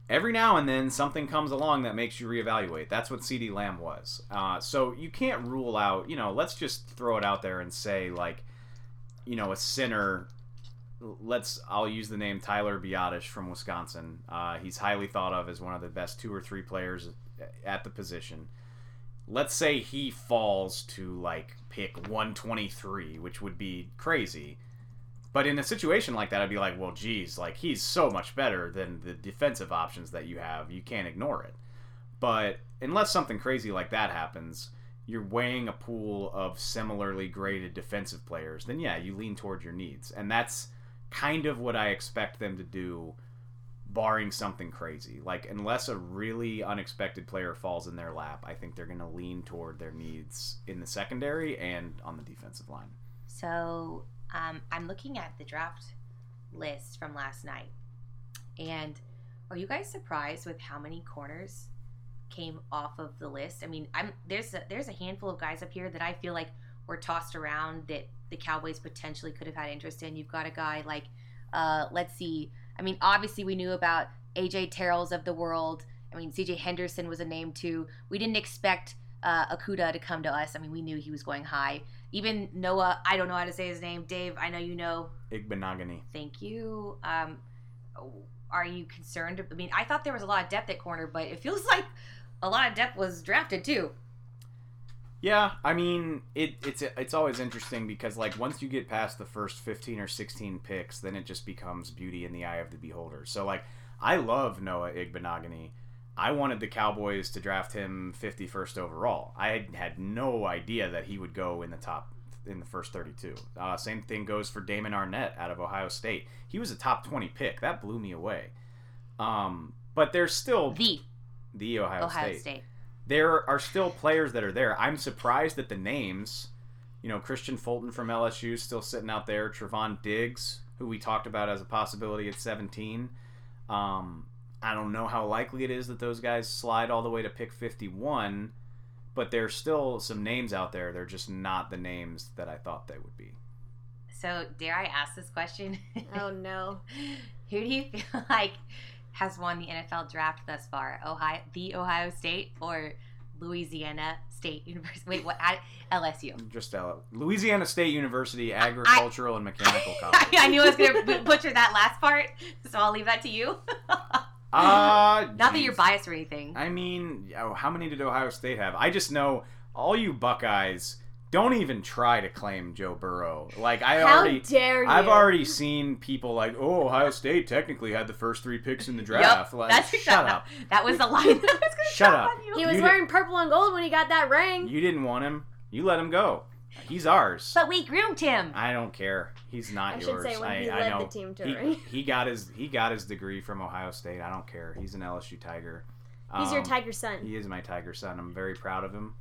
every 0.08 0.32
now 0.32 0.56
and 0.56 0.68
then 0.68 0.90
something 0.90 1.26
comes 1.26 1.50
along 1.50 1.82
that 1.82 1.96
makes 1.96 2.20
you 2.20 2.28
reevaluate. 2.28 2.88
That's 2.88 3.10
what 3.10 3.20
CeeDee 3.20 3.52
Lamb 3.52 3.78
was. 3.78 4.22
Uh, 4.30 4.60
so 4.60 4.92
you 4.92 5.10
can't 5.10 5.46
rule 5.46 5.76
out, 5.76 6.08
you 6.08 6.16
know, 6.16 6.32
let's 6.32 6.54
just 6.54 6.88
throw 6.90 7.16
it 7.16 7.24
out 7.24 7.42
there 7.42 7.60
and 7.60 7.72
say, 7.72 8.10
like, 8.10 8.44
you 9.26 9.36
know, 9.36 9.52
a 9.52 9.56
sinner. 9.56 10.28
Let's, 11.00 11.60
I'll 11.68 11.88
use 11.88 12.08
the 12.08 12.16
name 12.16 12.38
Tyler 12.38 12.78
Biadasz 12.78 13.24
from 13.24 13.50
Wisconsin. 13.50 14.20
Uh, 14.28 14.58
he's 14.58 14.76
highly 14.76 15.08
thought 15.08 15.32
of 15.32 15.48
as 15.48 15.60
one 15.60 15.74
of 15.74 15.80
the 15.80 15.88
best 15.88 16.20
two 16.20 16.32
or 16.32 16.40
three 16.40 16.62
players 16.62 17.08
at 17.66 17.82
the 17.82 17.90
position. 17.90 18.46
Let's 19.26 19.54
say 19.54 19.80
he 19.80 20.10
falls 20.10 20.82
to 20.82 21.20
like 21.20 21.56
pick 21.70 21.96
123, 22.08 23.18
which 23.18 23.42
would 23.42 23.58
be 23.58 23.90
crazy 23.96 24.58
but 25.32 25.46
in 25.46 25.58
a 25.58 25.62
situation 25.62 26.14
like 26.14 26.30
that, 26.30 26.42
I'd 26.42 26.50
be 26.50 26.58
like, 26.58 26.78
well, 26.78 26.92
geez, 26.92 27.38
like 27.38 27.56
he's 27.56 27.82
so 27.82 28.10
much 28.10 28.34
better 28.34 28.70
than 28.70 29.00
the 29.04 29.14
defensive 29.14 29.72
options 29.72 30.10
that 30.10 30.26
you 30.26 30.38
have. 30.38 30.70
You 30.70 30.82
can't 30.82 31.08
ignore 31.08 31.42
it. 31.42 31.54
But 32.20 32.58
unless 32.80 33.10
something 33.10 33.38
crazy 33.38 33.72
like 33.72 33.90
that 33.90 34.10
happens, 34.10 34.70
you're 35.06 35.24
weighing 35.24 35.68
a 35.68 35.72
pool 35.72 36.30
of 36.32 36.60
similarly 36.60 37.28
graded 37.28 37.74
defensive 37.74 38.24
players, 38.26 38.64
then 38.64 38.78
yeah, 38.78 38.96
you 38.96 39.16
lean 39.16 39.34
toward 39.34 39.64
your 39.64 39.72
needs. 39.72 40.10
And 40.10 40.30
that's 40.30 40.68
kind 41.10 41.46
of 41.46 41.58
what 41.58 41.76
I 41.76 41.88
expect 41.88 42.38
them 42.38 42.56
to 42.58 42.62
do, 42.62 43.14
barring 43.86 44.30
something 44.30 44.70
crazy. 44.70 45.20
Like, 45.24 45.50
unless 45.50 45.88
a 45.88 45.96
really 45.96 46.62
unexpected 46.62 47.26
player 47.26 47.54
falls 47.54 47.86
in 47.88 47.96
their 47.96 48.12
lap, 48.12 48.44
I 48.46 48.54
think 48.54 48.74
they're 48.74 48.86
going 48.86 48.98
to 49.00 49.06
lean 49.06 49.42
toward 49.42 49.78
their 49.78 49.90
needs 49.90 50.58
in 50.66 50.78
the 50.78 50.86
secondary 50.86 51.58
and 51.58 51.94
on 52.04 52.16
the 52.16 52.22
defensive 52.22 52.68
line. 52.68 52.90
So 53.26 54.04
um, 54.32 54.60
I'm 54.70 54.86
looking 54.86 55.18
at 55.18 55.32
the 55.38 55.44
draft 55.44 55.84
list 56.52 56.98
from 56.98 57.14
last 57.14 57.44
night, 57.44 57.70
and 58.58 59.00
are 59.50 59.56
you 59.56 59.66
guys 59.66 59.90
surprised 59.90 60.46
with 60.46 60.60
how 60.60 60.78
many 60.78 61.02
corners 61.06 61.68
came 62.30 62.60
off 62.70 62.98
of 62.98 63.18
the 63.18 63.28
list? 63.28 63.62
I 63.62 63.66
mean, 63.66 63.86
I'm 63.94 64.12
there's 64.28 64.54
a, 64.54 64.62
there's 64.68 64.88
a 64.88 64.92
handful 64.92 65.30
of 65.30 65.38
guys 65.38 65.62
up 65.62 65.72
here 65.72 65.90
that 65.90 66.02
I 66.02 66.14
feel 66.14 66.34
like 66.34 66.48
were 66.86 66.96
tossed 66.96 67.36
around 67.36 67.84
that 67.88 68.08
the 68.30 68.36
Cowboys 68.36 68.78
potentially 68.78 69.32
could 69.32 69.46
have 69.46 69.56
had 69.56 69.70
interest 69.70 70.02
in. 70.02 70.16
You've 70.16 70.28
got 70.28 70.46
a 70.46 70.50
guy 70.50 70.82
like, 70.86 71.04
uh, 71.52 71.86
let's 71.92 72.16
see. 72.16 72.50
I 72.78 72.82
mean, 72.82 72.96
obviously 73.00 73.44
we 73.44 73.54
knew 73.54 73.72
about 73.72 74.08
AJ 74.36 74.70
Terrells 74.70 75.12
of 75.12 75.24
the 75.24 75.34
world. 75.34 75.84
I 76.12 76.16
mean, 76.16 76.32
CJ 76.32 76.56
Henderson 76.56 77.08
was 77.08 77.20
a 77.20 77.24
name 77.24 77.52
too. 77.52 77.86
We 78.08 78.18
didn't 78.18 78.36
expect 78.36 78.94
uh, 79.22 79.54
Okudah 79.54 79.92
to 79.92 79.98
come 79.98 80.22
to 80.22 80.34
us. 80.34 80.56
I 80.56 80.58
mean, 80.58 80.72
we 80.72 80.82
knew 80.82 80.96
he 80.96 81.10
was 81.10 81.22
going 81.22 81.44
high. 81.44 81.82
Even 82.12 82.48
Noah, 82.52 83.00
I 83.06 83.16
don't 83.16 83.28
know 83.28 83.34
how 83.34 83.44
to 83.44 83.52
say 83.52 83.68
his 83.68 83.80
name. 83.80 84.04
Dave, 84.06 84.34
I 84.38 84.50
know 84.50 84.58
you 84.58 84.76
know. 84.76 85.08
Igbinoghene. 85.32 86.00
Thank 86.12 86.42
you. 86.42 86.98
Um, 87.02 87.38
are 88.50 88.66
you 88.66 88.84
concerned? 88.84 89.44
I 89.50 89.54
mean, 89.54 89.70
I 89.74 89.84
thought 89.84 90.04
there 90.04 90.12
was 90.12 90.22
a 90.22 90.26
lot 90.26 90.44
of 90.44 90.50
depth 90.50 90.68
at 90.70 90.78
corner, 90.78 91.06
but 91.06 91.22
it 91.22 91.40
feels 91.40 91.64
like 91.70 91.84
a 92.42 92.48
lot 92.48 92.68
of 92.68 92.74
depth 92.74 92.96
was 92.96 93.22
drafted 93.22 93.64
too. 93.64 93.90
Yeah, 95.22 95.52
I 95.64 95.72
mean, 95.72 96.22
it, 96.34 96.54
it's 96.66 96.82
it's 96.82 97.14
always 97.14 97.38
interesting 97.38 97.86
because 97.86 98.16
like 98.16 98.36
once 98.38 98.60
you 98.60 98.68
get 98.68 98.88
past 98.88 99.18
the 99.18 99.24
first 99.24 99.60
fifteen 99.60 100.00
or 100.00 100.08
sixteen 100.08 100.58
picks, 100.58 100.98
then 100.98 101.14
it 101.14 101.26
just 101.26 101.46
becomes 101.46 101.92
beauty 101.92 102.24
in 102.24 102.32
the 102.32 102.44
eye 102.44 102.56
of 102.56 102.72
the 102.72 102.76
beholder. 102.76 103.24
So 103.24 103.46
like, 103.46 103.62
I 104.00 104.16
love 104.16 104.60
Noah 104.60 104.90
Igbinoghene. 104.90 105.70
I 106.16 106.32
wanted 106.32 106.60
the 106.60 106.66
Cowboys 106.66 107.30
to 107.30 107.40
draft 107.40 107.72
him 107.72 108.14
51st 108.20 108.78
overall. 108.78 109.32
I 109.36 109.66
had 109.72 109.98
no 109.98 110.46
idea 110.46 110.90
that 110.90 111.04
he 111.04 111.18
would 111.18 111.32
go 111.32 111.62
in 111.62 111.70
the 111.70 111.76
top 111.76 112.12
in 112.46 112.60
the 112.60 112.66
first 112.66 112.92
32. 112.92 113.34
Uh, 113.56 113.76
same 113.76 114.02
thing 114.02 114.24
goes 114.24 114.50
for 114.50 114.60
Damon 114.60 114.92
Arnette 114.92 115.38
out 115.38 115.50
of 115.50 115.60
Ohio 115.60 115.88
State. 115.88 116.26
He 116.48 116.58
was 116.58 116.70
a 116.70 116.76
top 116.76 117.06
20 117.06 117.28
pick. 117.28 117.60
That 117.60 117.80
blew 117.80 117.98
me 117.98 118.12
away. 118.12 118.50
Um, 119.18 119.72
but 119.94 120.12
there's 120.12 120.34
still 120.34 120.72
the 120.72 121.00
the 121.54 121.78
Ohio, 121.78 122.04
Ohio 122.04 122.28
State. 122.28 122.40
State. 122.40 122.62
There 123.06 123.48
are 123.48 123.58
still 123.58 123.90
players 123.90 124.32
that 124.32 124.44
are 124.44 124.52
there. 124.52 124.78
I'm 124.80 124.96
surprised 124.96 125.58
at 125.58 125.68
the 125.68 125.76
names. 125.76 126.48
You 127.02 127.08
know, 127.08 127.18
Kristian 127.18 127.58
Fulton 127.58 127.90
from 127.90 128.08
LSU 128.08 128.52
is 128.52 128.62
still 128.62 128.82
sitting 128.82 129.10
out 129.10 129.26
there. 129.26 129.50
Trevon 129.50 130.00
Diggs, 130.02 130.60
who 130.78 130.86
we 130.86 130.98
talked 130.98 131.26
about 131.26 131.48
as 131.48 131.60
a 131.60 131.64
possibility 131.64 132.28
at 132.28 132.38
17. 132.38 133.08
Um, 133.68 134.26
I 134.62 134.74
don't 134.74 134.92
know 134.92 135.06
how 135.06 135.26
likely 135.26 135.64
it 135.64 135.70
is 135.70 135.88
that 135.88 135.98
those 135.98 136.20
guys 136.20 136.48
slide 136.48 136.90
all 136.90 137.02
the 137.02 137.10
way 137.10 137.22
to 137.22 137.28
pick 137.28 137.52
51, 137.52 138.52
but 139.14 139.30
there's 139.30 139.54
still 139.54 139.98
some 139.98 140.22
names 140.22 140.52
out 140.52 140.72
there. 140.72 140.92
They're 140.92 141.04
just 141.04 141.28
not 141.28 141.70
the 141.70 141.76
names 141.76 142.30
that 142.36 142.48
I 142.48 142.56
thought 142.56 142.86
they 142.88 142.98
would 142.98 143.16
be. 143.16 143.32
So, 144.20 144.46
dare 144.58 144.76
I 144.76 144.84
ask 144.84 145.14
this 145.16 145.28
question? 145.30 145.78
Oh 146.14 146.30
no. 146.30 146.80
Who 147.50 147.60
do 147.60 147.66
you 147.66 147.84
feel 147.84 148.24
like 148.30 148.52
has 149.12 149.38
won 149.38 149.58
the 149.58 149.66
NFL 149.66 150.10
draft 150.10 150.46
thus 150.46 150.66
far? 150.66 151.00
Ohio, 151.04 151.40
the 151.52 151.74
Ohio 151.74 152.10
State 152.10 152.52
or 152.60 152.92
Louisiana 153.40 154.16
State 154.30 154.66
University? 154.66 155.08
Wait, 155.08 155.24
what? 155.24 155.36
I, 155.40 155.58
LSU. 155.90 156.48
Just 156.50 156.74
uh, 156.74 156.94
Louisiana 157.12 157.66
State 157.66 157.92
University 157.92 158.54
Agricultural 158.54 159.36
and 159.36 159.44
Mechanical 159.44 159.94
College. 160.00 160.28
I 160.38 160.48
knew 160.48 160.62
I 160.62 160.66
was 160.66 160.76
going 160.76 161.04
to 161.04 161.18
butcher 161.24 161.52
that 161.52 161.72
last 161.74 162.00
part, 162.00 162.26
so 162.70 162.78
I'll 162.78 162.92
leave 162.92 163.06
that 163.06 163.22
to 163.22 163.28
you. 163.28 163.56
Uh, 164.52 165.26
Not 165.36 165.52
that 165.52 165.60
you're 165.60 165.74
biased 165.74 166.06
or 166.08 166.12
anything. 166.12 166.54
I 166.56 166.68
mean, 166.68 167.32
oh, 167.38 167.54
how 167.54 167.70
many 167.70 167.88
did 167.88 168.00
Ohio 168.00 168.30
State 168.30 168.58
have? 168.58 168.74
I 168.76 168.90
just 168.90 169.10
know 169.12 169.44
all 169.74 169.96
you 169.96 170.12
Buckeyes 170.12 170.96
don't 171.30 171.54
even 171.54 171.80
try 171.80 172.20
to 172.20 172.28
claim 172.28 172.74
Joe 172.74 172.94
Burrow. 172.94 173.48
Like 173.56 173.80
I 173.82 174.00
How 174.02 174.18
already, 174.18 174.40
dare 174.40 174.84
you? 174.84 174.90
I've 174.90 175.08
already 175.08 175.46
seen 175.46 175.96
people 175.96 176.34
like, 176.34 176.54
oh, 176.60 176.86
Ohio 176.86 177.08
State 177.08 177.46
technically 177.46 177.92
had 177.92 178.06
the 178.06 178.12
first 178.12 178.42
three 178.42 178.58
picks 178.58 178.86
in 178.88 178.98
the 178.98 179.02
draft. 179.02 179.52
Yep, 179.52 179.58
like, 179.58 179.70
that's 179.70 179.96
shut 179.98 180.26
up. 180.26 180.46
That 180.70 180.84
was 180.84 180.98
the 180.98 181.06
line 181.06 181.24
that 181.28 181.34
I 181.34 181.38
was 181.38 181.40
going 181.40 181.58
to 181.88 181.94
Shut 181.94 182.12
up. 182.14 182.30
on 182.30 182.44
you. 182.44 182.56
He 182.58 182.66
was 182.66 182.76
You 182.76 182.82
wearing 182.82 183.06
purple 183.06 183.38
and 183.38 183.50
gold 183.50 183.72
when 183.72 183.82
he 183.82 183.88
got 183.88 184.10
that 184.10 184.28
ring. 184.28 184.68
You 184.68 184.82
didn't 184.82 185.04
want 185.04 185.24
him. 185.24 185.46
You 185.70 185.84
let 185.84 185.98
him 185.98 186.10
go. 186.10 186.42
He's 186.88 187.06
ours. 187.06 187.52
But 187.54 187.68
we 187.68 187.84
groomed 187.84 188.18
him. 188.20 188.52
I 188.54 188.72
don't 188.72 188.92
care. 188.92 189.32
He's 189.50 189.72
not 189.72 189.96
I 189.96 189.98
should 189.98 190.08
yours. 190.08 190.24
say 190.24 190.36
when 190.38 190.50
I, 190.50 190.62
he 190.62 190.70
I 190.70 190.80
led 190.80 190.90
know. 190.90 190.98
the 191.00 191.06
team 191.08 191.34
to 191.36 191.42
a 191.42 191.46
he, 191.46 191.54
ring. 191.54 191.76
he 191.90 192.02
got 192.02 192.26
his 192.26 192.50
he 192.56 192.66
got 192.68 192.92
his 192.92 193.04
degree 193.04 193.40
from 193.40 193.60
Ohio 193.62 193.90
State. 193.90 194.20
I 194.20 194.30
don't 194.30 194.46
care. 194.46 194.76
He's 194.78 194.94
an 194.94 195.00
LSU 195.00 195.38
Tiger. 195.40 195.84
He's 196.36 196.50
your 196.50 196.60
Um, 196.60 196.66
tiger 196.66 196.92
son. 196.92 197.18
He 197.22 197.36
is 197.36 197.46
my 197.46 197.60
Tiger 197.60 197.92
son. 197.92 198.18
I'm 198.18 198.32
very 198.32 198.54
proud 198.54 198.84
of 198.84 198.92
him. 198.94 199.14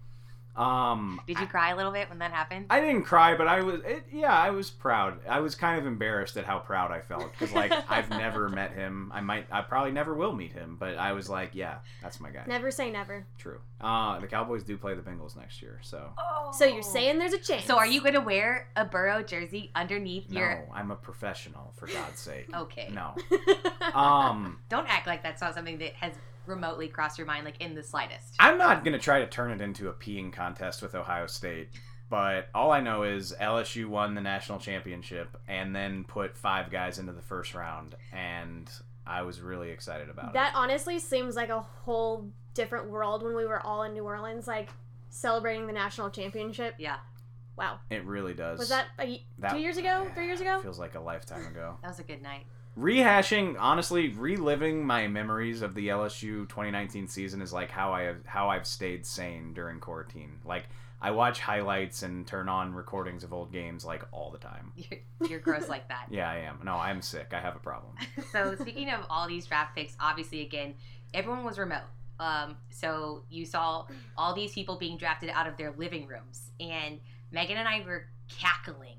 Um, 0.55 1.21
Did 1.27 1.39
you 1.39 1.47
cry 1.47 1.71
a 1.71 1.75
little 1.75 1.91
bit 1.91 2.09
when 2.09 2.19
that 2.19 2.31
happened? 2.31 2.65
I 2.69 2.81
didn't 2.81 3.03
cry, 3.03 3.35
but 3.35 3.47
I 3.47 3.61
was. 3.61 3.81
It, 3.85 4.05
yeah, 4.11 4.37
I 4.37 4.49
was 4.49 4.69
proud. 4.69 5.19
I 5.27 5.39
was 5.39 5.55
kind 5.55 5.79
of 5.79 5.87
embarrassed 5.87 6.35
at 6.37 6.45
how 6.45 6.59
proud 6.59 6.91
I 6.91 6.99
felt 6.99 7.31
because, 7.31 7.53
like, 7.53 7.71
I've 7.89 8.09
never 8.09 8.49
met 8.49 8.73
him. 8.73 9.11
I 9.13 9.21
might. 9.21 9.47
I 9.51 9.61
probably 9.61 9.91
never 9.91 10.13
will 10.13 10.33
meet 10.33 10.51
him. 10.51 10.77
But 10.79 10.97
I 10.97 11.13
was 11.13 11.29
like, 11.29 11.51
yeah, 11.53 11.77
that's 12.01 12.19
my 12.19 12.29
guy. 12.29 12.43
Never 12.47 12.69
say 12.69 12.91
never. 12.91 13.25
True. 13.37 13.59
Uh, 13.79 14.19
the 14.19 14.27
Cowboys 14.27 14.63
do 14.63 14.77
play 14.77 14.93
the 14.93 15.01
Bengals 15.01 15.35
next 15.35 15.61
year, 15.61 15.79
so 15.81 16.09
So 16.53 16.65
you're 16.65 16.83
saying 16.83 17.17
there's 17.17 17.33
a 17.33 17.39
chance. 17.39 17.65
So 17.65 17.77
are 17.77 17.87
you 17.87 18.01
going 18.01 18.13
to 18.13 18.21
wear 18.21 18.67
a 18.75 18.85
Burrow 18.85 19.23
jersey 19.23 19.71
underneath 19.73 20.29
no, 20.29 20.39
your? 20.39 20.67
I'm 20.73 20.91
a 20.91 20.95
professional 20.95 21.73
for 21.75 21.87
God's 21.87 22.19
sake. 22.19 22.49
Okay. 22.61 22.89
No. 22.93 23.15
Um. 23.93 24.59
Don't 24.69 24.87
act 24.87 25.07
like 25.07 25.23
that's 25.23 25.41
not 25.41 25.53
something 25.53 25.77
that 25.79 25.93
has 25.93 26.13
remotely 26.45 26.87
cross 26.87 27.17
your 27.17 27.27
mind, 27.27 27.45
like 27.45 27.59
in 27.61 27.75
the 27.75 27.83
slightest? 27.83 28.35
I'm 28.39 28.57
not 28.57 28.83
gonna 28.83 28.99
try 28.99 29.19
to 29.19 29.27
turn 29.27 29.51
it 29.51 29.61
into 29.61 29.89
a 29.89 29.93
peeing 29.93 30.31
contest 30.33 30.81
with 30.81 30.95
Ohio 30.95 31.27
State, 31.27 31.69
but 32.09 32.49
all 32.53 32.71
I 32.71 32.81
know 32.81 33.03
is 33.03 33.33
LSU 33.39 33.87
won 33.87 34.15
the 34.15 34.21
national 34.21 34.59
championship 34.59 35.37
and 35.47 35.75
then 35.75 36.03
put 36.03 36.37
five 36.37 36.69
guys 36.71 36.99
into 36.99 37.13
the 37.13 37.21
first 37.21 37.53
round, 37.53 37.95
and 38.13 38.69
I 39.07 39.21
was 39.23 39.41
really 39.41 39.69
excited 39.71 40.09
about 40.09 40.33
That 40.33 40.53
honestly 40.55 40.99
seems 40.99 41.35
like 41.35 41.49
a 41.49 41.61
whole 41.61 42.29
different 42.53 42.89
world 42.89 43.23
when 43.23 43.35
we 43.35 43.45
were 43.45 43.59
all 43.65 43.83
in 43.83 43.93
New 43.93 44.03
Orleans, 44.03 44.47
like 44.47 44.69
celebrating 45.09 45.67
the 45.67 45.73
national 45.73 46.09
championship. 46.09 46.75
Yeah, 46.77 46.97
Wow. 47.57 47.79
it. 47.89 47.97
It 47.97 48.05
really 48.05 48.33
does. 48.33 48.59
Was 48.59 48.69
that 48.69 48.87
a, 48.99 49.05
y- 49.05 49.21
That- 49.39 49.51
two 49.51 49.59
years 49.59 49.77
ago? 49.77 50.07
Three 50.15 50.25
years 50.27 50.41
ago? 50.41 50.59
Feels 50.61 50.79
like 50.79 50.95
a 50.95 50.99
lifetime 50.99 51.45
ago. 51.47 51.77
that 51.81 51.87
was 51.89 51.99
a 51.99 52.03
good 52.03 52.21
night. 52.21 52.45
Rehashing, 52.77 53.57
honestly, 53.59 54.09
reliving 54.09 54.85
my 54.85 55.07
memories 55.07 55.61
of 55.61 55.75
the 55.75 55.89
LSU 55.89 56.47
2019 56.47 57.07
season 57.07 57.41
is 57.41 57.51
like 57.51 57.69
how 57.69 57.91
I 57.91 58.03
have 58.03 58.25
how 58.25 58.49
I've 58.49 58.65
stayed 58.65 59.05
sane 59.05 59.53
during 59.53 59.79
quarantine. 59.79 60.39
Like 60.45 60.65
I 61.01 61.11
watch 61.11 61.39
highlights 61.39 62.03
and 62.03 62.25
turn 62.25 62.47
on 62.47 62.73
recordings 62.73 63.25
of 63.25 63.33
old 63.33 63.51
games 63.51 63.83
like 63.83 64.03
all 64.11 64.31
the 64.31 64.37
time. 64.37 64.71
You're, 64.75 65.29
you're 65.29 65.39
gross 65.39 65.67
like 65.67 65.89
that. 65.89 66.07
Yeah, 66.09 66.29
I 66.29 66.37
am. 66.37 66.59
No, 66.63 66.75
I'm 66.75 67.01
sick. 67.01 67.33
I 67.33 67.41
have 67.41 67.57
a 67.57 67.59
problem. 67.59 67.93
so 68.31 68.55
speaking 68.55 68.89
of 68.89 69.05
all 69.09 69.27
these 69.27 69.45
draft 69.47 69.75
picks, 69.75 69.97
obviously 69.99 70.41
again, 70.41 70.75
everyone 71.13 71.43
was 71.43 71.59
remote. 71.59 71.89
Um, 72.21 72.55
so 72.69 73.23
you 73.29 73.45
saw 73.45 73.85
all 74.15 74.33
these 74.35 74.53
people 74.53 74.77
being 74.77 74.95
drafted 74.95 75.29
out 75.31 75.47
of 75.47 75.57
their 75.57 75.73
living 75.75 76.05
rooms, 76.05 76.51
and 76.59 76.99
Megan 77.31 77.57
and 77.57 77.67
I 77.67 77.81
were 77.81 78.05
cackling 78.29 78.97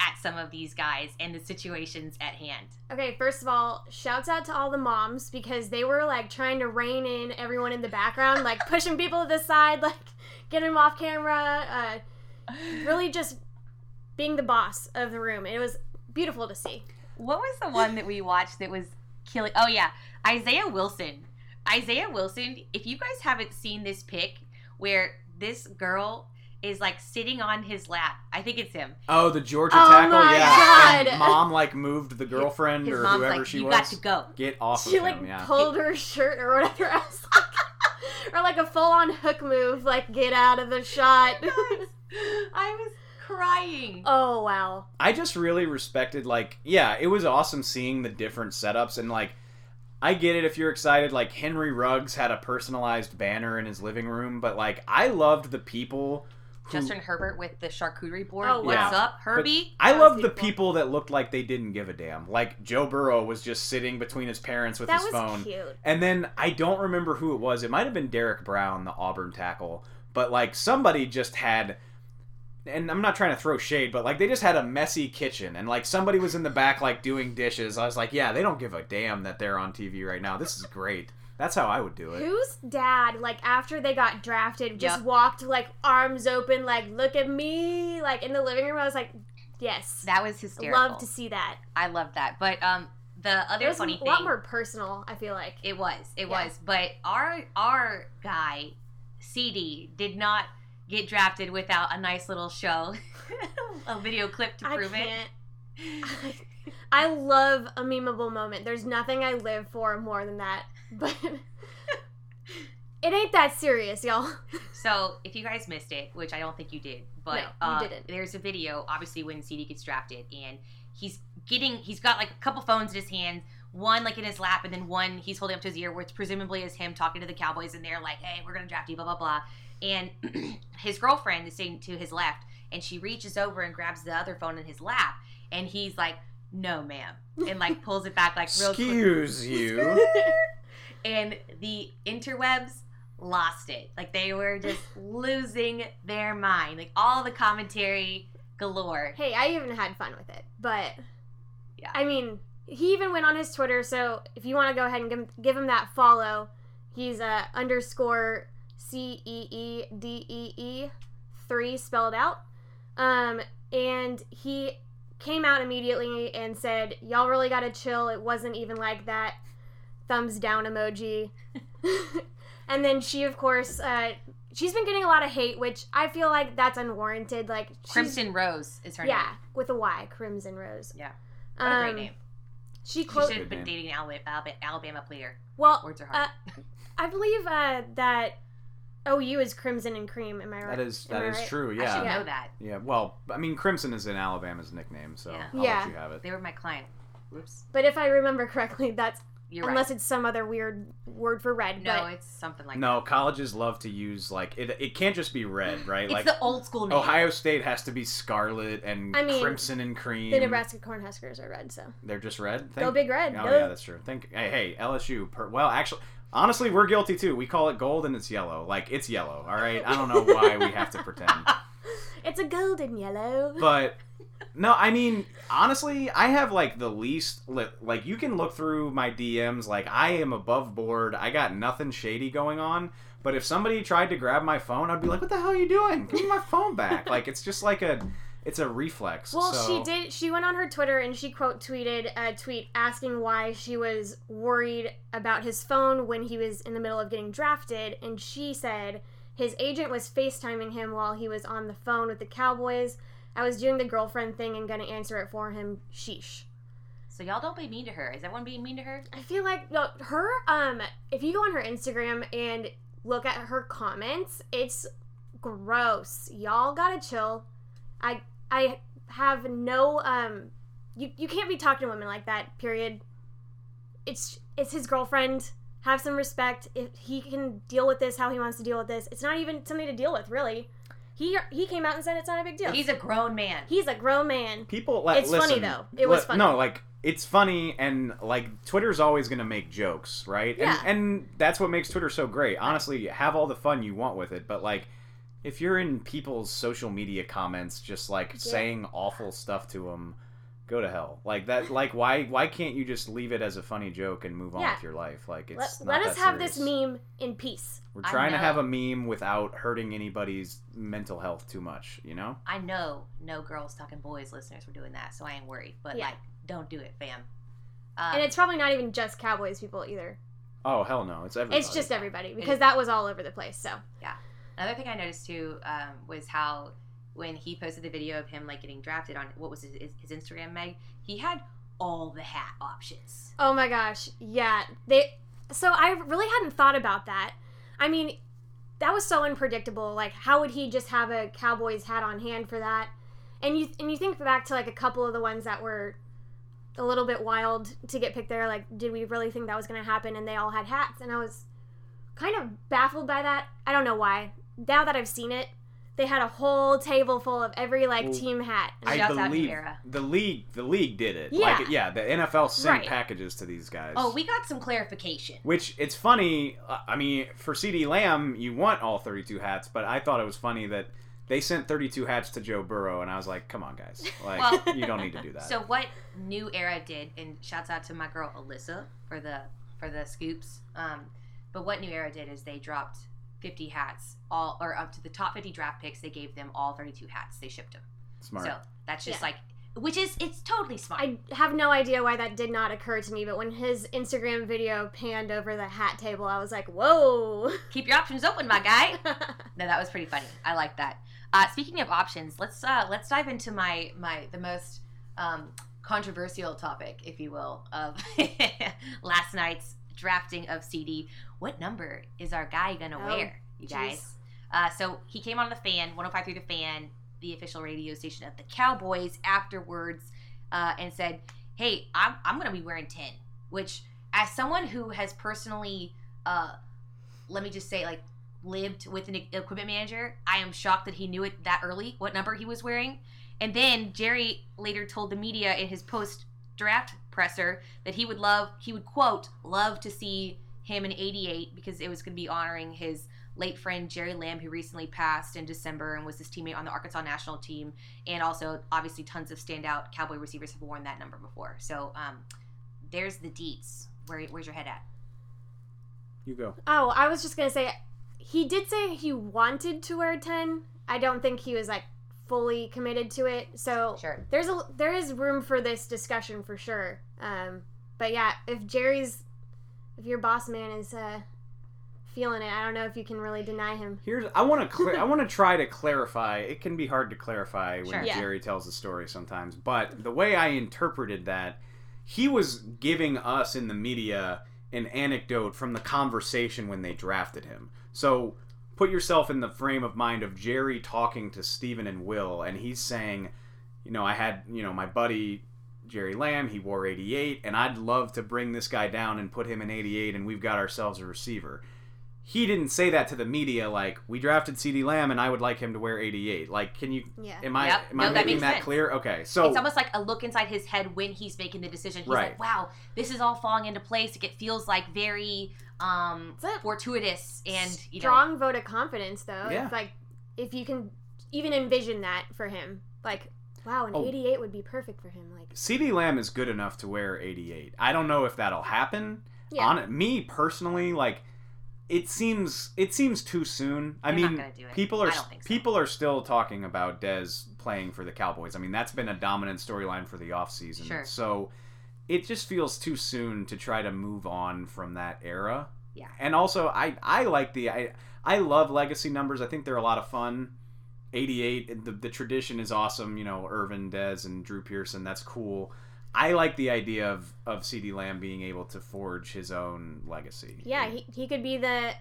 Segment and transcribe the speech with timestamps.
[0.00, 2.66] at some of these guys and the situations at hand.
[2.90, 6.58] Okay, first of all, shouts out to all the moms because they were like trying
[6.60, 9.94] to rein in everyone in the background, like pushing people to the side, like
[10.48, 12.54] getting them off camera, uh,
[12.86, 13.36] really just
[14.16, 15.46] being the boss of the room.
[15.46, 15.76] It was
[16.12, 16.82] beautiful to see.
[17.16, 18.86] What was the one that we watched that was
[19.30, 19.52] killing?
[19.54, 19.90] Oh yeah,
[20.26, 21.24] Isaiah Wilson.
[21.70, 22.56] Isaiah Wilson.
[22.72, 24.40] If you guys haven't seen this pic
[24.78, 26.28] where this girl
[26.62, 28.92] is like sitting on his lap, I think it's him.
[29.08, 30.46] Oh, the Georgia Oh tackle, my yeah.
[30.46, 31.06] God.
[31.08, 33.74] And mom like moved the girlfriend His or mom's whoever like, she "You was.
[33.76, 35.44] got to go." Get off She of like him, yeah.
[35.46, 36.84] pulled her shirt or whatever.
[36.90, 40.82] I was like, or like a full on hook move, like get out of the
[40.84, 41.36] shot.
[42.54, 42.92] I was
[43.26, 44.02] crying.
[44.06, 44.86] oh wow.
[44.98, 49.32] I just really respected like yeah, it was awesome seeing the different setups and like
[50.02, 53.82] I get it if you're excited like Henry Ruggs had a personalized banner in his
[53.82, 56.30] living room, but like I loved the people who
[56.70, 58.48] Justin Herbert with the charcuterie board.
[58.50, 58.90] Oh, What's wow.
[58.92, 59.74] up, Herbie?
[59.80, 60.44] I love the beautiful.
[60.44, 62.30] people that looked like they didn't give a damn.
[62.30, 65.44] Like Joe Burrow was just sitting between his parents with That his was phone.
[65.44, 65.76] cute.
[65.84, 67.62] And then I don't remember who it was.
[67.62, 69.84] It might have been Derrick Brown, the Auburn tackle.
[70.12, 71.76] But like somebody just had
[72.66, 75.56] and I'm not trying to throw shade, but like they just had a messy kitchen
[75.56, 77.78] and like somebody was in the back like doing dishes.
[77.78, 80.36] I was like, yeah, they don't give a damn that they're on TV right now.
[80.36, 81.10] This is great.
[81.40, 82.22] That's how I would do it.
[82.22, 85.06] Whose dad, like after they got drafted, just Yep.
[85.06, 88.76] walked like arms open, like look at me, like in the living room?
[88.76, 89.08] I was like,
[89.58, 90.78] yes, That was hysterical.
[90.78, 91.56] love to see that.
[91.74, 92.36] I love that.
[92.38, 92.88] But um,
[93.22, 94.06] the It other was funny a thing.
[94.08, 95.02] lot more personal.
[95.08, 95.54] I feel like.
[95.62, 95.96] It was.
[96.14, 96.44] It Yeah.
[96.44, 96.58] was.
[96.62, 98.72] But our our guy,
[99.22, 100.44] CeeDee, did not
[100.90, 102.94] get drafted without a nice little show,
[103.86, 105.08] a video clip to prove it.
[105.78, 106.34] can't.
[106.92, 108.64] I love a memeable moment.
[108.66, 110.64] There's nothing I live for more than that.
[110.92, 111.16] But
[113.02, 114.28] it ain't that serious, y'all.
[114.72, 117.48] So if you guys missed it, which I don't think you did, but No, you
[117.60, 118.08] uh, didn't.
[118.08, 120.56] there's a video obviously when CeeDee gets drafted and
[120.94, 124.40] he's getting he's got like a couple phones in his hands, one like in his
[124.40, 127.20] lap and then one he's holding up to his ear, which presumably is him talking
[127.20, 129.40] to the Cowboys and they're like, Hey, we're gonna draft you, blah blah blah.
[129.82, 130.10] And
[130.78, 134.34] his girlfriend is sitting to his left and she reaches over and grabs the other
[134.40, 135.16] phone in his lap
[135.52, 136.14] and he's like,
[136.54, 137.16] No ma'am
[137.46, 140.06] and like pulls it back like real quick Excuse you.
[141.04, 142.72] and the interwebs
[143.18, 143.90] lost it.
[143.96, 146.78] Like they were just losing their mind.
[146.78, 148.28] Like all the commentary
[148.58, 149.14] galore.
[149.16, 150.44] Hey, I even had fun with it.
[150.60, 150.92] But
[151.78, 151.90] Yeah.
[151.94, 153.82] I mean, he even went on his Twitter.
[153.82, 156.48] So if you want to go ahead and give, give him that follow,
[156.94, 158.46] he's uh, underscore
[158.76, 160.90] C E E D E E
[161.48, 162.42] three spelled out.
[162.96, 163.40] Um,
[163.72, 164.72] and he
[165.18, 168.08] came out immediately and said, "Y'all really got to chill.
[168.08, 169.34] It wasn't even like that."
[170.10, 171.30] Thumbs down emoji.
[172.68, 174.10] and then she, of course, uh,
[174.52, 177.48] she's been getting a lot of hate, which I feel like that's unwarranted.
[177.48, 179.24] Like she's- Crimson Rose is her yeah, name.
[179.26, 180.92] Yeah, with a Y, Crimson Rose.
[180.96, 181.12] Yeah.
[181.58, 182.12] What a great Um, name.
[182.84, 185.36] She She should have been dating an Alabama, Alabama, Alabama player.
[185.56, 186.28] Well, Words are hard.
[186.48, 186.60] uh,
[186.98, 188.38] I believe uh, that
[189.08, 190.40] OU is Crimson and Cream.
[190.40, 190.76] Am I right?
[190.76, 191.48] That is Am that I right?
[191.48, 191.70] true.
[191.70, 191.94] I Yeah.
[191.96, 192.18] should Yeah.
[192.18, 192.48] know that.
[192.58, 192.76] Yeah.
[192.78, 195.46] Well, I mean, Crimson is in Alabama's nickname, so Yeah.
[195.54, 195.78] I'll Yeah.
[195.80, 196.22] let you have it.
[196.22, 196.86] They were my client.
[197.30, 197.64] Whoops.
[197.70, 199.20] But if I remember correctly, that's
[199.50, 199.96] You're unless right.
[199.96, 201.82] it's some other weird word for red.
[201.82, 204.76] No, but it's something like No, colleges love to use like it.
[204.78, 206.04] It can't just be red, right?
[206.04, 206.96] It's like the old school name.
[206.98, 210.30] Ohio State has to be scarlet and I mean, crimson and cream.
[210.30, 212.74] the Nebraska Cornhuskers are red, so They're just red.
[212.76, 213.34] go big red.
[213.38, 213.50] Oh Go.
[213.58, 213.98] yeah, that's true.
[214.04, 214.28] Think.
[214.32, 215.30] Hey, hey, LSU.
[215.30, 216.00] Per, well, actually,
[216.32, 217.34] honestly, we're guilty too.
[217.34, 218.64] We call it gold and it's yellow.
[218.68, 219.44] Like it's yellow.
[219.48, 219.82] All right.
[219.84, 221.32] I don't know why we have to pretend.
[222.22, 223.54] It's a golden yellow.
[223.58, 223.96] But
[224.54, 228.90] no, I mean, honestly, I have like the least li- like you can look through
[228.90, 231.14] my DMs like I am above board.
[231.14, 232.90] I got nothing shady going on.
[233.22, 235.56] But if somebody tried to grab my phone, I'd be like, "What the hell are
[235.56, 236.06] you doing?
[236.06, 238.00] Give me my phone back!" like it's just like a
[238.44, 239.34] it's a reflex.
[239.34, 240.12] Well, so- she did.
[240.12, 244.16] She went on her Twitter and she quote tweeted a tweet asking why she was
[244.28, 248.54] worried about his phone when he was in the middle of getting drafted, and she
[248.54, 249.02] said
[249.34, 252.96] his agent was FaceTiming him while he was on the phone with the Cowboys.
[253.40, 255.80] I was doing the girlfriend thing and gonna answer it for him.
[255.90, 256.42] Sheesh.
[257.08, 258.10] So y'all don't be mean to her.
[258.10, 259.02] Is everyone being mean to her?
[259.14, 260.28] I feel like no, her.
[260.46, 262.70] Um, if you go on her Instagram and
[263.02, 264.86] look at her comments, it's
[265.40, 266.28] gross.
[266.30, 267.44] Y'all gotta chill.
[268.02, 268.20] I
[268.50, 270.50] I have no um.
[270.94, 272.58] You you can't be talking to women like that.
[272.58, 273.00] Period.
[274.04, 275.50] It's it's his girlfriend.
[275.80, 276.68] Have some respect.
[276.74, 279.38] If he can deal with this, how he wants to deal with this, it's not
[279.38, 280.68] even something to deal with, really.
[281.20, 282.72] He he came out and said it's not a big deal.
[282.72, 283.64] He's a grown man.
[283.68, 284.64] He's a grown man.
[284.64, 285.84] people like It's funny, though.
[285.94, 286.38] It was li- funny.
[286.38, 290.56] No, like it's funny and like Twitter's always gonna make jokes, right?
[290.56, 290.78] Yeah.
[290.86, 292.56] And and that's what makes Twitter so great.
[292.56, 294.88] Honestly, have all the fun you want with it, but like
[295.44, 300.14] if you're in people's social media comments just like saying awful stuff to them,
[300.70, 301.20] go to hell.
[301.24, 304.34] Like that like why why can't you just leave it as a funny joke and
[304.36, 304.74] move on Yeah.
[304.74, 305.28] with your life?
[305.28, 307.82] Like it's let not us that have this meme in peace.
[307.92, 308.42] We're I trying to know.
[308.44, 312.36] have a meme without hurting anybody's mental health too much, you know?
[312.46, 315.74] I know no girls talking boys listeners were doing that, so I ain't worried.
[315.82, 316.06] But Yeah.
[316.06, 316.14] like,
[316.46, 317.20] don't do it, fam.
[317.98, 320.18] Um, and it's probably not even just Cowboys people either.
[320.64, 321.58] Oh hell no, it's everybody.
[321.60, 323.56] It's just everybody because that was all over the place.
[323.56, 324.14] So yeah.
[324.56, 326.72] Another thing I noticed too um, was how
[327.14, 330.10] when he posted the video of him like getting drafted on what was his, his,
[330.10, 331.40] Instagram, Meg, he had
[331.78, 333.32] all the hat options.
[333.38, 334.62] Oh my gosh, yeah.
[334.86, 335.14] They
[335.50, 337.32] so I really hadn't thought about that.
[337.78, 338.18] I mean,
[338.78, 339.94] that was so unpredictable.
[339.94, 342.88] Like how would he just have a Cowboys hat on hand for that?
[343.42, 345.96] And you and you think back to like a couple of the ones that were
[346.78, 349.66] a little bit wild to get picked there like did we really think that was
[349.66, 351.44] going to happen and they all had hats and I was
[352.20, 353.46] kind of baffled by that.
[353.66, 354.32] I don't know why.
[354.68, 355.48] Now that I've seen it,
[355.96, 358.72] they had a whole table full of every like Well, team hat.
[358.84, 359.52] I Shouts out to believe
[359.84, 361.32] the league the league did it.
[361.32, 361.58] Yeah.
[361.58, 362.88] Like yeah, the NFL sent Right.
[362.88, 363.94] packages to these guys.
[363.96, 365.36] Oh, we got some clarification.
[365.42, 366.56] Which it's funny.
[366.68, 370.26] uh, I mean, for CeeDee Lamb, you want all 32 hats, but I thought it
[370.26, 370.86] was funny that
[371.26, 374.02] they sent 32 hats to Joe Burrow, and I was like, "Come on, guys!
[374.24, 375.86] Like, Well, you don't need to do that." So what
[376.18, 379.42] New Era did, and shouts out to my girl Alyssa for the
[379.78, 380.60] for the scoops.
[380.74, 381.02] Um,
[381.52, 382.98] but what New Era did is they dropped
[383.40, 386.00] 50 hats, all or up to the top 50 draft picks.
[386.00, 387.38] They gave them all 32 hats.
[387.38, 387.82] They shipped them.
[388.20, 388.46] Smart.
[388.46, 388.54] So
[388.86, 389.26] that's just Yeah.
[389.26, 389.36] like,
[389.76, 391.00] which is it's totally smart.
[391.00, 394.46] I have no idea why that did not occur to me, but when his Instagram
[394.46, 397.50] video panned over the hat table, I was like, whoa.
[397.70, 398.98] Keep your options open, my guy.
[399.56, 400.26] No, that was pretty funny.
[400.44, 400.98] I like that.
[401.32, 404.80] Uh, speaking of options, let's uh, let's dive into my my the most
[405.16, 405.48] um,
[405.82, 407.96] controversial topic, if you will, of
[409.02, 411.08] last night's drafting of CeeDee.
[411.40, 414.14] What number is our guy gonna Oh, wear, you guys?
[414.52, 418.26] Uh, so he came on the fan, 105 through the fan, the official radio station
[418.26, 420.12] of the Cowboys, afterwards,
[420.52, 421.20] uh, and said,
[421.56, 423.14] "Hey, I'm I'm gonna be wearing 10."
[423.48, 423.82] Which,
[424.12, 425.94] as someone who has personally,
[426.26, 426.56] uh,
[427.28, 428.02] let me just say, like
[428.42, 432.12] lived with an equipment manager, I am shocked that he knew it that early, what
[432.14, 432.98] number he was wearing.
[433.40, 436.26] And then Jerry later told the media in his post
[436.56, 440.38] draft presser that he would love, he would quote, love to see
[440.70, 444.38] him in 88 because it was going to be honoring his late friend Jerry Lamb,
[444.38, 447.72] who recently passed in December and was his teammate on the Arkansas national team.
[448.06, 451.56] And also, obviously, tons of standout Cowboy receivers have worn that number before.
[451.58, 452.18] So um,
[452.90, 453.86] there's the deets.
[454.06, 454.82] Where, where's your head at?
[456.26, 456.54] you go.
[456.66, 457.70] oh, I was just going to say,
[458.18, 460.62] he did say he wanted to wear 10.
[460.86, 461.84] I don't think he was like
[462.28, 463.48] fully committed to it.
[463.56, 464.24] So Sure.
[464.30, 467.00] there's a there is room for this discussion for sure.
[467.20, 467.62] Um,
[467.98, 469.24] but yeah, if Jerry's,
[470.00, 471.20] if your boss man is uh,
[472.14, 474.00] feeling it, I don't know if you can really deny him.
[474.04, 474.96] Here's I want to clear.
[474.98, 476.38] I want to try to clarify.
[476.38, 478.02] It can be hard to clarify when Sure.
[478.02, 478.18] Yeah.
[478.18, 481.58] Jerry tells the story sometimes, but the way I interpreted that,
[482.04, 484.42] he was giving us in the media
[484.72, 487.70] an anecdote from the conversation when they drafted him.
[487.92, 488.34] So
[488.76, 492.56] put yourself in the frame of mind of Jerry talking to Stephen and Will, and
[492.58, 493.28] he's saying,
[493.84, 495.42] you know, I had, you know, my buddy
[495.90, 499.46] Jerry Lamb, he wore 88, and I'd love to bring this guy down and put
[499.46, 501.62] him in 88, and we've got ourselves a receiver.
[502.22, 505.40] He didn't say that to the media like we drafted CeeDee Lamb and I would
[505.40, 506.48] like him to wear 88.
[506.48, 507.02] Like, can you?
[507.20, 507.40] Yeah.
[507.42, 507.80] Am I Yep.
[507.90, 508.64] am No, I that making that sense.
[508.64, 508.90] clear?
[508.92, 512.02] Okay, so it's almost like a look inside his head when he's making the decision.
[512.02, 512.28] He's Right.
[512.32, 514.16] like, "Wow, this is all falling into place.
[514.22, 519.48] It feels like very um, fortuitous and you know." strong vote of confidence though.
[519.50, 519.64] Yeah.
[519.64, 519.92] It's like
[520.36, 520.90] if you can
[521.32, 523.32] even envision that for him, like
[523.64, 524.06] wow, an Oh.
[524.06, 525.24] 88 would be perfect for him.
[525.38, 527.74] Like CeeDee Lamb is good enough to wear 88.
[527.78, 529.22] I don't know if that'll happen.
[529.50, 529.66] Yeah.
[529.66, 531.22] On me personally, like
[531.88, 533.96] it seems it seems too soon.
[534.02, 534.74] I They're not mean, gonna do it.
[534.74, 535.48] people are I don't think so.
[535.48, 538.54] people are still talking about Dez playing for the Cowboys.
[538.54, 540.86] I mean, that's been a dominant storyline for the offseason.
[540.86, 541.04] Sure.
[541.04, 541.50] So
[542.08, 545.68] it just feels too soon to try to move on from that era.
[545.94, 546.08] Yeah.
[546.20, 547.92] And also, I I like the I
[548.24, 549.40] I love legacy numbers.
[549.40, 550.50] I think they're a lot of fun.
[551.12, 555.72] 88 the, the tradition is awesome you know irvin dez and drew pearson that's cool
[556.14, 560.62] i like the idea of of CeeDee Lamb being able to forge his own legacy
[560.64, 561.94] yeah, he, he could be the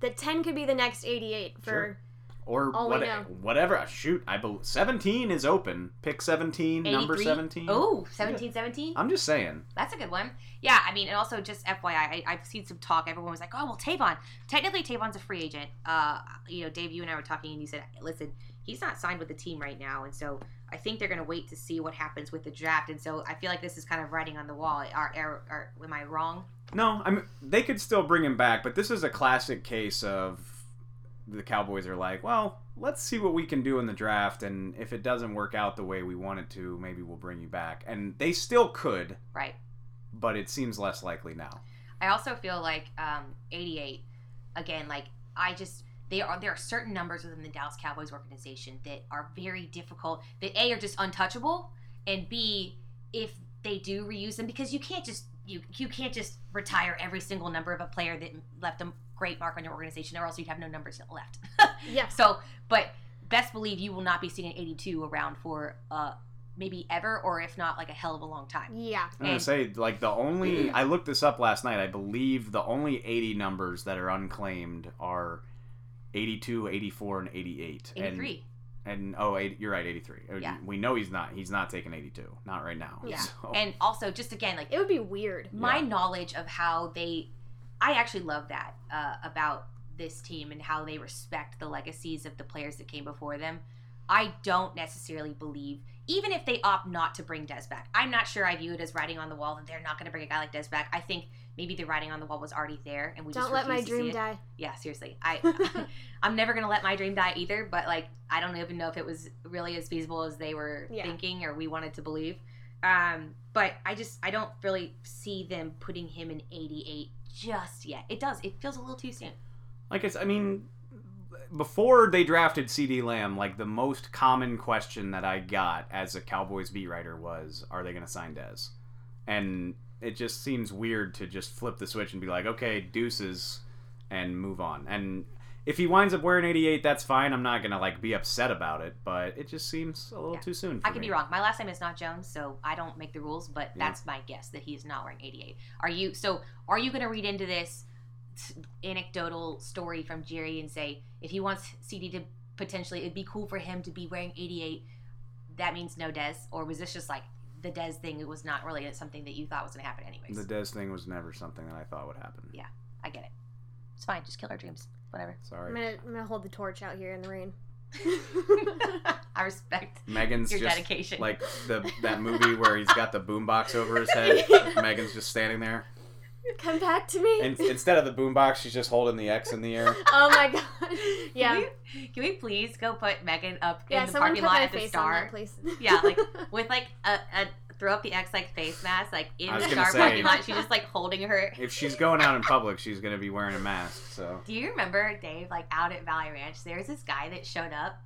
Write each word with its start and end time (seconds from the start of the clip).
the 0.00 0.10
10 0.10 0.44
could 0.44 0.54
be 0.54 0.64
the 0.64 0.74
next 0.74 1.04
88 1.04 1.58
for 1.58 1.70
Sure. 1.70 1.98
Or 2.46 2.74
all 2.74 2.88
what, 2.88 3.28
whatever 3.42 3.84
shoot 3.88 4.22
i 4.26 4.36
believe 4.36 4.64
17 4.64 5.30
is 5.30 5.44
open 5.44 5.90
pick 6.02 6.22
17 6.22 6.84
number 6.84 7.16
17 7.16 7.66
Oh, 7.68 8.06
17, 8.12 8.52
17? 8.52 8.92
i'm 8.96 9.10
just 9.10 9.24
saying 9.24 9.64
That's 9.76 9.92
a 9.92 9.96
good 9.98 10.10
one. 10.10 10.30
Yeah, 10.62 10.80
I 10.88 10.92
mean, 10.92 11.06
and 11.06 11.16
also 11.16 11.40
just 11.40 11.64
FYI, 11.66 11.84
I, 11.94 12.24
I've 12.26 12.44
seen 12.44 12.64
some 12.64 12.78
talk. 12.78 13.08
Everyone 13.08 13.30
was 13.30 13.38
like, 13.40 13.52
"Oh, 13.54 13.66
well, 13.66 13.76
Tavon. 13.76 14.16
Technically, 14.48 14.82
Tavon's 14.82 15.14
a 15.14 15.18
free 15.20 15.42
agent." 15.42 15.68
Uh, 15.84 16.18
you 16.48 16.64
know, 16.64 16.70
Dave, 16.70 16.90
you 16.90 17.02
and 17.02 17.10
I 17.10 17.14
were 17.14 17.22
talking, 17.22 17.52
and 17.52 17.60
you 17.60 17.66
said, 17.68 17.84
"Listen, 18.00 18.32
he's 18.62 18.80
not 18.80 18.98
signed 18.98 19.18
with 19.20 19.28
the 19.28 19.34
team 19.34 19.60
right 19.60 19.78
now, 19.78 20.04
and 20.04 20.14
so 20.14 20.40
I 20.72 20.76
think 20.76 20.98
they're 20.98 21.08
going 21.08 21.18
to 21.20 21.24
wait 21.24 21.46
to 21.48 21.56
see 21.56 21.78
what 21.78 21.94
happens 21.94 22.32
with 22.32 22.42
the 22.42 22.50
draft." 22.50 22.88
And 22.90 23.00
so 23.00 23.22
I 23.28 23.34
feel 23.34 23.50
like 23.50 23.60
this 23.60 23.76
is 23.76 23.84
kind 23.84 24.02
of 24.02 24.10
writing 24.10 24.38
on 24.38 24.46
the 24.48 24.54
wall. 24.54 24.82
Are, 24.92 25.12
are, 25.14 25.42
are 25.50 25.70
am 25.84 25.92
I 25.92 26.04
wrong? 26.04 26.44
No, 26.74 27.02
I 27.04 27.10
mean 27.10 27.24
they 27.42 27.62
could 27.62 27.80
still 27.80 28.02
bring 28.02 28.24
him 28.24 28.36
back, 28.36 28.62
but 28.64 28.74
this 28.74 28.90
is 28.90 29.04
a 29.04 29.10
classic 29.10 29.62
case 29.62 30.02
of 30.02 30.55
the 31.28 31.42
Cowboys 31.42 31.86
are 31.86 31.96
like, 31.96 32.22
well, 32.22 32.58
let's 32.76 33.02
see 33.02 33.18
what 33.18 33.34
we 33.34 33.44
can 33.46 33.62
do 33.62 33.78
in 33.78 33.86
the 33.86 33.92
draft, 33.92 34.42
and 34.42 34.74
if 34.76 34.92
it 34.92 35.02
doesn't 35.02 35.34
work 35.34 35.54
out 35.54 35.76
the 35.76 35.82
way 35.84 36.02
we 36.02 36.14
want 36.14 36.38
it 36.40 36.50
to, 36.50 36.78
maybe 36.78 37.02
we'll 37.02 37.16
bring 37.16 37.40
you 37.40 37.48
back. 37.48 37.84
And 37.86 38.14
they 38.18 38.32
still 38.32 38.68
could, 38.68 39.16
Right. 39.34 39.54
but 40.12 40.36
it 40.36 40.48
seems 40.48 40.78
less 40.78 41.02
likely 41.02 41.34
now. 41.34 41.60
I 42.00 42.08
also 42.08 42.34
feel 42.34 42.60
like 42.60 42.84
um, 42.98 43.24
88 43.52 44.02
again 44.54 44.86
like 44.88 45.04
I 45.36 45.54
just 45.54 45.82
they 46.10 46.20
are 46.22 46.38
there 46.40 46.52
are 46.52 46.56
certain 46.56 46.92
numbers 46.92 47.24
within 47.24 47.42
the 47.42 47.48
Dallas 47.48 47.74
Cowboys 47.80 48.12
organization 48.12 48.78
that 48.84 49.04
are 49.10 49.30
very 49.34 49.62
difficult 49.66 50.22
that 50.40 50.54
A 50.56 50.72
are 50.72 50.78
just 50.78 50.94
untouchable 50.98 51.70
and 52.06 52.28
B 52.28 52.76
if 53.12 53.32
they 53.62 53.78
do 53.78 54.04
reuse 54.04 54.36
them 54.36 54.46
because 54.46 54.72
you 54.74 54.78
can't 54.78 55.04
just 55.04 55.24
you 55.46 55.60
you 55.76 55.88
can't 55.88 56.12
just 56.12 56.34
retire 56.52 56.96
every 57.00 57.20
single 57.20 57.50
number 57.50 57.72
of 57.72 57.80
a 57.80 57.86
player 57.86 58.18
that 58.18 58.32
left 58.60 58.80
a 58.82 58.92
great 59.14 59.40
mark 59.40 59.56
on 59.56 59.64
your 59.64 59.72
organization 59.72 60.18
or 60.18 60.26
else 60.26 60.38
you'd 60.38 60.48
have 60.48 60.58
no 60.58 60.68
numbers 60.68 61.00
left. 61.10 61.38
yeah. 61.90 62.08
so, 62.08 62.38
but 62.68 62.88
best 63.28 63.52
believe 63.52 63.78
you 63.78 63.92
will 63.92 64.02
not 64.02 64.20
be 64.20 64.28
seeing 64.28 64.52
an 64.52 64.58
82 64.58 65.04
around 65.04 65.36
for 65.38 65.76
uh 65.90 66.12
maybe 66.58 66.86
ever 66.88 67.20
or 67.20 67.40
if 67.40 67.58
not 67.58 67.76
like 67.76 67.90
a 67.90 67.94
hell 67.94 68.14
of 68.14 68.22
a 68.22 68.26
long 68.26 68.46
time. 68.46 68.72
Yeah. 68.74 69.08
I'm 69.20 69.26
gonna 69.26 69.40
say 69.40 69.72
like 69.74 70.00
the 70.00 70.10
only 70.10 70.70
I 70.74 70.84
looked 70.84 71.06
this 71.06 71.22
up 71.22 71.38
last 71.38 71.64
night. 71.64 71.78
I 71.78 71.86
believe 71.86 72.52
the 72.52 72.64
only 72.64 73.04
80 73.04 73.34
numbers 73.34 73.84
that 73.84 73.98
are 73.98 74.08
unclaimed 74.08 74.90
are 74.98 75.40
82, 76.14 76.68
84, 76.68 77.20
and 77.20 77.28
88. 77.32 77.92
83. 77.94 78.30
And, 78.30 78.42
and 78.86 79.14
oh, 79.18 79.36
80, 79.36 79.56
you're 79.58 79.72
right, 79.72 79.84
83. 79.86 80.16
Uh, 80.32 80.36
Yeah. 80.36 80.56
We 80.64 80.76
know 80.76 80.94
he's 80.94 81.10
not. 81.10 81.32
He's 81.34 81.50
not 81.50 81.68
taking 81.70 81.92
82. 81.92 82.22
Not 82.46 82.64
right 82.64 82.78
now. 82.78 83.02
Yeah. 83.06 83.16
So- 83.42 83.52
And 83.54 83.74
also 83.80 84.10
just 84.10 84.32
again 84.32 84.56
like 84.56 84.68
It 84.72 84.78
would 84.78 84.88
be 84.88 84.98
weird. 85.00 85.52
my 85.52 85.78
Yeah. 85.78 85.86
knowledge 85.88 86.34
of 86.34 86.46
how 86.46 86.88
they 86.94 87.30
i 87.80 87.92
actually 87.92 88.20
love 88.22 88.48
that 88.48 88.72
uh, 88.90 89.16
about 89.22 89.66
this 89.98 90.22
team 90.22 90.50
and 90.50 90.62
how 90.62 90.82
they 90.84 90.96
respect 90.96 91.58
the 91.58 91.68
legacies 91.68 92.24
of 92.24 92.34
the 92.38 92.44
players 92.44 92.76
that 92.76 92.88
came 92.88 93.04
before 93.04 93.36
them 93.36 93.60
i 94.08 94.32
don't 94.42 94.74
necessarily 94.74 95.34
believe 95.34 95.80
even 96.06 96.32
if 96.32 96.46
they 96.46 96.58
opt 96.62 96.86
not 96.86 97.14
to 97.16 97.22
bring 97.22 97.46
Dez 97.46 97.68
back 97.68 97.88
i'm 97.94 98.10
not 98.10 98.26
sure 98.26 98.46
i 98.46 98.56
view 98.56 98.72
it 98.72 98.80
as 98.80 98.94
writing 98.94 99.18
on 99.18 99.28
the 99.28 99.34
wall 99.34 99.56
that 99.56 99.66
they're 99.66 99.82
not 99.82 99.98
going 99.98 100.06
to 100.06 100.10
bring 100.10 100.22
a 100.22 100.26
guy 100.26 100.38
like 100.38 100.52
Dez 100.52 100.70
back 100.70 100.88
i 100.94 101.00
think 101.00 101.26
maybe 101.56 101.74
the 101.74 101.84
writing 101.84 102.10
on 102.12 102.20
the 102.20 102.26
wall 102.26 102.38
was 102.38 102.52
already 102.52 102.78
there 102.84 103.14
and 103.16 103.24
we 103.26 103.32
Don't 103.32 103.42
just 103.44 103.52
let 103.52 103.66
my 103.68 103.76
refused 103.76 103.88
to 103.88 103.96
see 103.96 104.00
dream 104.02 104.14
die. 104.14 104.38
yeah 104.58 104.74
seriously 104.74 105.16
i 105.22 105.40
i'm 106.22 106.36
never 106.36 106.52
going 106.52 106.62
to 106.64 106.68
let 106.68 106.82
my 106.82 106.96
dream 106.96 107.14
die 107.14 107.32
either 107.36 107.66
but 107.70 107.86
like 107.86 108.06
i 108.30 108.40
don't 108.40 108.56
even 108.56 108.76
know 108.76 108.88
if 108.88 108.96
it 108.96 109.04
was 109.06 109.30
really 109.44 109.76
as 109.76 109.88
feasible 109.88 110.22
as 110.22 110.36
they 110.36 110.54
were 110.54 110.86
Yeah. 110.90 111.04
thinking 111.04 111.44
or 111.44 111.54
we 111.54 111.66
wanted 111.66 111.94
to 111.94 112.02
believe 112.02 112.36
um 112.82 113.34
but 113.52 113.72
i 113.86 113.94
just 113.94 114.18
i 114.22 114.30
don't 114.30 114.50
really 114.62 114.94
see 115.02 115.44
them 115.44 115.72
putting 115.80 116.08
him 116.08 116.30
in 116.30 116.42
88 116.52 117.10
just 117.34 117.84
yet 117.86 118.04
it 118.08 118.20
does 118.20 118.38
it 118.42 118.54
feels 118.60 118.76
a 118.76 118.80
little 118.80 118.96
too 118.96 119.12
soon 119.12 119.32
like 119.90 120.16
I 120.16 120.24
mean, 120.24 120.64
before 121.56 122.10
they 122.10 122.24
drafted 122.24 122.66
CeeDee 122.66 123.02
Lamb, 123.04 123.36
like 123.36 123.56
the 123.56 123.66
most 123.66 124.10
common 124.12 124.58
question 124.58 125.12
that 125.12 125.24
I 125.24 125.38
got 125.38 125.86
as 125.90 126.14
a 126.14 126.20
Cowboys 126.20 126.70
beat 126.70 126.88
writer 126.88 127.16
was, 127.16 127.64
"Are 127.70 127.84
they 127.84 127.92
going 127.92 128.04
to 128.04 128.10
sign 128.10 128.34
Dez?" 128.34 128.70
And 129.26 129.74
it 130.06 130.16
just 130.16 130.42
seems 130.42 130.72
weird 130.72 131.14
to 131.14 131.26
just 131.26 131.50
flip 131.50 131.78
the 131.78 131.86
switch 131.86 132.12
and 132.12 132.20
be 132.20 132.26
like, 132.28 132.46
"Okay, 132.46 132.80
deuces," 132.80 133.60
and 134.10 134.38
move 134.40 134.60
on. 134.60 134.86
And 134.88 135.24
if 135.66 135.76
he 135.78 135.86
winds 135.88 136.14
up 136.14 136.22
wearing 136.22 136.44
88, 136.44 136.82
that's 136.82 137.02
fine. 137.02 137.32
I'm 137.32 137.42
not 137.42 137.60
gonna 137.62 137.80
like 137.80 138.00
be 138.00 138.12
upset 138.14 138.50
about 138.52 138.80
it, 138.82 138.94
but 139.04 139.36
it 139.36 139.48
just 139.48 139.68
seems 139.68 140.12
a 140.12 140.14
little 140.14 140.34
Yeah. 140.34 140.40
too 140.40 140.54
soon. 140.54 140.80
For 140.80 140.86
i 140.86 140.90
could 140.90 141.00
me. 141.00 141.08
be 141.08 141.12
wrong 141.12 141.26
my 141.30 141.40
last 141.40 141.58
name 141.58 141.68
is 141.68 141.80
not 141.80 141.96
jones 141.96 142.26
so 142.28 142.58
i 142.62 142.74
don't 142.76 142.96
make 142.96 143.12
the 143.12 143.20
rules 143.20 143.48
but 143.48 143.72
Yeah. 143.74 143.86
that's 143.86 144.06
my 144.06 144.20
guess 144.26 144.48
that 144.50 144.62
he 144.62 144.74
is 144.74 144.84
not 144.84 145.02
wearing 145.04 145.18
88 145.20 145.56
are 145.80 145.90
you 145.90 146.14
so 146.14 146.40
are 146.68 146.78
you 146.78 146.90
going 146.92 147.02
to 147.02 147.08
read 147.08 147.24
into 147.24 147.46
this 147.46 147.84
anecdotal 148.84 149.58
story 149.60 150.02
from 150.02 150.22
jerry 150.22 150.60
and 150.60 150.70
say 150.70 151.02
if 151.20 151.30
he 151.30 151.40
wants 151.40 151.74
CeeDee 151.86 152.12
to 152.12 152.20
potentially 152.56 153.00
it'd 153.00 153.14
be 153.14 153.24
cool 153.24 153.46
for 153.46 153.58
him 153.58 153.82
to 153.82 153.90
be 153.90 154.06
wearing 154.06 154.32
88 154.36 154.84
that 155.56 155.74
means 155.74 155.96
no 155.96 156.10
Dez 156.12 156.36
or 156.50 156.64
was 156.64 156.78
this 156.78 156.92
just 156.92 157.08
like 157.08 157.22
the 157.66 157.80
Dez 157.80 157.96
thing 157.96 158.20
it 158.20 158.28
was 158.28 158.44
not 158.44 158.64
really 158.64 158.88
something 158.92 159.24
that 159.24 159.34
you 159.34 159.46
thought 159.46 159.64
was 159.64 159.72
going 159.72 159.82
to 159.82 159.88
happen 159.88 160.04
anyways 160.06 160.46
The 160.46 160.54
Dez 160.54 160.72
thing 160.72 160.90
was 160.92 161.06
never 161.06 161.32
something 161.32 161.66
that 161.66 161.74
I 161.74 161.84
thought 161.84 162.06
would 162.06 162.16
happen. 162.16 162.48
Yeah. 162.52 162.66
I 163.04 163.10
get 163.10 163.24
it. 163.24 163.30
It's 163.96 164.04
fine. 164.04 164.22
Just 164.24 164.38
kill 164.38 164.48
our 164.50 164.56
dreams. 164.56 164.88
Whatever. 165.10 165.36
Sorry. 165.42 165.68
I'm 165.68 165.74
gonna, 165.74 165.96
I'm 166.06 166.12
gonna 166.12 166.26
hold 166.26 166.42
the 166.42 166.48
torch 166.48 166.82
out 166.82 166.96
here 166.96 167.14
in 167.14 167.22
the 167.22 167.28
rain. 167.28 167.52
I 169.36 169.42
respect 169.44 170.00
Megan's 170.08 170.50
your 170.50 170.60
just 170.60 170.76
dedication. 170.76 171.20
like 171.20 171.40
the 171.66 171.88
that 172.02 172.20
movie 172.20 172.54
where 172.56 172.76
he's 172.76 172.88
got 172.88 173.12
the 173.12 173.20
boombox 173.20 173.74
over 173.74 174.00
his 174.00 174.10
head. 174.10 174.44
Megan's 174.76 175.12
just 175.14 175.28
standing 175.30 175.60
there. 175.60 175.86
Come 176.58 176.78
back 176.78 177.08
to 177.08 177.22
me. 177.22 177.40
And 177.42 177.58
instead 177.60 177.98
of 177.98 178.04
the 178.04 178.12
boombox, 178.12 178.56
she's 178.56 178.74
just 178.74 178.90
holding 178.90 179.16
the 179.16 179.28
X 179.28 179.52
in 179.52 179.60
the 179.60 179.76
air. 179.76 179.96
oh 180.12 180.30
my 180.30 180.50
god. 180.52 180.98
Yeah. 181.34 181.54
Can 181.54 181.66
we, 181.94 182.08
can 182.08 182.22
we 182.22 182.32
please 182.32 182.76
go 182.76 182.94
put 182.94 183.24
Megan 183.24 183.58
up 183.62 183.82
yeah. 183.88 184.06
in 184.06 184.12
the 184.12 184.18
parking 184.18 184.42
lot 184.42 184.62
at 184.62 184.72
the 184.72 184.78
face 184.78 184.90
Star? 184.90 185.14
on 185.14 185.22
that, 185.22 185.30
please. 185.30 185.54
Yeah, 185.80 186.00
like 186.02 186.18
with 186.50 186.68
like 186.68 186.88
a, 187.04 187.14
a 187.34 187.46
throw 187.78 187.92
up 187.92 188.02
the 188.02 188.12
X 188.12 188.32
like 188.32 188.54
face 188.54 188.82
mask, 188.82 189.12
like 189.12 189.28
in 189.38 189.46
the 189.46 189.60
gonna 189.60 189.70
Star 189.70 189.90
say- 189.90 189.98
parking 189.98 190.24
lot. 190.24 190.44
She's 190.44 190.54
just 190.54 190.70
like 190.70 190.84
holding 190.84 191.22
her. 191.22 191.52
If 191.58 191.72
she's 191.72 191.94
going 191.94 192.20
out 192.20 192.36
in 192.36 192.42
public, 192.42 192.78
she's 192.78 193.00
gonna 193.00 193.18
be 193.18 193.30
wearing 193.30 193.54
a 193.54 193.60
mask. 193.60 194.12
So 194.12 194.40
Do 194.44 194.52
you 194.52 194.70
remember 194.70 195.18
Dave? 195.20 195.50
Like 195.50 195.66
out 195.70 195.92
at 195.92 196.04
Valley 196.04 196.30
Ranch, 196.30 196.62
there 196.64 196.78
was 196.78 196.86
this 196.86 197.02
guy 197.02 197.28
that 197.30 197.46
showed 197.46 197.72
up 197.72 198.00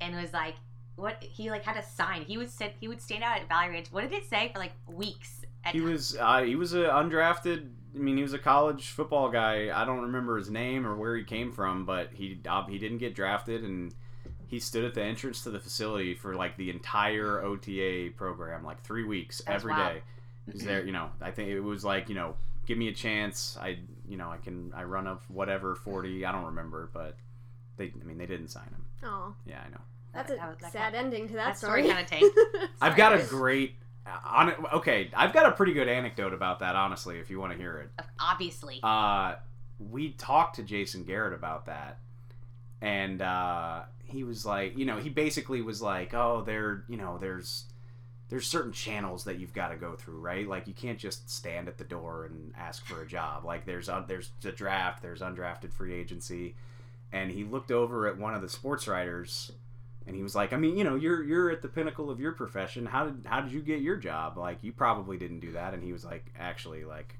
and 0.00 0.16
was 0.16 0.32
like, 0.32 0.56
"What?" 0.96 1.22
He 1.22 1.50
like 1.50 1.64
had 1.64 1.76
a 1.76 1.84
sign. 1.84 2.22
He 2.22 2.36
would 2.36 2.50
sit. 2.50 2.74
He 2.80 2.88
would 2.88 3.00
stand 3.00 3.22
out 3.22 3.38
at 3.38 3.48
Valley 3.48 3.70
Ranch. 3.70 3.86
What 3.90 4.02
did 4.02 4.12
it 4.12 4.28
say 4.28 4.50
for 4.52 4.58
like 4.58 4.72
weeks? 4.86 5.42
At 5.64 5.74
he 5.74 5.80
was 5.80 6.16
uh, 6.18 6.42
he 6.42 6.56
was 6.56 6.74
a 6.74 6.84
undrafted. 6.84 7.68
I 7.94 7.98
mean, 7.98 8.16
he 8.16 8.22
was 8.22 8.32
a 8.32 8.38
college 8.38 8.90
football 8.90 9.28
guy. 9.30 9.70
I 9.74 9.84
don't 9.84 10.00
remember 10.02 10.36
his 10.38 10.48
name 10.50 10.86
or 10.86 10.96
where 10.96 11.16
he 11.16 11.24
came 11.24 11.52
from, 11.52 11.84
but 11.84 12.10
he 12.12 12.40
uh, 12.48 12.64
he 12.66 12.78
didn't 12.78 12.98
get 12.98 13.14
drafted, 13.14 13.64
and 13.64 13.94
he 14.46 14.58
stood 14.60 14.84
at 14.84 14.94
the 14.94 15.02
entrance 15.02 15.42
to 15.44 15.50
the 15.50 15.60
facility 15.60 16.14
for 16.14 16.34
like 16.34 16.56
the 16.56 16.70
entire 16.70 17.42
OTA 17.42 18.10
program, 18.16 18.64
like 18.64 18.82
three 18.82 19.04
weeks 19.04 19.42
That's 19.46 19.56
every 19.62 19.74
day. 19.74 19.78
wild. 19.80 20.00
He 20.46 20.52
was 20.52 20.64
there. 20.64 20.84
You 20.84 20.92
know, 20.92 21.10
I 21.20 21.30
think 21.30 21.50
it 21.50 21.60
was 21.60 21.84
like 21.84 22.08
you 22.08 22.14
know, 22.14 22.34
give 22.66 22.78
me 22.78 22.88
a 22.88 22.92
chance. 22.94 23.56
I 23.60 23.78
you 24.08 24.16
know 24.16 24.30
I 24.30 24.38
can 24.38 24.72
I 24.74 24.84
run 24.84 25.06
up 25.06 25.22
whatever 25.28 25.74
forty. 25.74 26.24
I 26.24 26.32
don't 26.32 26.46
remember, 26.46 26.88
but 26.94 27.16
they. 27.76 27.92
I 28.00 28.04
mean, 28.04 28.16
they 28.18 28.26
didn't 28.26 28.48
sign 28.48 28.64
him. 28.64 28.84
Oh, 29.04 29.34
Yeah, 29.46 29.60
I 29.66 29.68
know. 29.70 29.80
that's 30.14 30.30
a 30.30 30.36
that 30.36 30.48
was- 30.48 30.58
that 30.58 30.72
sad 30.72 30.92
kinda- 30.94 30.98
ending 30.98 31.28
to 31.28 31.34
that, 31.34 31.44
that 31.46 31.58
story 31.58 31.82
story. 31.82 31.94
kinda 31.94 32.08
tanked. 32.08 32.38
I've 32.80 32.96
got 32.96 33.12
a 33.14 33.22
great. 33.24 33.74
On 34.24 34.48
it, 34.48 34.58
okay, 34.72 35.10
I've 35.16 35.32
got 35.32 35.46
a 35.46 35.52
pretty 35.52 35.72
good 35.72 35.88
anecdote 35.88 36.32
about 36.32 36.58
that. 36.58 36.74
Honestly, 36.74 37.18
if 37.18 37.30
you 37.30 37.38
want 37.38 37.52
to 37.52 37.58
hear 37.58 37.78
it. 37.78 38.04
Obviously. 38.18 38.80
Uh, 38.82 39.36
we 39.78 40.10
talked 40.10 40.56
to 40.56 40.62
Jason 40.62 41.04
Garrett 41.04 41.32
about 41.32 41.66
that, 41.66 41.98
and 42.80 43.22
uh, 43.22 43.82
he 44.04 44.24
was 44.24 44.44
like, 44.44 44.76
you 44.76 44.84
know, 44.84 44.98
he 44.98 45.08
basically 45.08 45.62
was 45.62 45.80
like, 45.80 46.14
oh, 46.14 46.42
there, 46.44 46.84
you 46.88 46.96
know, 46.96 47.18
there's 47.18 47.64
there's 48.28 48.46
certain 48.46 48.72
channels 48.72 49.24
that 49.24 49.38
you've 49.38 49.52
got 49.52 49.68
to 49.68 49.76
go 49.76 49.94
through, 49.94 50.18
right? 50.18 50.48
Like 50.48 50.66
you 50.66 50.72
can't 50.72 50.98
just 50.98 51.28
stand 51.28 51.68
at 51.68 51.76
the 51.76 51.84
door 51.84 52.24
and 52.24 52.54
ask 52.56 52.84
for 52.86 53.02
a 53.02 53.06
job. 53.06 53.44
Like 53.44 53.66
there's 53.66 53.90
un- 53.90 54.06
there's 54.08 54.30
the 54.40 54.52
draft, 54.52 55.02
there's 55.02 55.20
undrafted 55.20 55.72
free 55.72 55.92
agency, 55.94 56.54
and 57.12 57.30
he 57.30 57.44
looked 57.44 57.70
over 57.70 58.06
at 58.08 58.16
one 58.18 58.34
of 58.34 58.40
the 58.40 58.48
sports 58.48 58.88
writers. 58.88 59.52
And 60.06 60.16
he 60.16 60.22
was 60.22 60.34
like, 60.34 60.52
I 60.52 60.56
mean, 60.56 60.76
you 60.76 60.84
know, 60.84 60.96
you're 60.96 61.22
you're 61.22 61.50
at 61.50 61.62
the 61.62 61.68
pinnacle 61.68 62.10
of 62.10 62.20
your 62.20 62.32
profession. 62.32 62.86
How 62.86 63.04
did 63.04 63.26
how 63.26 63.40
did 63.40 63.52
you 63.52 63.60
get 63.60 63.80
your 63.80 63.96
job? 63.96 64.36
Like, 64.36 64.58
you 64.62 64.72
probably 64.72 65.16
didn't 65.16 65.40
do 65.40 65.52
that. 65.52 65.74
And 65.74 65.82
he 65.82 65.92
was 65.92 66.04
like, 66.04 66.32
actually, 66.38 66.84
like, 66.84 67.16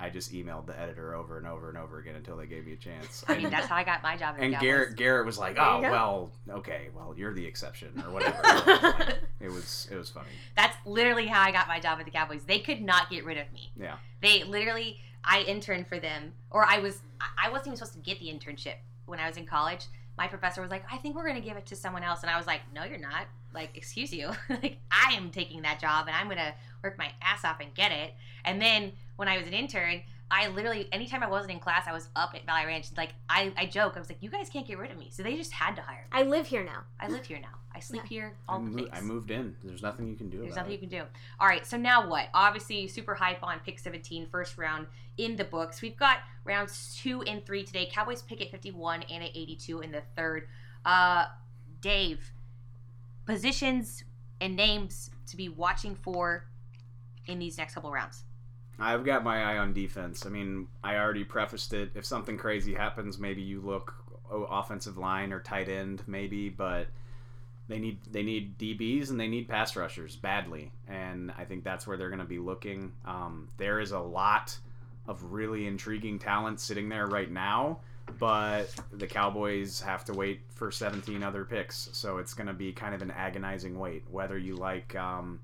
I 0.00 0.08
just 0.08 0.32
emailed 0.32 0.66
the 0.66 0.78
editor 0.78 1.14
over 1.14 1.36
and 1.36 1.46
over 1.46 1.68
and 1.68 1.76
over 1.76 1.98
again 1.98 2.14
until 2.14 2.36
they 2.36 2.46
gave 2.46 2.64
me 2.64 2.72
a 2.72 2.76
chance. 2.76 3.22
I 3.28 3.36
mean, 3.36 3.50
that's 3.50 3.66
how 3.66 3.76
I 3.76 3.84
got 3.84 4.02
my 4.02 4.16
job. 4.16 4.36
And 4.38 4.54
Cowboys. 4.54 4.66
Garrett 4.66 4.96
Garrett 4.96 5.26
was 5.26 5.38
like, 5.38 5.56
"Oh 5.58 5.80
well, 5.82 6.30
okay, 6.48 6.88
well 6.94 7.14
you're 7.16 7.34
the 7.34 7.44
exception 7.44 8.02
or 8.06 8.10
whatever." 8.10 8.40
it 9.40 9.50
was 9.50 9.88
it 9.90 9.96
was 9.96 10.08
funny. 10.08 10.28
That's 10.56 10.76
literally 10.86 11.26
how 11.26 11.42
I 11.42 11.50
got 11.50 11.68
my 11.68 11.78
job 11.78 11.98
at 11.98 12.06
the 12.06 12.10
Cowboys. 12.10 12.42
They 12.46 12.60
could 12.60 12.80
not 12.80 13.10
get 13.10 13.26
rid 13.26 13.36
of 13.36 13.52
me. 13.52 13.70
Yeah. 13.78 13.96
They 14.22 14.42
literally, 14.44 15.00
I 15.22 15.42
interned 15.42 15.86
for 15.86 15.98
them, 15.98 16.32
or 16.50 16.64
I 16.64 16.78
was, 16.78 17.02
I 17.42 17.50
wasn't 17.50 17.68
even 17.68 17.76
supposed 17.76 17.94
to 17.94 18.00
get 18.00 18.18
the 18.20 18.26
internship 18.26 18.76
when 19.04 19.18
I 19.18 19.26
was 19.26 19.36
in 19.36 19.44
college. 19.44 19.86
My 20.20 20.28
professor 20.28 20.60
was 20.60 20.70
like, 20.70 20.84
I 20.92 20.98
think 20.98 21.16
we're 21.16 21.26
going 21.26 21.40
to 21.40 21.48
give 21.48 21.56
it 21.56 21.64
to 21.64 21.74
someone 21.74 22.02
else. 22.02 22.20
And 22.20 22.28
I 22.28 22.36
was 22.36 22.46
like, 22.46 22.60
no, 22.74 22.84
you're 22.84 22.98
not. 22.98 23.26
Like, 23.54 23.74
excuse 23.74 24.12
you. 24.12 24.28
like, 24.50 24.76
I 24.92 25.14
am 25.14 25.30
taking 25.30 25.62
that 25.62 25.80
job 25.80 26.08
and 26.08 26.14
I'm 26.14 26.26
going 26.26 26.36
to 26.36 26.52
work 26.84 26.98
my 26.98 27.10
ass 27.22 27.42
off 27.42 27.60
and 27.60 27.72
get 27.72 27.90
it. 27.90 28.12
And 28.44 28.60
then 28.60 28.92
when 29.16 29.28
I 29.28 29.38
was 29.38 29.46
an 29.46 29.54
intern, 29.54 30.02
I 30.32 30.46
literally, 30.48 30.88
anytime 30.92 31.22
I 31.24 31.28
wasn't 31.28 31.52
in 31.52 31.58
class, 31.58 31.86
I 31.88 31.92
was 31.92 32.08
up 32.14 32.34
at 32.36 32.46
Valley 32.46 32.66
Ranch. 32.66 32.86
Like, 32.96 33.14
I, 33.28 33.52
I 33.56 33.66
joke, 33.66 33.94
I 33.96 33.98
was 33.98 34.08
like, 34.08 34.18
you 34.22 34.30
guys 34.30 34.48
can't 34.48 34.66
get 34.66 34.78
rid 34.78 34.90
of 34.92 34.98
me. 34.98 35.08
So 35.10 35.22
they 35.24 35.34
just 35.36 35.52
had 35.52 35.74
to 35.76 35.82
hire 35.82 36.02
me. 36.02 36.08
I 36.12 36.22
live 36.22 36.46
here 36.46 36.62
now. 36.64 36.82
I 37.00 37.08
live 37.08 37.26
here 37.26 37.40
now. 37.40 37.48
I 37.74 37.80
sleep 37.80 38.02
Yeah. 38.04 38.08
here 38.08 38.36
I, 38.48 38.56
the 38.58 38.62
mo- 38.64 38.78
days. 38.78 38.88
I 38.92 39.00
moved 39.00 39.30
in. 39.32 39.56
There's 39.64 39.82
nothing 39.82 40.06
you 40.08 40.14
can 40.16 40.28
do 40.30 40.38
There's 40.38 40.52
about 40.52 40.62
nothing 40.66 40.72
it. 40.72 40.82
you 40.82 40.88
can 40.88 40.98
do. 41.00 41.04
All 41.40 41.48
right, 41.48 41.66
so 41.66 41.76
now 41.76 42.08
what? 42.08 42.28
Obviously, 42.34 42.86
super 42.88 43.14
hype 43.14 43.42
on 43.42 43.58
pick 43.60 43.78
17, 43.80 44.28
first 44.30 44.56
round 44.56 44.86
in 45.18 45.34
the 45.36 45.44
books. 45.44 45.82
We've 45.82 45.96
got 45.96 46.18
rounds 46.44 46.96
two 47.02 47.22
and 47.22 47.44
three 47.44 47.64
today. 47.64 47.88
Cowboys 47.92 48.22
pick 48.22 48.40
at 48.40 48.50
51 48.50 49.02
and 49.10 49.24
at 49.24 49.30
82 49.30 49.80
in 49.80 49.90
the 49.90 50.02
third. 50.16 50.46
Uh, 50.84 51.26
Dave, 51.80 52.32
positions 53.26 54.04
and 54.40 54.56
names 54.56 55.10
to 55.26 55.36
be 55.36 55.48
watching 55.48 55.94
for 55.94 56.46
in 57.26 57.38
these 57.38 57.58
next 57.58 57.74
couple 57.74 57.90
rounds. 57.90 58.24
I've 58.80 59.04
got 59.04 59.22
my 59.22 59.42
eye 59.42 59.58
on 59.58 59.72
defense. 59.72 60.24
I 60.24 60.30
mean, 60.30 60.68
I 60.82 60.96
already 60.96 61.24
prefaced 61.24 61.72
it. 61.72 61.90
If 61.94 62.04
something 62.04 62.38
crazy 62.38 62.74
happens, 62.74 63.18
maybe 63.18 63.42
you 63.42 63.60
look 63.60 63.94
oh, 64.30 64.44
offensive 64.44 64.96
line 64.96 65.32
or 65.32 65.40
tight 65.40 65.68
end, 65.68 66.02
maybe, 66.06 66.48
but 66.48 66.86
they 67.68 67.78
need 67.78 67.98
they 68.10 68.22
need 68.22 68.58
DBs 68.58 69.10
and 69.10 69.20
they 69.20 69.28
need 69.28 69.48
pass 69.48 69.76
rushers 69.76 70.16
badly, 70.16 70.72
and 70.88 71.32
I 71.38 71.44
think 71.44 71.62
that's 71.62 71.86
where 71.86 71.96
they're 71.96 72.08
going 72.08 72.20
to 72.20 72.24
be 72.24 72.38
looking. 72.38 72.92
Um, 73.04 73.48
there 73.58 73.80
is 73.80 73.92
a 73.92 74.00
lot 74.00 74.58
of 75.06 75.22
really 75.32 75.66
intriguing 75.66 76.18
talent 76.18 76.60
sitting 76.60 76.88
there 76.88 77.06
right 77.06 77.30
now, 77.30 77.78
but 78.18 78.74
the 78.92 79.06
Cowboys 79.06 79.80
have 79.80 80.04
to 80.06 80.12
wait 80.12 80.40
for 80.54 80.70
17 80.70 81.22
other 81.22 81.44
picks, 81.44 81.90
so 81.92 82.18
it's 82.18 82.34
going 82.34 82.48
to 82.48 82.52
be 82.52 82.72
kind 82.72 82.94
of 82.94 83.02
an 83.02 83.10
agonizing 83.12 83.78
wait. 83.78 84.04
Whether 84.10 84.38
you 84.38 84.56
like. 84.56 84.96
Um, 84.96 85.40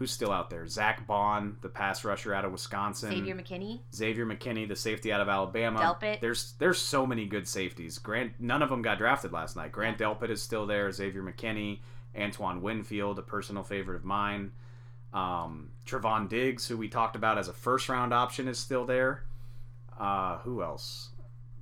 Who's 0.00 0.10
still 0.10 0.32
out 0.32 0.48
there? 0.48 0.66
Zack 0.66 1.06
Baun, 1.06 1.58
the 1.60 1.68
pass 1.68 2.06
rusher 2.06 2.32
out 2.32 2.46
of 2.46 2.52
Wisconsin. 2.52 3.10
Xavier 3.10 3.34
McKinney, 3.34 3.80
Xavier 3.94 4.24
McKinney, 4.24 4.66
the 4.66 4.74
safety 4.74 5.12
out 5.12 5.20
of 5.20 5.28
Alabama. 5.28 5.78
Delpit. 5.78 6.20
There's 6.20 6.54
there's 6.58 6.78
so 6.78 7.06
many 7.06 7.26
good 7.26 7.46
safeties. 7.46 7.98
Grant, 7.98 8.32
none 8.38 8.62
of 8.62 8.70
them 8.70 8.80
got 8.80 8.96
drafted 8.96 9.30
last 9.30 9.56
night. 9.56 9.72
Grant 9.72 9.98
Delpit 9.98 10.30
is 10.30 10.40
still 10.40 10.66
there. 10.66 10.90
Xavier 10.90 11.22
McKinney, 11.22 11.80
Antoine 12.18 12.62
Winfield, 12.62 13.18
a 13.18 13.22
personal 13.22 13.62
favorite 13.62 13.96
of 13.96 14.04
mine. 14.06 14.52
Um, 15.12 15.68
Trevon 15.84 16.30
Diggs, 16.30 16.66
who 16.66 16.78
we 16.78 16.88
talked 16.88 17.14
about 17.14 17.36
as 17.36 17.48
a 17.48 17.52
first 17.52 17.90
round 17.90 18.14
option, 18.14 18.48
is 18.48 18.58
still 18.58 18.86
there. 18.86 19.24
Uh, 19.98 20.38
who 20.38 20.62
else? 20.62 21.10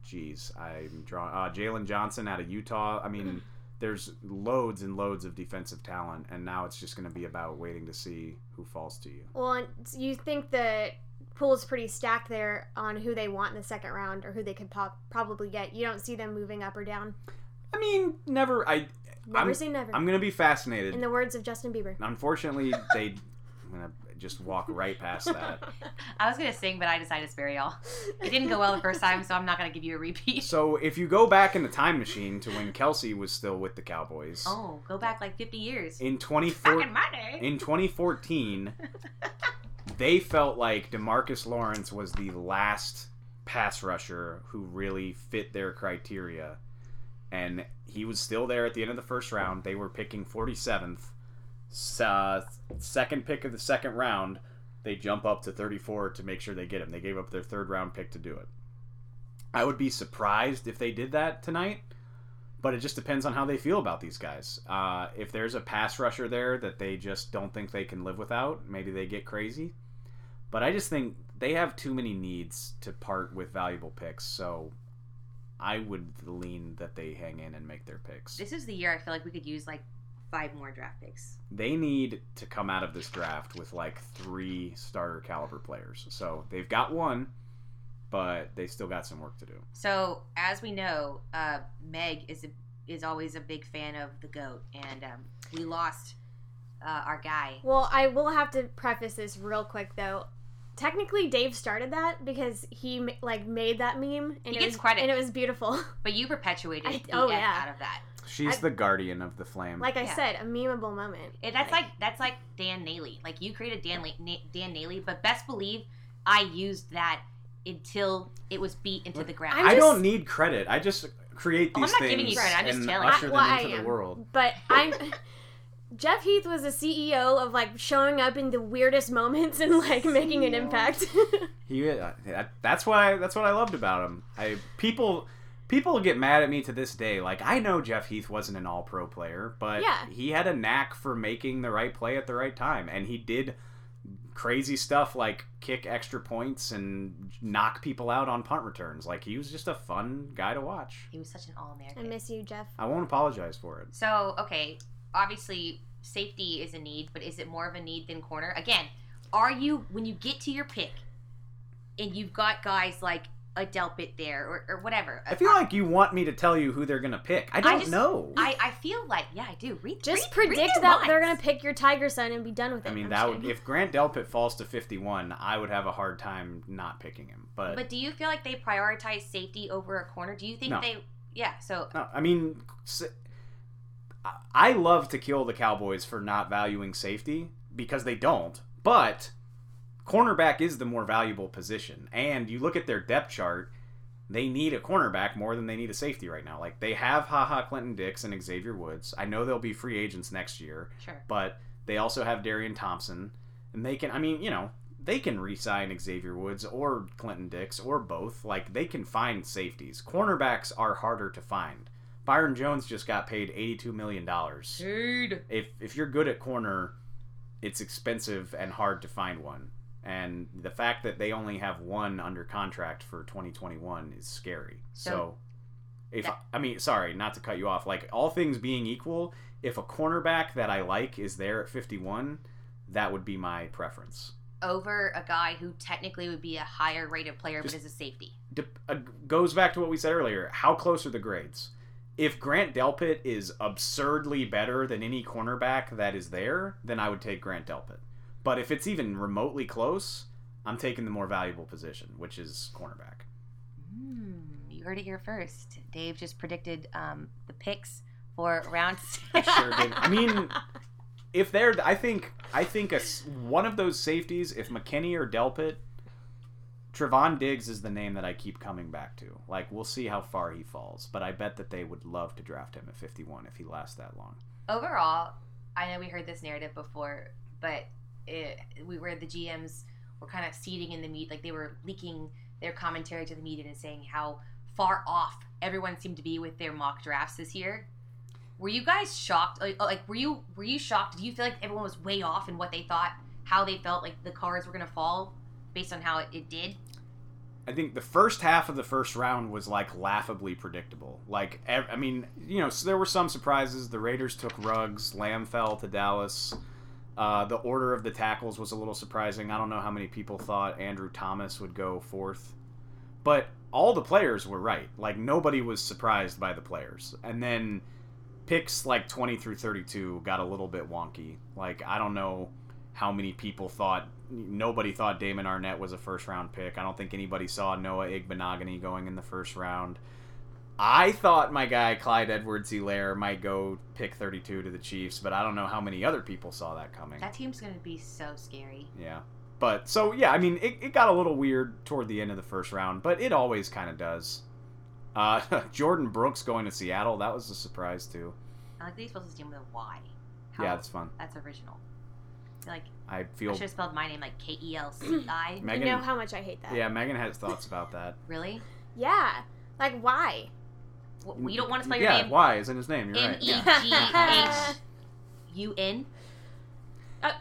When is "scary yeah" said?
338.37-339.21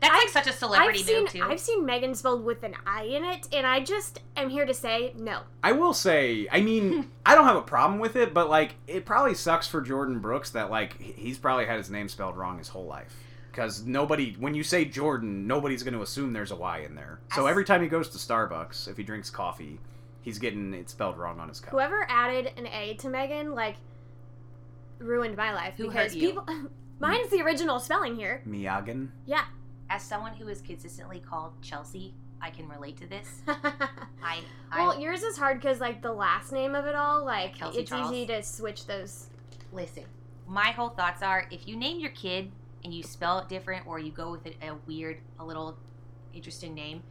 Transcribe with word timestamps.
That's 0.00 0.02
like 0.14 0.22
I've- 0.22 0.30
such 0.30 0.46
a 0.46 0.52
celebrity 0.52 1.00
I've 1.00 1.04
seen 1.06 1.20
move 1.22 1.30
too. 1.30 1.42
I've 1.42 1.60
seen 1.60 1.84
Megan 1.84 2.14
spelled 2.14 2.44
with 2.44 2.62
an 2.62 2.74
I 2.86 3.02
in 3.04 3.24
it, 3.24 3.48
and 3.52 3.66
I 3.66 3.80
just 3.80 4.20
am 4.36 4.48
here 4.48 4.64
to 4.64 4.72
say 4.72 5.12
no. 5.16 5.40
I 5.62 5.72
will 5.72 5.92
say, 5.92 6.48
I 6.50 6.60
mean, 6.62 7.10
I 7.26 7.34
don't 7.34 7.44
have 7.44 7.56
a 7.56 7.60
problem 7.62 8.00
with 8.00 8.16
it, 8.16 8.32
but 8.32 8.48
like, 8.48 8.76
it 8.86 9.04
probably 9.04 9.34
sucks 9.34 9.66
for 9.66 9.82
Jordan 9.82 10.20
Brooks 10.20 10.50
that 10.50 10.70
like 10.70 10.98
he's 11.00 11.36
probably 11.38 11.66
had 11.66 11.76
his 11.76 11.90
name 11.90 12.08
spelled 12.08 12.36
wrong 12.36 12.56
his 12.58 12.68
whole 12.68 12.86
life. 12.86 13.14
Because 13.50 13.84
nobody, 13.84 14.36
when 14.38 14.54
you 14.54 14.62
say 14.62 14.84
Jordan, 14.84 15.46
nobody's 15.48 15.82
going 15.82 15.94
to 15.94 16.02
assume 16.02 16.32
there's 16.32 16.52
a 16.52 16.56
Y 16.56 16.78
in 16.78 16.94
there. 16.94 17.18
So 17.34 17.46
As- 17.46 17.50
every 17.50 17.64
time 17.64 17.82
he 17.82 17.88
goes 17.88 18.08
to 18.10 18.16
Starbucks, 18.18 18.86
if 18.88 18.96
he 18.96 19.02
drinks 19.02 19.28
coffee, 19.28 19.80
he's 20.22 20.38
getting 20.38 20.72
it 20.74 20.90
spelled 20.90 21.18
wrong 21.18 21.40
on 21.40 21.48
his 21.48 21.60
cup. 21.60 21.70
Whoever 21.70 22.06
added 22.08 22.52
an 22.56 22.66
A 22.66 22.94
to 22.94 23.08
Megan 23.08 23.54
like 23.54 23.76
ruined 24.98 25.36
my 25.36 25.52
life 25.52 25.74
Who 25.76 25.88
because 25.88 26.12
hurt 26.12 26.14
you? 26.14 26.28
people. 26.28 26.46
Mine's 27.00 27.30
the 27.30 27.40
original 27.42 27.78
spelling 27.80 28.14
here. 28.16 28.42
Miyagan. 28.46 29.08
Yeah. 29.24 29.44
As 29.88 30.02
someone 30.02 30.34
who 30.34 30.46
is 30.48 30.60
consistently 30.60 31.18
called 31.20 31.52
Chelsea, 31.62 32.14
I 32.42 32.50
can 32.50 32.68
relate 32.68 32.96
to 32.98 33.06
this. 33.06 33.40
well, 33.46 33.56
I, 34.22 34.40
I 34.70 34.98
yours 34.98 35.22
is 35.22 35.36
hard 35.36 35.60
because 35.60 35.80
like 35.80 36.02
the 36.02 36.12
last 36.12 36.52
name 36.52 36.74
of 36.74 36.86
it 36.86 36.94
all, 36.94 37.24
like 37.24 37.56
Kelsey 37.56 37.80
it's 37.80 37.90
Charles. 37.90 38.12
easy 38.12 38.26
to 38.26 38.42
switch 38.42 38.86
those. 38.86 39.28
listen. 39.72 40.04
My 40.46 40.70
whole 40.72 40.88
thoughts 40.90 41.22
are: 41.22 41.46
if 41.50 41.66
you 41.68 41.76
name 41.76 42.00
your 42.00 42.10
kid 42.10 42.50
and 42.84 42.92
you 42.92 43.02
spell 43.02 43.38
it 43.40 43.48
different, 43.48 43.86
or 43.86 43.98
you 43.98 44.10
go 44.10 44.30
with 44.30 44.46
a, 44.46 44.68
a 44.68 44.74
weird, 44.86 45.18
a 45.38 45.44
little 45.44 45.76
interesting 46.34 46.74
name, 46.74 47.02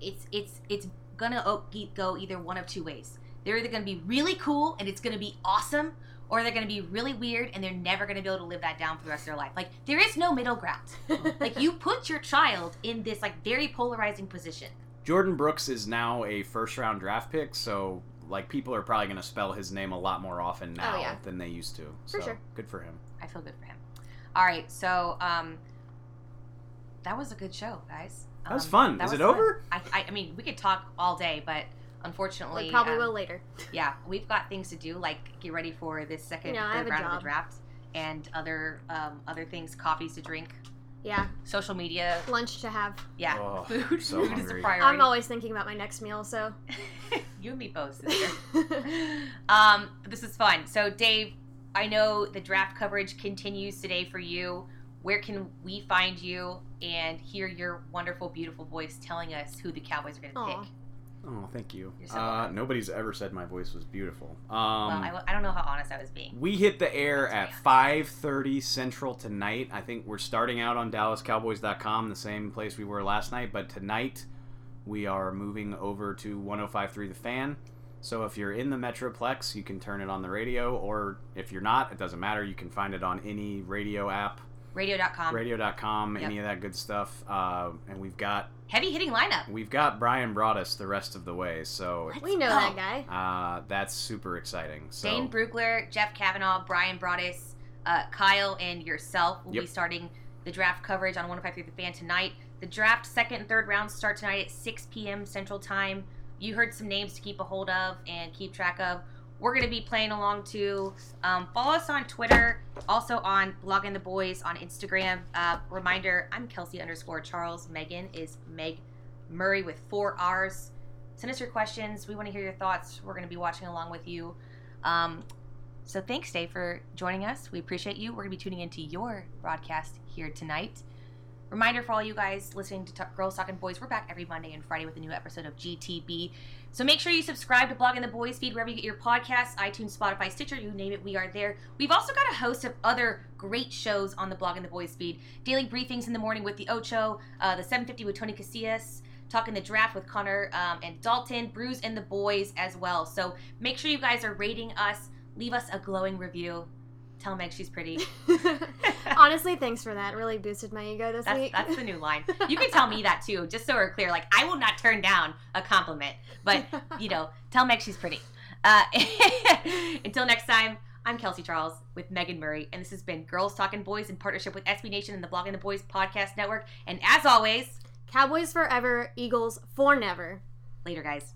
it's 0.00 0.26
it's 0.32 0.60
it's 0.68 0.86
gonna 1.20 1.42
o- 1.46 1.62
go 1.94 2.16
either 2.16 2.38
one 2.38 2.56
of 2.56 2.66
two 2.66 2.82
ways. 2.82 3.18
They're 3.44 3.58
either 3.58 3.68
gonna 3.68 3.84
be 3.84 4.02
really 4.06 4.34
cool 4.34 4.76
and 4.80 4.88
it's 4.88 5.00
gonna 5.00 5.18
be 5.18 5.36
awesome, 5.44 5.92
or 6.28 6.42
they're 6.42 6.52
gonna 6.52 6.66
be 6.66 6.80
really 6.80 7.14
weird 7.14 7.50
and 7.54 7.62
they're 7.62 7.72
never 7.72 8.06
gonna 8.06 8.22
be 8.22 8.28
able 8.28 8.38
to 8.38 8.44
live 8.44 8.62
that 8.62 8.78
down 8.78 8.98
for 8.98 9.04
the 9.04 9.10
rest 9.10 9.22
of 9.22 9.26
their 9.26 9.36
life. 9.36 9.52
Like 9.54 9.68
there 9.86 9.98
is 9.98 10.16
no 10.16 10.32
middle 10.32 10.56
ground. 10.56 10.82
like 11.40 11.60
you 11.60 11.72
put 11.72 12.08
your 12.08 12.18
child 12.18 12.76
in 12.82 13.02
this 13.02 13.22
like 13.22 13.44
very 13.44 13.68
polarizing 13.68 14.26
position. 14.26 14.68
Jordyn 15.04 15.36
Brooks 15.36 15.68
is 15.68 15.86
now 15.86 16.24
a 16.24 16.42
first 16.42 16.76
round 16.78 17.00
draft 17.00 17.30
pick, 17.30 17.54
so 17.54 18.02
like 18.28 18.48
people 18.48 18.74
are 18.74 18.82
probably 18.82 19.06
going 19.06 19.16
to 19.16 19.22
spell 19.22 19.52
his 19.52 19.72
name 19.72 19.92
a 19.92 19.98
lot 19.98 20.20
more 20.20 20.40
often 20.40 20.74
now 20.74 20.98
yeah. 20.98 21.16
than 21.24 21.36
they 21.36 21.48
used 21.48 21.76
to. 21.76 21.82
For 22.06 22.20
so 22.20 22.20
sure. 22.20 22.38
good 22.54 22.68
for 22.68 22.80
him. 22.80 22.94
I 23.20 23.26
feel 23.26 23.42
good 23.42 23.54
for 23.58 23.66
him. 23.66 23.76
All 24.36 24.44
right, 24.44 24.70
so 24.70 25.16
um, 25.20 25.58
that 27.02 27.16
was 27.16 27.32
a 27.32 27.34
good 27.34 27.54
show, 27.54 27.80
guys. 27.88 28.26
That 28.44 28.54
was 28.54 28.64
Um, 28.64 28.70
fun. 28.70 28.98
that 28.98 29.04
Is 29.04 29.10
was 29.12 29.20
it 29.20 29.22
fun. 29.22 29.34
over? 29.34 29.62
I, 29.72 29.80
I, 29.92 30.04
I 30.08 30.10
mean, 30.10 30.34
we 30.36 30.42
could 30.42 30.56
talk 30.56 30.86
all 30.98 31.16
day, 31.16 31.42
but 31.44 31.64
unfortunately, 32.04 32.64
We 32.66 32.70
probably 32.70 32.94
um, 32.94 32.98
will 33.00 33.12
later. 33.12 33.40
Yeah, 33.72 33.94
we've 34.06 34.26
got 34.28 34.48
things 34.48 34.68
to 34.70 34.76
do, 34.76 34.96
like 34.98 35.38
get 35.40 35.52
ready 35.52 35.72
for 35.72 36.04
this 36.04 36.22
second 36.22 36.54
You 36.54 36.60
know, 36.60 36.70
third 36.72 36.88
round 36.88 37.04
of 37.04 37.10
job. 37.12 37.20
the 37.20 37.22
draft, 37.22 37.54
and 37.94 38.28
other 38.34 38.80
um, 38.88 39.20
other 39.26 39.44
things, 39.44 39.74
coffees 39.74 40.14
to 40.14 40.22
drink, 40.22 40.54
Yeah, 41.02 41.26
social 41.44 41.74
media. 41.74 42.20
lunch 42.28 42.60
to 42.62 42.70
have. 42.70 42.94
Yeah, 43.18 43.36
Oh, 43.38 43.64
food. 43.68 44.02
so 44.02 44.26
food 44.26 44.38
is 44.38 44.50
a 44.50 44.54
priority. 44.54 44.84
I'm 44.84 45.00
always 45.00 45.26
thinking 45.26 45.50
about 45.52 45.66
my 45.66 45.74
next 45.74 46.00
meal, 46.02 46.22
so. 46.24 46.52
you 47.42 47.50
and 47.50 47.58
me 47.58 47.68
both, 47.68 47.94
sister. 48.00 48.30
um, 49.48 49.88
this 50.08 50.22
is 50.22 50.36
fun. 50.36 50.66
So, 50.66 50.90
Dave, 50.90 51.32
I 51.74 51.86
know 51.86 52.26
the 52.26 52.40
draft 52.40 52.76
coverage 52.76 53.18
continues 53.18 53.80
today 53.80 54.04
for 54.04 54.18
you. 54.18 54.66
Where 55.02 55.20
can 55.20 55.48
we 55.64 55.80
find 55.88 56.20
you 56.20 56.58
and 56.82 57.20
hear 57.20 57.46
your 57.46 57.82
wonderful, 57.92 58.28
beautiful 58.28 58.64
voice 58.64 58.98
telling 59.02 59.34
us 59.34 59.58
who 59.58 59.70
the 59.72 59.80
Cowboys 59.80 60.18
are 60.18 60.22
going 60.22 60.34
to 60.34 60.40
Aw. 60.40 60.60
pick? 60.62 60.70
Oh, 61.26 61.46
thank 61.52 61.74
you. 61.74 61.92
So 62.06 62.16
Uh, 62.18 62.48
nobody's 62.50 62.88
ever 62.88 63.12
said 63.12 63.34
my 63.34 63.44
voice 63.44 63.74
was 63.74 63.84
beautiful. 63.84 64.28
Um, 64.48 64.56
well, 65.02 65.02
I, 65.02 65.22
I 65.28 65.32
don't 65.34 65.42
know 65.42 65.52
how 65.52 65.62
honest 65.70 65.92
I 65.92 66.00
was 66.00 66.08
being. 66.08 66.34
we 66.40 66.56
hit 66.56 66.78
the 66.78 66.92
air 66.94 67.28
at 67.28 67.50
5:30 67.52 68.62
Central 68.62 69.14
tonight. 69.14 69.68
I 69.70 69.82
think 69.82 70.06
we're 70.06 70.16
starting 70.16 70.60
out 70.60 70.78
on 70.78 70.90
DallasCowboys.com, 70.90 72.08
the 72.08 72.16
same 72.16 72.50
place 72.50 72.78
we 72.78 72.84
were 72.84 73.02
last 73.04 73.32
night. 73.32 73.52
But 73.52 73.68
tonight 73.68 74.24
we 74.86 75.04
are 75.06 75.30
moving 75.30 75.74
over 75.74 76.14
to 76.14 76.38
105.3 76.40 77.08
The 77.08 77.14
Fan. 77.14 77.56
So 78.00 78.24
if 78.24 78.38
you're 78.38 78.52
in 78.52 78.70
the 78.70 78.78
Metroplex, 78.78 79.54
you 79.54 79.62
can 79.62 79.78
turn 79.78 80.00
it 80.00 80.08
on 80.08 80.22
the 80.22 80.30
radio, 80.30 80.74
or 80.74 81.18
if 81.34 81.52
you're 81.52 81.60
not, 81.60 81.92
it 81.92 81.98
doesn't 81.98 82.18
matter. 82.18 82.42
You 82.42 82.54
can 82.54 82.70
find 82.70 82.94
it 82.94 83.02
on 83.02 83.20
any 83.26 83.60
radio 83.60 84.08
app, 84.08 84.40
Radio.com. 84.74 85.34
radio.com, 85.34 86.14
Yep. 86.16 86.24
any 86.24 86.38
of 86.38 86.44
that 86.44 86.60
good 86.60 86.74
stuff. 86.76 87.24
Uh, 87.28 87.70
and 87.88 88.00
we've 88.00 88.16
got 88.16 88.50
Heavy 88.68 88.90
hitting 88.92 89.10
lineup. 89.10 89.48
we've 89.48 89.70
got 89.70 89.98
Brian 89.98 90.32
brought 90.32 90.56
us 90.56 90.74
the 90.76 90.86
rest 90.86 91.16
of 91.16 91.24
the 91.24 91.34
way, 91.34 91.64
so 91.64 92.12
we 92.22 92.36
know 92.36 92.48
go. 92.48 92.54
that 92.54 92.76
guy. 92.76 93.04
uh, 93.08 93.62
that's 93.68 93.94
super 93.94 94.36
exciting. 94.36 94.86
So 94.90 95.08
Dane 95.10 95.28
Brugler, 95.28 95.90
Jeff 95.90 96.14
Kavanaugh, 96.14 96.64
Brian 96.66 96.98
Broaddus, 96.98 97.54
uh, 97.86 98.04
Kyle, 98.12 98.56
and 98.60 98.82
yourself 98.84 99.44
will 99.44 99.54
Yep. 99.54 99.62
be 99.62 99.66
starting 99.66 100.10
the 100.44 100.52
draft 100.52 100.82
coverage 100.84 101.16
on 101.16 101.28
105.3 101.28 101.62
The 101.66 101.72
Fan 101.72 101.92
tonight. 101.92 102.32
The 102.60 102.66
draft 102.66 103.06
second 103.06 103.40
and 103.40 103.48
third 103.48 103.66
rounds 103.68 103.94
start 103.94 104.18
tonight 104.18 104.44
at 104.46 104.50
6 104.50 104.86
p.m. 104.92 105.26
Central 105.26 105.58
Time. 105.58 106.04
You 106.38 106.54
heard 106.54 106.72
some 106.72 106.88
names 106.88 107.14
to 107.14 107.20
keep 107.20 107.40
a 107.40 107.44
hold 107.44 107.68
of 107.70 107.96
and 108.06 108.32
keep 108.32 108.52
track 108.52 108.78
of. 108.80 109.00
We're 109.40 109.54
going 109.54 109.64
to 109.64 109.70
be 109.70 109.80
playing 109.80 110.10
along 110.10 110.44
too. 110.44 110.92
Um, 111.24 111.48
follow 111.54 111.72
us 111.72 111.88
on 111.88 112.04
Twitter, 112.04 112.60
also 112.88 113.18
on 113.18 113.56
Blogging 113.64 113.94
the 113.94 113.98
Boys 113.98 114.42
on 114.42 114.56
Instagram. 114.58 115.20
Uh, 115.34 115.56
reminder, 115.70 116.28
I'm 116.30 116.46
Kelsey 116.46 116.80
underscore 116.80 117.20
Charles. 117.20 117.68
Megan 117.70 118.10
is 118.12 118.36
Meg 118.54 118.76
Murray 119.30 119.62
with 119.62 119.80
four 119.88 120.14
R's. 120.18 120.72
Send 121.16 121.30
us 121.30 121.40
your 121.40 121.48
questions. 121.48 122.06
We 122.06 122.14
want 122.14 122.26
to 122.26 122.32
hear 122.32 122.42
your 122.42 122.52
thoughts. 122.52 123.00
We're 123.02 123.14
going 123.14 123.24
to 123.24 123.30
be 123.30 123.38
watching 123.38 123.66
along 123.66 123.90
with 123.90 124.06
you. 124.06 124.34
Um, 124.84 125.22
so 125.84 126.02
thanks, 126.02 126.30
Dave, 126.30 126.50
for 126.50 126.80
joining 126.94 127.24
us. 127.24 127.50
We 127.50 127.60
appreciate 127.60 127.96
you. 127.96 128.10
We're 128.12 128.24
going 128.24 128.30
to 128.30 128.36
be 128.36 128.42
tuning 128.42 128.60
into 128.60 128.82
your 128.82 129.24
broadcast 129.40 129.96
here 130.04 130.28
tonight. 130.28 130.82
Reminder 131.50 131.82
for 131.82 131.90
all 131.90 132.02
you 132.02 132.14
guys 132.14 132.54
listening 132.54 132.84
to 132.84 132.94
Talk, 132.94 133.16
Girls 133.16 133.34
Talking 133.34 133.56
Boys, 133.56 133.80
we're 133.80 133.88
back 133.88 134.06
every 134.08 134.24
Monday 134.24 134.52
and 134.52 134.64
Friday 134.64 134.86
with 134.86 134.96
a 134.96 135.00
new 135.00 135.10
episode 135.10 135.46
of 135.46 135.56
GTB. 135.56 136.30
So 136.70 136.84
make 136.84 137.00
sure 137.00 137.10
you 137.10 137.22
subscribe 137.22 137.68
to 137.70 137.74
Blog 137.74 137.96
Blogging 137.96 138.02
the 138.02 138.08
Boys 138.08 138.38
feed 138.38 138.54
wherever 138.54 138.70
you 138.70 138.76
get 138.76 138.84
your 138.84 138.94
podcasts, 138.94 139.56
iTunes, 139.56 139.98
Spotify, 139.98 140.30
Stitcher, 140.30 140.54
you 140.54 140.70
name 140.70 140.92
it, 140.92 141.02
we 141.02 141.16
are 141.16 141.28
there. 141.34 141.56
We've 141.76 141.90
also 141.90 142.14
got 142.14 142.30
a 142.30 142.36
host 142.36 142.64
of 142.64 142.74
other 142.84 143.26
great 143.36 143.72
shows 143.72 144.14
on 144.14 144.30
the 144.30 144.36
Blog 144.36 144.54
Blogging 144.54 144.62
the 144.62 144.68
Boys 144.68 144.94
feed. 144.94 145.18
Daily 145.42 145.66
briefings 145.66 146.06
in 146.06 146.12
the 146.12 146.20
morning 146.20 146.44
with 146.44 146.56
the 146.56 146.68
Ocho, 146.68 147.18
uh, 147.40 147.56
the 147.56 147.64
750 147.64 148.04
with 148.04 148.14
Tony 148.14 148.32
Casillas, 148.32 149.00
talking 149.28 149.52
the 149.52 149.60
draft 149.60 149.96
with 149.96 150.06
Connor 150.06 150.50
um, 150.52 150.78
and 150.84 151.00
Dalton, 151.00 151.48
Bruise 151.48 151.80
and 151.80 151.96
the 151.96 152.02
Boys 152.02 152.52
as 152.56 152.76
well. 152.76 153.04
So 153.04 153.34
make 153.58 153.76
sure 153.76 153.90
you 153.90 153.98
guys 153.98 154.22
are 154.22 154.34
rating 154.34 154.70
us. 154.74 155.08
Leave 155.36 155.52
us 155.52 155.66
a 155.72 155.80
glowing 155.80 156.16
review. 156.16 156.66
Tell 157.20 157.36
Meg 157.36 157.52
she's 157.52 157.68
pretty. 157.68 157.98
Honestly, 159.16 159.54
thanks 159.56 159.82
for 159.82 159.94
that. 159.94 160.16
Really 160.16 160.38
boosted 160.38 160.72
my 160.72 160.84
ego 160.86 161.12
this 161.12 161.26
That's, 161.26 161.38
week. 161.38 161.52
that's 161.52 161.76
the 161.76 161.84
new 161.84 161.98
line. 161.98 162.24
You 162.48 162.56
can 162.56 162.70
tell 162.70 162.86
me 162.86 163.02
that 163.04 163.22
too, 163.26 163.46
just 163.46 163.66
so 163.66 163.74
we're 163.74 163.90
clear. 163.92 164.08
Like, 164.10 164.24
I 164.36 164.44
will 164.46 164.56
not 164.56 164.78
turn 164.78 165.00
down 165.00 165.34
a 165.54 165.60
compliment, 165.62 166.16
but, 166.44 166.64
you 166.98 167.08
know, 167.08 167.28
tell 167.50 167.64
Meg 167.66 167.82
she's 167.82 167.96
pretty. 167.96 168.20
Uh, 168.64 168.82
until 170.04 170.24
next 170.26 170.46
time, 170.46 170.78
I'm 171.04 171.18
Kelsey 171.18 171.42
Charles 171.42 171.74
with 171.94 172.10
Megan 172.10 172.38
Murray, 172.40 172.68
and 172.72 172.80
this 172.80 172.90
has 172.90 173.02
been 173.02 173.24
Girls 173.24 173.54
Talking 173.54 173.82
Boys 173.82 174.10
in 174.10 174.16
partnership 174.16 174.54
with 174.54 174.64
SB 174.64 174.90
Nation 174.90 175.14
and 175.14 175.22
the 175.22 175.28
Blogging 175.28 175.52
the 175.52 175.58
Boys 175.58 175.82
podcast 175.82 176.36
network. 176.36 176.66
And 176.86 177.00
as 177.06 177.24
always, 177.26 177.66
Cowboys 178.06 178.52
forever, 178.52 179.12
Eagles 179.16 179.60
for 179.74 179.96
never. 179.96 180.40
later, 180.84 181.02
guys. 181.02 181.34